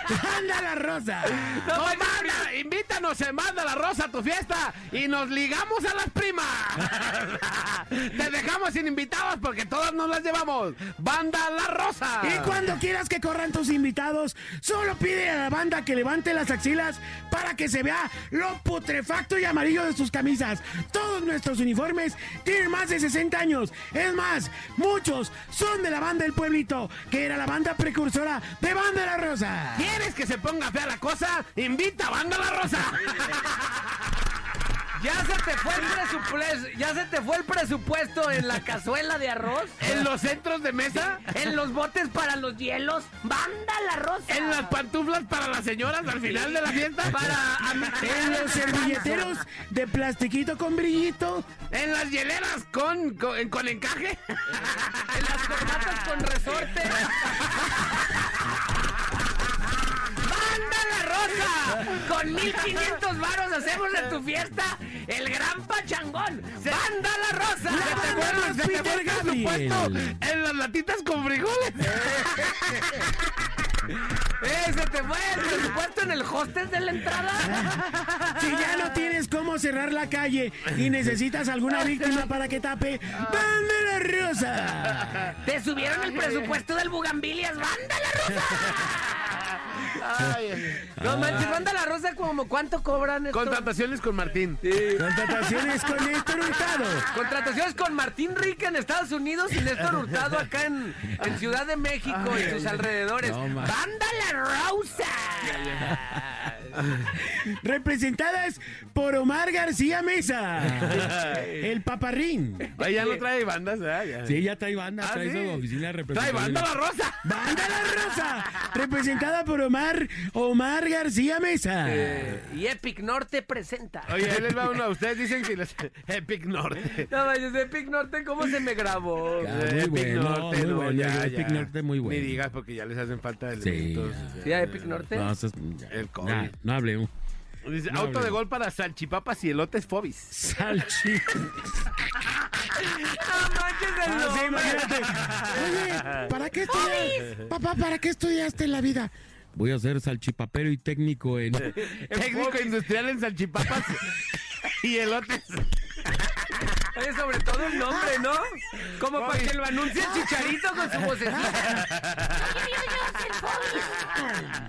Banda 0.08 0.62
La 0.62 0.74
Rosa. 0.76 1.22
¡No, 1.66 1.74
banda! 1.84 2.54
¡Invítanos 2.60 3.20
en 3.20 3.34
Banda 3.36 3.64
la 3.64 3.74
Rosa 3.74 4.04
a 4.04 4.08
tu 4.08 4.22
fiesta 4.22 4.72
y 4.92 5.08
nos 5.08 5.28
ligamos 5.30 5.84
a 5.84 5.94
las 5.94 6.08
primas! 6.10 6.46
Te 7.88 8.30
dejamos 8.30 8.72
sin 8.72 8.86
invitados 8.86 9.36
porque 9.42 9.66
todas 9.66 9.92
nos 9.92 10.08
las 10.08 10.15
llevamos. 10.22 10.74
¡Banda 10.98 11.38
la 11.50 11.66
Rosa! 11.66 12.22
Y 12.24 12.38
cuando 12.46 12.76
quieras 12.76 13.08
que 13.08 13.20
corran 13.20 13.52
tus 13.52 13.70
invitados, 13.70 14.36
solo 14.60 14.94
pide 14.96 15.30
a 15.30 15.36
la 15.36 15.50
banda 15.50 15.84
que 15.84 15.94
levante 15.94 16.34
las 16.34 16.50
axilas 16.50 16.98
para 17.30 17.56
que 17.56 17.68
se 17.68 17.82
vea 17.82 18.10
lo 18.30 18.58
putrefacto 18.62 19.38
y 19.38 19.44
amarillo 19.44 19.84
de 19.84 19.92
sus 19.92 20.10
camisas. 20.10 20.60
Todos 20.92 21.22
nuestros 21.22 21.60
uniformes 21.60 22.14
tienen 22.44 22.70
más 22.70 22.88
de 22.88 23.00
60 23.00 23.38
años. 23.38 23.72
Es 23.92 24.14
más, 24.14 24.50
muchos 24.76 25.32
son 25.50 25.82
de 25.82 25.90
la 25.90 26.00
banda 26.00 26.24
del 26.24 26.32
pueblito, 26.32 26.90
que 27.10 27.24
era 27.24 27.36
la 27.36 27.46
banda 27.46 27.74
precursora 27.74 28.40
de 28.60 28.74
Banda 28.74 29.06
la 29.06 29.16
Rosa. 29.16 29.74
¿Quieres 29.76 30.14
que 30.14 30.26
se 30.26 30.38
ponga 30.38 30.70
fea 30.70 30.86
la 30.86 30.98
cosa? 30.98 31.44
¡Invita 31.56 32.08
a 32.08 32.10
Banda 32.10 32.38
la 32.38 32.62
Rosa! 32.62 32.78
¿Ya 35.02 35.24
se 35.24 35.34
te 35.42 35.56
fue 35.58 35.74
el 35.74 35.80
presupuesto? 35.80 36.68
¿Ya 36.78 36.94
se 36.94 37.04
te 37.04 37.20
fue 37.20 37.36
el 37.36 37.44
presupuesto 37.44 38.30
en 38.30 38.48
la 38.48 38.60
cazuela 38.60 39.18
de 39.18 39.28
arroz? 39.28 39.64
¿En 39.80 40.04
los 40.04 40.20
centros 40.20 40.62
de 40.62 40.72
mesa? 40.72 41.20
¿En 41.34 41.54
los 41.54 41.72
botes 41.72 42.08
para 42.08 42.36
los 42.36 42.56
hielos? 42.56 43.04
¡Banda 43.22 43.74
La 43.86 43.96
Rosa! 43.96 44.36
¿En 44.36 44.50
las 44.50 44.62
pantuflas 44.62 45.24
para 45.24 45.48
las 45.48 45.64
señoras 45.64 46.02
al 46.06 46.20
final 46.20 46.52
de 46.52 46.60
la 46.60 46.70
fiesta? 46.70 47.10
Para... 47.10 47.58
En 48.02 48.32
los 48.32 48.50
servilleteros 48.50 49.38
de 49.70 49.86
plastiquito 49.86 50.56
con 50.56 50.76
brillito. 50.76 51.44
¿En 51.70 51.92
las 51.92 52.10
hieleras 52.10 52.64
con, 52.72 53.14
con, 53.16 53.48
con 53.48 53.68
encaje? 53.68 54.18
En 54.28 55.24
las 55.24 55.46
corbatas 55.46 56.08
con 56.08 56.20
resorte. 56.20 56.82
¡Banda 60.56 60.76
La 60.90 61.02
Rosa! 61.04 61.52
Con 62.08 62.34
1500 62.34 63.18
varos 63.18 63.52
hacemos 63.52 63.92
de 63.92 64.02
tu 64.10 64.22
fiesta 64.22 64.78
el 65.06 65.28
gran 65.30 65.62
pachangón. 65.66 66.42
¡Banda 66.42 67.10
La 67.30 67.38
Rosa! 67.38 67.70
¿Se 68.54 68.62
te 68.62 68.82
fue- 68.82 69.00
el 69.00 69.06
presupuesto 69.06 69.90
en 70.32 70.42
las 70.42 70.54
latitas 70.54 70.96
con 71.04 71.24
frijoles? 71.26 71.72
¡Eh, 74.42 74.72
se 74.74 74.86
te 74.86 75.02
fue 75.04 75.18
el 75.34 75.40
presupuesto 75.40 76.02
en 76.02 76.10
el 76.10 76.22
hostel 76.22 76.70
de 76.70 76.80
la 76.80 76.90
entrada! 76.90 77.32
Si 78.40 78.50
ya 78.50 78.76
no 78.76 78.92
tienes 78.92 79.28
cómo 79.28 79.58
cerrar 79.58 79.92
la 79.92 80.08
calle 80.10 80.52
y 80.76 80.90
necesitas 80.90 81.48
alguna 81.48 81.82
víctima 81.92 82.26
para 82.26 82.48
que 82.48 82.60
tape, 82.60 83.00
¡Banda 83.12 83.74
La 83.92 83.98
Rosa! 83.98 85.34
¡Te 85.46 85.62
subieron 85.62 86.02
el 86.04 86.12
presupuesto 86.14 86.74
del 86.76 86.88
Bugambilias! 86.90 87.56
¡Banda 87.56 87.94
La 88.02 88.34
Rosa! 88.34 88.44
No 91.02 91.16
manches, 91.18 91.50
Banda 91.50 91.72
La 91.72 91.84
Rosa, 91.84 92.14
como 92.14 92.48
¿cuánto 92.48 92.82
cobran 92.82 93.26
estos? 93.26 93.42
Contrataciones 93.42 94.00
con 94.00 94.16
Martín. 94.16 94.58
Contrataciones 94.98 95.82
con 95.84 95.96
Néstor 96.04 96.40
Hurtado. 96.40 96.84
Contrataciones 97.14 97.74
con 97.74 97.94
Martín 97.94 98.36
Rica 98.36 98.68
en 98.68 98.76
Estados 98.76 99.12
Unidos 99.12 99.52
y 99.52 99.60
Néstor 99.60 99.96
Hurtado 99.96 100.38
acá 100.38 100.64
en, 100.64 100.94
en 101.24 101.38
Ciudad 101.38 101.66
de 101.66 101.76
México 101.76 102.38
y 102.38 102.50
sus 102.50 102.66
alrededores. 102.66 103.30
No, 103.32 103.48
man. 103.48 103.66
¡Banda 103.66 104.06
La 104.24 104.40
Rosa! 104.40 105.04
Representadas 107.62 108.60
por 108.92 109.14
Omar 109.16 109.52
García 109.52 110.02
Mesa. 110.02 110.62
El 111.44 111.82
paparrín. 111.82 112.56
Ay, 112.78 112.94
ya 112.94 113.04
no 113.04 113.16
trae 113.18 113.44
bandas, 113.44 113.78
¿verdad? 113.80 114.04
Ya. 114.04 114.26
Sí, 114.26 114.42
ya 114.42 114.56
trae 114.56 114.74
banda, 114.76 115.04
Ah, 115.08 115.12
trae 115.14 115.30
sí. 115.32 115.44
su 115.44 115.50
oficina 115.50 115.92
de 115.92 116.04
¡Trae 116.04 116.32
banda 116.32 116.62
la 116.62 116.74
rosa! 116.74 117.14
¡Banda 117.24 117.62
La 117.68 118.04
Rosa! 118.04 118.44
Representada 118.74 119.44
por 119.44 119.60
Omar, 119.60 120.08
Omar 120.32 120.88
García 120.88 121.40
Mesa. 121.40 121.86
Eh, 121.88 122.40
y 122.54 122.66
Epic 122.66 123.00
Norte 123.00 123.42
presenta. 123.42 124.02
Oye, 124.12 124.30
ahí 124.30 124.40
les 124.42 124.56
va 124.56 124.70
uno. 124.70 124.88
Ustedes 124.88 125.18
dicen 125.18 125.42
que 125.42 125.56
los 125.56 125.74
Epic 126.06 126.44
Norte. 126.46 127.08
No 127.10 127.24
manches, 127.26 127.54
Epic 127.54 127.88
Norte, 127.88 128.24
¿cómo 128.24 128.46
se 128.46 128.60
me 128.60 128.74
grabó? 128.74 129.42
Ah, 129.46 129.64
muy 129.72 129.88
bueno, 129.88 130.50
muy 130.52 130.72
bueno, 130.72 131.22
Epic 131.24 131.48
Norte 131.50 131.82
muy 131.82 131.98
bueno. 131.98 132.20
Ni 132.20 132.26
digas 132.26 132.50
porque 132.52 132.74
ya 132.74 132.84
les 132.86 132.98
hacen 132.98 133.20
falta 133.20 133.50
Sí. 133.56 133.68
elementos. 133.68 134.14
¿Sí, 134.44 134.52
a 134.52 134.62
Epic 134.62 134.84
Norte? 134.84 135.16
No, 135.16 135.30
eso 135.32 135.46
es- 135.48 135.52
ya, 135.78 135.88
El 135.88 136.08
COVID. 136.08 136.28
ya, 136.28 136.50
no 136.66 136.72
hablemos. 136.74 137.08
Dice, 137.68 137.90
No, 137.92 138.00
auto 138.00 138.20
de 138.20 138.30
gol 138.30 138.48
para 138.48 138.70
salchipapas 138.70 139.42
y 139.44 139.50
elotes 139.50 139.86
fobis. 139.86 140.16
Salchi. 140.16 141.14
¡No 143.26 143.50
manches 143.60 143.88
el 144.06 144.12
Ah, 144.12 144.44
imagínate. 144.48 145.00
Oye, 145.64 146.28
¿para 146.28 146.50
qué 146.50 146.62
estudiaste? 146.62 147.46
Papá, 147.48 147.74
¿para 147.74 147.98
qué 147.98 148.08
estudiaste 148.10 148.64
en 148.64 148.72
la 148.72 148.80
vida? 148.80 149.10
Voy 149.54 149.70
a 149.72 149.78
ser 149.78 150.00
salchipapero 150.00 150.70
y 150.70 150.76
técnico 150.76 151.38
en... 151.40 151.52
Técnico 152.10 152.44
fobis. 152.50 152.66
industrial 152.66 153.08
en 153.08 153.20
salchipapas 153.20 153.84
y 154.82 154.96
elotes. 154.98 155.42
Oye, 156.96 157.12
sobre 157.14 157.38
todo 157.40 157.66
un 157.66 157.78
nombre, 157.78 158.18
¿no? 158.22 158.32
Como 159.00 159.26
para 159.26 159.38
que 159.38 159.54
lo 159.54 159.64
anuncie 159.64 160.02
el 160.02 160.12
chicharito 160.22 160.68
con 160.74 160.90
su 160.92 161.00
vocecita. 161.06 161.86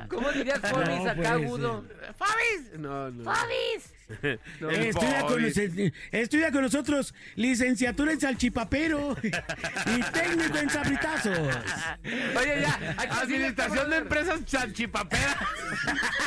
¿Cómo 0.09 0.31
dirías 0.31 0.59
Fobis 0.59 0.87
No 1.03 1.09
acá 1.11 1.15
puede 1.15 1.27
agudo? 1.27 1.83
¡Fobis! 2.17 2.79
No, 2.79 3.11
no. 3.11 3.23
¡Fobis! 3.23 3.93
No, 4.61 4.69
Eh, 4.71 4.89
estudia, 4.89 5.21
con, 5.21 5.29
Fobis. 5.31 5.57
nos- 5.57 5.91
estudia 6.11 6.51
con 6.51 6.61
nosotros 6.61 7.13
licenciatura 7.35 8.11
en 8.13 8.19
salchipapero 8.21 9.15
y 9.23 10.01
técnico 10.11 10.57
en 10.57 10.69
sabritazos. 10.69 11.37
Oye, 12.37 12.61
ya. 12.61 12.95
Administración 13.21 13.89
de 13.89 13.97
empresas 13.97 14.39
salchipaperas. 14.45 15.35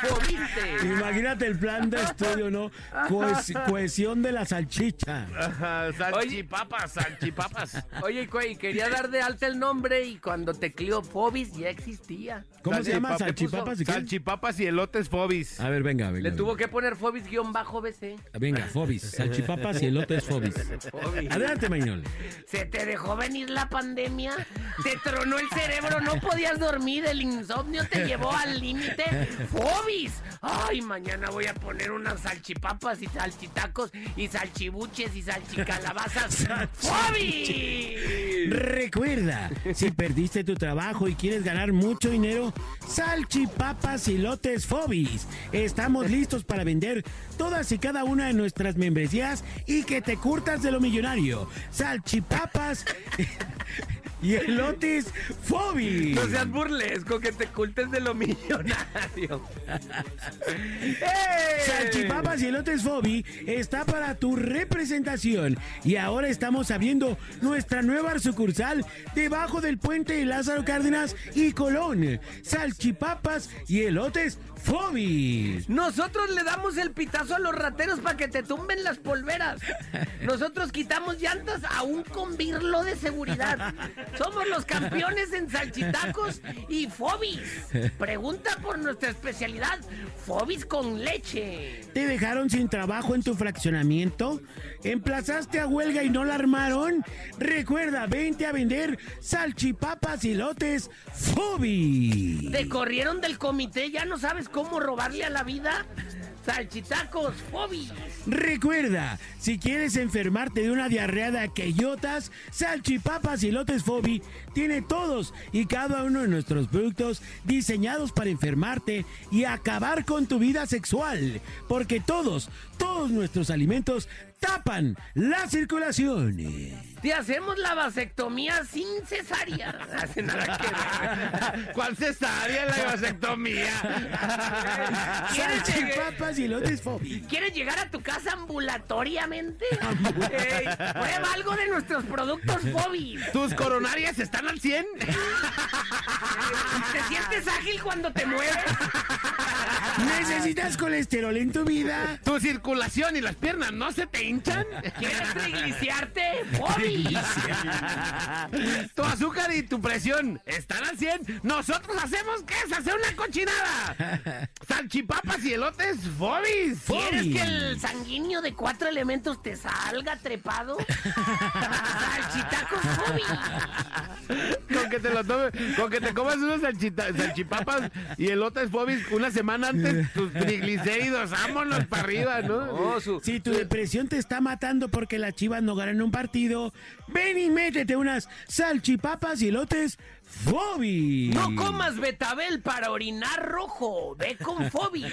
Fobiste. 0.00 0.86
Imagínate 0.86 1.46
el 1.46 1.58
plan 1.58 1.90
de 1.90 1.98
estudio, 2.02 2.50
¿no? 2.50 2.70
Cohes- 3.08 3.52
cohesión 3.66 4.22
de 4.22 4.32
la 4.32 4.46
salchicha. 4.46 5.26
Ajá, 5.38 5.92
Salchipapas, 5.92 6.92
salchipapas. 6.92 7.84
Oye, 8.02 8.24
güey, 8.26 8.56
quería 8.56 8.88
dar 8.88 9.10
de 9.10 9.20
alta 9.20 9.46
el 9.46 9.58
nombre 9.58 10.04
y 10.04 10.16
cuando 10.18 10.54
tecleó 10.54 11.02
Fobis 11.02 11.52
ya 11.54 11.68
existía. 11.68 12.44
¿Cómo 12.62 12.82
se 12.82 12.92
llama? 12.92 13.10
Salchipapa- 13.18 13.26
¿Salchipapas 13.26 13.80
y 13.80 13.84
qué? 13.84 13.92
Salchipapas 13.92 14.60
y 14.60 14.66
elotes 14.66 15.08
fobis. 15.10 15.60
A 15.60 15.68
ver, 15.68 15.82
venga, 15.82 16.10
venga. 16.10 16.30
Le 16.30 16.34
tuvo 16.34 16.56
que 16.56 16.68
poner 16.68 16.89
Fobis-BC. 16.96 18.16
Venga, 18.38 18.66
Fobis. 18.66 19.02
Salchipapas 19.02 19.82
y 19.82 19.86
elotes 19.86 20.24
Fobis. 20.24 20.54
Fobis. 20.90 21.30
Adelante, 21.30 21.68
Mañol. 21.68 22.02
¿Se 22.46 22.64
te 22.64 22.86
dejó 22.86 23.16
venir 23.16 23.50
la 23.50 23.68
pandemia? 23.68 24.34
¿Te 24.82 24.96
tronó 25.02 25.38
el 25.38 25.48
cerebro? 25.50 26.00
¿No 26.00 26.20
podías 26.20 26.58
dormir? 26.58 27.04
¿El 27.06 27.22
insomnio 27.22 27.86
te 27.88 28.06
llevó 28.06 28.32
al 28.32 28.60
límite? 28.60 29.04
¡Fobis! 29.50 30.12
Ay, 30.40 30.80
mañana 30.80 31.30
voy 31.30 31.46
a 31.46 31.54
poner 31.54 31.92
unas 31.92 32.20
salchipapas 32.20 33.02
y 33.02 33.06
salchitacos 33.06 33.90
y 34.16 34.28
salchibuches 34.28 35.14
y 35.14 35.22
salchicalabazas. 35.22 36.48
¡Fobis! 36.74 38.50
Recuerda, 38.50 39.50
si 39.74 39.90
perdiste 39.90 40.44
tu 40.44 40.54
trabajo 40.54 41.08
y 41.08 41.14
quieres 41.14 41.44
ganar 41.44 41.72
mucho 41.72 42.10
dinero, 42.10 42.52
Salchipapas 42.86 44.08
y 44.08 44.18
Lotes 44.18 44.66
Fobis. 44.66 45.26
Estamos 45.52 46.10
listos 46.10 46.44
para 46.44 46.64
vender 46.64 46.79
todas 47.36 47.70
y 47.72 47.78
cada 47.78 48.04
una 48.04 48.26
de 48.26 48.34
nuestras 48.34 48.76
membresías 48.76 49.44
y 49.66 49.84
que 49.84 50.00
te 50.00 50.16
curtas 50.16 50.62
de 50.62 50.70
lo 50.70 50.80
millonario. 50.80 51.48
Salchipapas 51.70 52.84
y 54.22 54.34
elotes 54.34 55.12
Fobis. 55.42 56.14
No 56.14 56.26
seas 56.26 56.48
burlesco, 56.48 57.20
que 57.20 57.32
te 57.32 57.46
cultes 57.46 57.90
de 57.90 58.00
lo 58.00 58.14
millonario. 58.14 59.42
Salchipapas 61.66 62.42
y 62.42 62.46
elotes 62.46 62.82
Fobi 62.82 63.24
está 63.46 63.84
para 63.84 64.14
tu 64.14 64.36
representación 64.36 65.56
y 65.84 65.96
ahora 65.96 66.28
estamos 66.28 66.70
abriendo 66.70 67.16
nuestra 67.40 67.82
nueva 67.82 68.18
sucursal 68.18 68.84
debajo 69.14 69.60
del 69.60 69.78
puente 69.78 70.14
de 70.14 70.26
Lázaro 70.26 70.64
Cárdenas 70.64 71.16
y 71.34 71.52
Colón. 71.52 72.20
Salchipapas 72.42 73.50
y 73.68 73.82
elotes 73.82 74.38
Fobi. 74.62 75.64
Nosotros 75.68 76.30
le 76.30 76.44
damos 76.44 76.76
el 76.76 76.90
pitazo 76.92 77.36
a 77.36 77.38
los 77.38 77.54
rateros 77.54 78.00
para 78.00 78.16
que 78.16 78.28
te 78.28 78.42
tumben 78.42 78.84
las 78.84 78.98
polveras. 78.98 79.60
Nosotros 80.22 80.70
quitamos 80.72 81.20
llantas 81.20 81.62
aún 81.76 82.02
con 82.04 82.36
birlo 82.36 82.84
de 82.84 82.96
seguridad. 82.96 83.74
Somos 84.16 84.46
los 84.48 84.64
campeones 84.64 85.32
en 85.32 85.48
salchitacos 85.48 86.42
y 86.68 86.86
fobis. 86.88 87.40
Pregunta 87.98 88.58
por 88.62 88.78
nuestra 88.78 89.10
especialidad, 89.10 89.80
fobis 90.24 90.66
con 90.66 91.02
leche. 91.02 91.80
¿Te 91.94 92.06
dejaron 92.06 92.50
sin 92.50 92.68
trabajo 92.68 93.14
en 93.14 93.22
tu 93.22 93.34
fraccionamiento? 93.34 94.40
¿Emplazaste 94.84 95.60
a 95.60 95.66
huelga 95.66 96.02
y 96.02 96.10
no 96.10 96.24
la 96.24 96.34
armaron? 96.34 97.04
Recuerda, 97.38 98.06
vente 98.06 98.46
a 98.46 98.52
vender 98.52 98.98
salchipapas 99.20 100.24
y 100.24 100.34
lotes 100.34 100.90
Fobi. 101.12 102.48
¿Te 102.52 102.68
corrieron 102.68 103.20
del 103.20 103.38
comité? 103.38 103.90
¿Ya 103.90 104.04
no 104.04 104.18
sabes 104.18 104.48
cómo 104.52 104.80
robarle 104.80 105.24
a 105.24 105.30
la 105.30 105.42
vida? 105.42 105.86
Salchitacos, 106.44 107.34
fobis. 107.50 107.92
Recuerda, 108.26 109.18
si 109.38 109.58
quieres 109.58 109.96
enfermarte 109.96 110.62
de 110.62 110.70
una 110.70 110.88
diarrea 110.88 111.30
de 111.30 111.40
aquellotas, 111.40 112.32
Salchipapas 112.50 113.42
y 113.44 113.50
Lotes 113.50 113.84
Fobi 113.84 114.22
tiene 114.54 114.80
todos 114.80 115.34
y 115.52 115.66
cada 115.66 116.02
uno 116.02 116.22
de 116.22 116.28
nuestros 116.28 116.68
productos 116.68 117.22
diseñados 117.44 118.12
para 118.12 118.30
enfermarte 118.30 119.04
y 119.30 119.44
acabar 119.44 120.04
con 120.04 120.26
tu 120.26 120.38
vida 120.38 120.66
sexual. 120.66 121.40
Porque 121.68 122.00
todos, 122.00 122.48
todos 122.78 123.10
nuestros 123.10 123.50
alimentos 123.50 124.08
tapan 124.40 124.96
la 125.14 125.46
circulación. 125.46 126.38
Te 127.02 127.14
hacemos 127.14 127.58
la 127.58 127.74
vasectomía 127.74 128.62
sin 128.64 129.06
cesárea. 129.06 129.70
Hace 130.02 130.22
nada 130.22 130.58
que 130.58 130.66
ver. 130.66 131.72
¿Cuál 131.72 131.96
cesárea 131.96 132.66
la 132.66 132.84
vasectomía? 132.84 133.72
¿Quieres 135.34 136.38
y 136.38 136.48
Lotes 136.48 136.82
Fobi. 136.82 137.22
¿Quieres 137.22 137.52
llegar 137.54 137.78
a 137.78 137.90
tu 137.90 138.00
casa 138.02 138.32
ambulatoriamente? 138.32 139.64
Ey, 140.30 140.68
prueba 140.92 141.32
algo 141.34 141.56
de 141.56 141.66
nuestros 141.66 142.04
productos 142.04 142.60
Fobis. 142.72 143.32
¿Tus 143.32 143.54
coronarias 143.54 144.18
están 144.18 144.48
al 144.48 144.60
100? 144.60 144.86
¿Te 146.92 147.02
sientes 147.08 147.48
ágil 147.48 147.82
cuando 147.82 148.12
te 148.12 148.26
mueves? 148.26 148.54
¿Necesitas 150.18 150.76
colesterol 150.76 151.36
en 151.36 151.52
tu 151.52 151.64
vida? 151.64 152.20
¿Tu 152.24 152.38
circulación 152.38 153.16
y 153.16 153.20
las 153.20 153.34
piernas 153.34 153.72
no 153.72 153.90
se 153.92 154.06
te 154.06 154.24
hinchan? 154.24 154.66
¿Quieres 154.98 155.34
trigliciarte? 155.34 156.44
Fobis. 156.56 156.89
tu 158.94 159.02
azúcar 159.02 159.54
y 159.54 159.62
tu 159.62 159.80
presión 159.80 160.40
están 160.46 160.84
al 160.84 160.96
100. 160.98 161.40
Nosotros 161.42 161.96
hacemos 162.02 162.42
que 162.42 162.54
es 162.66 162.72
hacer 162.72 162.94
una 162.94 163.16
cochinada. 163.16 164.48
Salchipapas 164.66 165.44
y 165.44 165.54
elotes 165.54 165.96
fobis. 166.18 166.78
¿Quieres 166.86 167.22
que 167.26 167.42
el 167.42 167.80
sanguíneo 167.80 168.40
de 168.42 168.54
cuatro 168.54 168.88
elementos 168.88 169.42
te 169.42 169.56
salga 169.56 170.16
trepado? 170.16 170.76
Salchitacos 171.60 172.80
Fobis. 172.96 173.24
Con 174.72 174.90
que 174.90 175.00
te 175.00 175.10
lo 175.10 175.24
tomes, 175.24 175.52
con 175.76 175.90
que 175.90 176.00
te 176.00 176.14
comas 176.14 176.36
unos 176.36 176.60
salchita- 176.60 177.16
salchipapas 177.16 177.90
y 178.16 178.28
elotes 178.28 178.70
fobis 178.70 179.00
una 179.10 179.30
semana 179.30 179.68
antes, 179.68 180.12
tus 180.12 180.32
triglicéridos, 180.32 181.30
vámonos 181.30 181.84
para 181.86 182.02
arriba, 182.04 182.42
¿no? 182.42 182.66
Si 183.22 183.40
tu 183.40 183.50
depresión 183.52 184.08
te 184.08 184.18
está 184.18 184.40
matando 184.40 184.88
porque 184.88 185.18
las 185.18 185.34
chivas 185.34 185.62
no 185.62 185.74
ganan 185.74 186.00
un 186.00 186.10
partido, 186.10 186.72
ven 187.08 187.38
y 187.38 187.50
métete 187.50 187.96
unas 187.96 188.28
salchipapas 188.48 189.42
y 189.42 189.48
elotes 189.48 189.98
Fobi. 190.44 191.30
No 191.34 191.54
comas 191.56 191.98
betabel 191.98 192.62
para 192.62 192.90
orinar 192.92 193.48
rojo. 193.48 194.14
Ve 194.16 194.36
con 194.36 194.70
Fobis. 194.70 195.12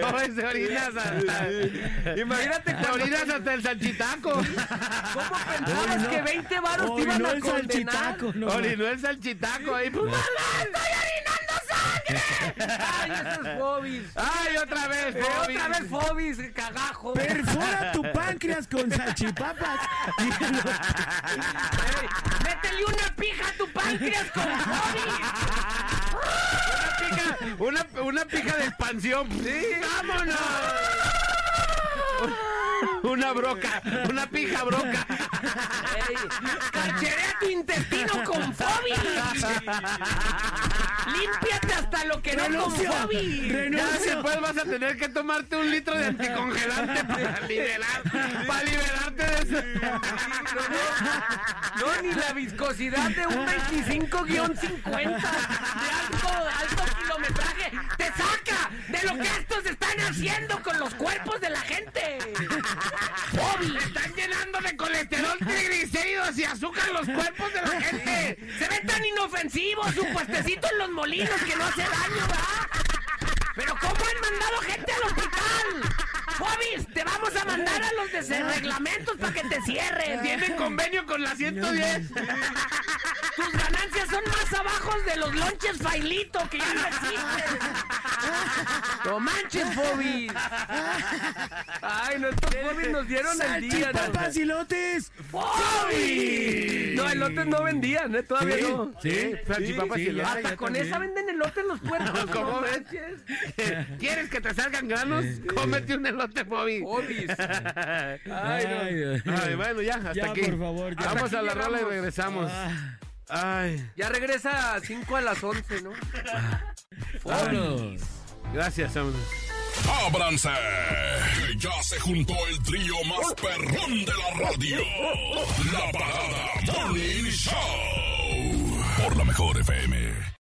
No, 0.00 0.18
se 0.18 0.46
orinas 0.46 0.88
hasta. 0.96 1.48
Imagínate, 2.16 2.74
te 2.74 2.90
orinas 2.90 3.28
hasta 3.28 3.54
el 3.54 3.62
salchitaco. 3.62 4.32
¿Cómo 4.32 4.44
pensabas 4.44 6.08
que 6.08 6.22
20 6.22 6.60
varos 6.60 6.96
te 6.96 7.02
iban 7.02 7.26
a 7.26 7.30
el 7.30 7.40
condenar? 7.40 7.60
salchitaco, 7.94 8.32
no. 8.34 8.46
Orinó 8.48 8.86
el 8.88 8.98
salchitaco 9.00 9.74
ahí. 9.74 9.90
pues, 9.90 10.12
¡Ay, 13.00 13.10
esos 13.10 13.48
Fobis! 13.58 14.02
¡Ay, 14.16 14.56
otra 14.56 14.88
vez, 14.88 15.14
fobis! 15.14 15.56
otra 15.56 15.68
vez 15.68 15.88
Fobis, 15.90 16.38
cagajo. 16.54 17.12
Perfora 17.14 17.92
tu 17.92 18.02
páncreas 18.12 18.66
con 18.68 18.90
salchipapas. 18.90 19.80
Ey, 20.18 20.30
métele 22.44 22.84
una 22.84 23.14
pija 23.16 23.48
a 23.48 23.52
tu 23.52 23.66
páncreas 23.72 24.30
con 24.30 24.44
Fobis. 24.60 25.04
Pija- 27.00 27.36
una, 27.58 27.86
una 28.02 28.24
pija 28.24 28.56
de 28.56 28.64
expansión. 28.66 29.28
¡Vámonos! 29.96 30.36
Una 33.02 33.32
broca, 33.32 33.82
una 34.08 34.26
pija 34.26 34.62
broca. 34.64 35.06
Ey, 36.08 36.16
Carcherea 36.72 37.36
tu 37.40 37.46
intestino 37.48 38.24
con 38.24 38.54
Fobis. 38.54 38.98
Límpiate 41.12 41.74
lo 42.04 42.22
que 42.22 42.36
no 42.36 42.42
con 42.44 42.52
Renuncio. 42.52 42.90
Ya 42.90 43.06
Renuncio. 43.06 44.14
después 44.14 44.40
vas 44.40 44.56
a 44.56 44.64
tener 44.64 44.96
que 44.96 45.08
tomarte 45.08 45.56
un 45.56 45.70
litro 45.70 45.96
de 45.96 46.06
anticongelante 46.06 47.04
para 47.08 47.40
liberar, 47.46 48.02
para 48.46 48.62
liberarte 48.64 49.24
de 49.24 49.58
eso. 49.58 49.62
No, 51.78 52.02
ni 52.02 52.12
la 52.14 52.32
viscosidad 52.32 53.10
de 53.10 53.26
un 53.26 53.46
25-50 53.46 54.82
de 54.82 55.04
alto, 55.90 56.28
alto 56.58 56.84
kilometraje 57.00 57.72
te 57.96 58.06
saca 58.06 58.70
de 58.88 59.02
lo 59.08 59.14
que 59.18 59.28
estos 59.40 59.66
están 59.66 60.00
haciendo 60.00 60.62
con 60.62 60.78
los 60.78 60.94
cuerpos 60.94 61.40
de 61.40 61.50
la 61.50 61.60
gente. 61.60 62.18
Bobby, 63.32 63.76
Están 63.76 64.14
llenando 64.14 64.60
de 64.60 64.76
colesterol, 64.76 65.38
triglicéridos 65.38 66.38
y 66.38 66.44
azúcar 66.44 66.88
los 66.92 67.06
cuerpos 67.06 67.52
de 67.52 67.62
la 67.62 67.80
gente. 67.80 68.38
se 68.58 68.68
ve 68.68 68.80
tan 68.86 69.04
inofensivo 69.04 69.82
su 69.92 70.04
puestecito 70.12 70.68
en 70.72 70.78
los 70.78 70.90
molinos 70.90 71.40
que 71.42 71.56
no 71.56 71.64
hace 71.64 71.82
daño, 71.92 72.26
¿verdad? 72.26 72.91
Pero 73.54 73.74
¿cómo 73.80 73.94
han 73.94 74.20
mandado 74.30 74.58
gente 74.62 74.92
al 74.92 75.02
hospital? 75.02 75.94
Fobis, 76.38 76.86
te 76.94 77.04
vamos 77.04 77.36
a 77.36 77.44
mandar 77.44 77.82
a 77.82 77.92
los 77.92 78.28
de 78.28 78.42
reglamentos 78.44 79.16
para 79.18 79.32
que 79.34 79.42
te 79.48 79.60
cierren. 79.62 80.22
Tienen 80.22 80.56
convenio 80.56 81.04
con 81.06 81.22
la 81.22 81.34
110. 81.36 82.08
Tus 83.36 83.52
ganancias 83.52 84.08
son 84.10 84.22
más 84.26 84.52
abajo 84.60 84.92
de 85.06 85.16
los 85.16 85.34
lonches 85.34 85.78
Failito 85.78 86.48
que 86.50 86.58
ya 86.58 86.74
no 86.74 86.86
existen. 86.86 87.58
No 89.04 89.20
manches, 89.20 89.74
Fobis. 89.74 90.32
Ay, 91.82 92.18
nuestros 92.20 92.54
Fobis 92.54 92.88
nos 92.90 93.06
dieron 93.08 93.42
el 93.42 93.60
día. 93.70 93.90
¿no? 93.92 93.98
¡Salchipapas 93.98 94.36
y 94.36 94.44
lotes! 94.44 95.12
¡Fobis! 95.30 96.94
No, 96.94 97.08
elotes 97.10 97.46
no 97.46 97.62
vendían, 97.62 98.14
¿eh? 98.14 98.22
Todavía 98.22 98.56
Sí, 98.56 98.62
no. 98.62 98.92
sí, 99.02 99.32
salchipapas 99.46 99.96
sí, 99.96 100.02
y 100.04 100.08
elotes. 100.08 100.28
ya, 100.32 100.36
Hasta 100.36 100.56
con 100.56 100.66
también. 100.66 100.86
esa 100.86 100.98
venden 100.98 101.28
elotes 101.30 101.64
los 101.64 101.80
puercos. 101.80 102.26
¿Cómo 102.32 102.50
no 102.52 102.60
ves? 102.60 102.82
¿Quieres 103.98 104.28
que 104.30 104.40
te 104.40 104.54
salgan 104.54 104.88
granos? 104.88 105.24
Cómete 105.54 105.94
un 105.96 106.06
elote, 106.06 106.42
Bobby. 106.44 106.80
Fobis. 106.80 107.30
Ay, 107.38 108.66
no. 109.24 109.32
Ay, 109.36 109.54
bueno, 109.56 109.82
ya, 109.82 109.94
hasta 109.96 110.12
Ya, 110.12 110.30
aquí. 110.30 110.42
por 110.42 110.58
favor, 110.58 110.96
ya. 111.00 111.12
Vamos 111.14 111.32
a 111.34 111.42
la 111.42 111.54
rola 111.54 111.80
y 111.80 111.84
regresamos. 111.84 112.50
Ah, 112.52 112.98
Ay, 113.28 113.90
Ya 113.96 114.08
regresa 114.10 114.74
a 114.74 114.80
5 114.80 115.16
a 115.16 115.20
las 115.22 115.42
11, 115.42 115.82
¿no? 115.82 115.90
vámonos. 117.24 118.00
gracias, 118.52 118.94
vámonos. 118.94 119.20
¡Ábranse! 120.06 120.50
Que 121.46 121.56
ya 121.58 121.70
se 121.82 121.98
juntó 122.00 122.34
el 122.48 122.62
trío 122.62 122.94
más 123.04 123.34
perrón 123.34 124.04
de 124.04 124.12
la 124.12 124.48
radio. 124.50 124.76
La 125.72 125.90
parada 125.92 126.86
Morning 126.86 127.30
Show. 127.30 128.82
Por 129.02 129.16
la 129.16 129.24
mejor 129.24 129.58
FM. 129.58 130.11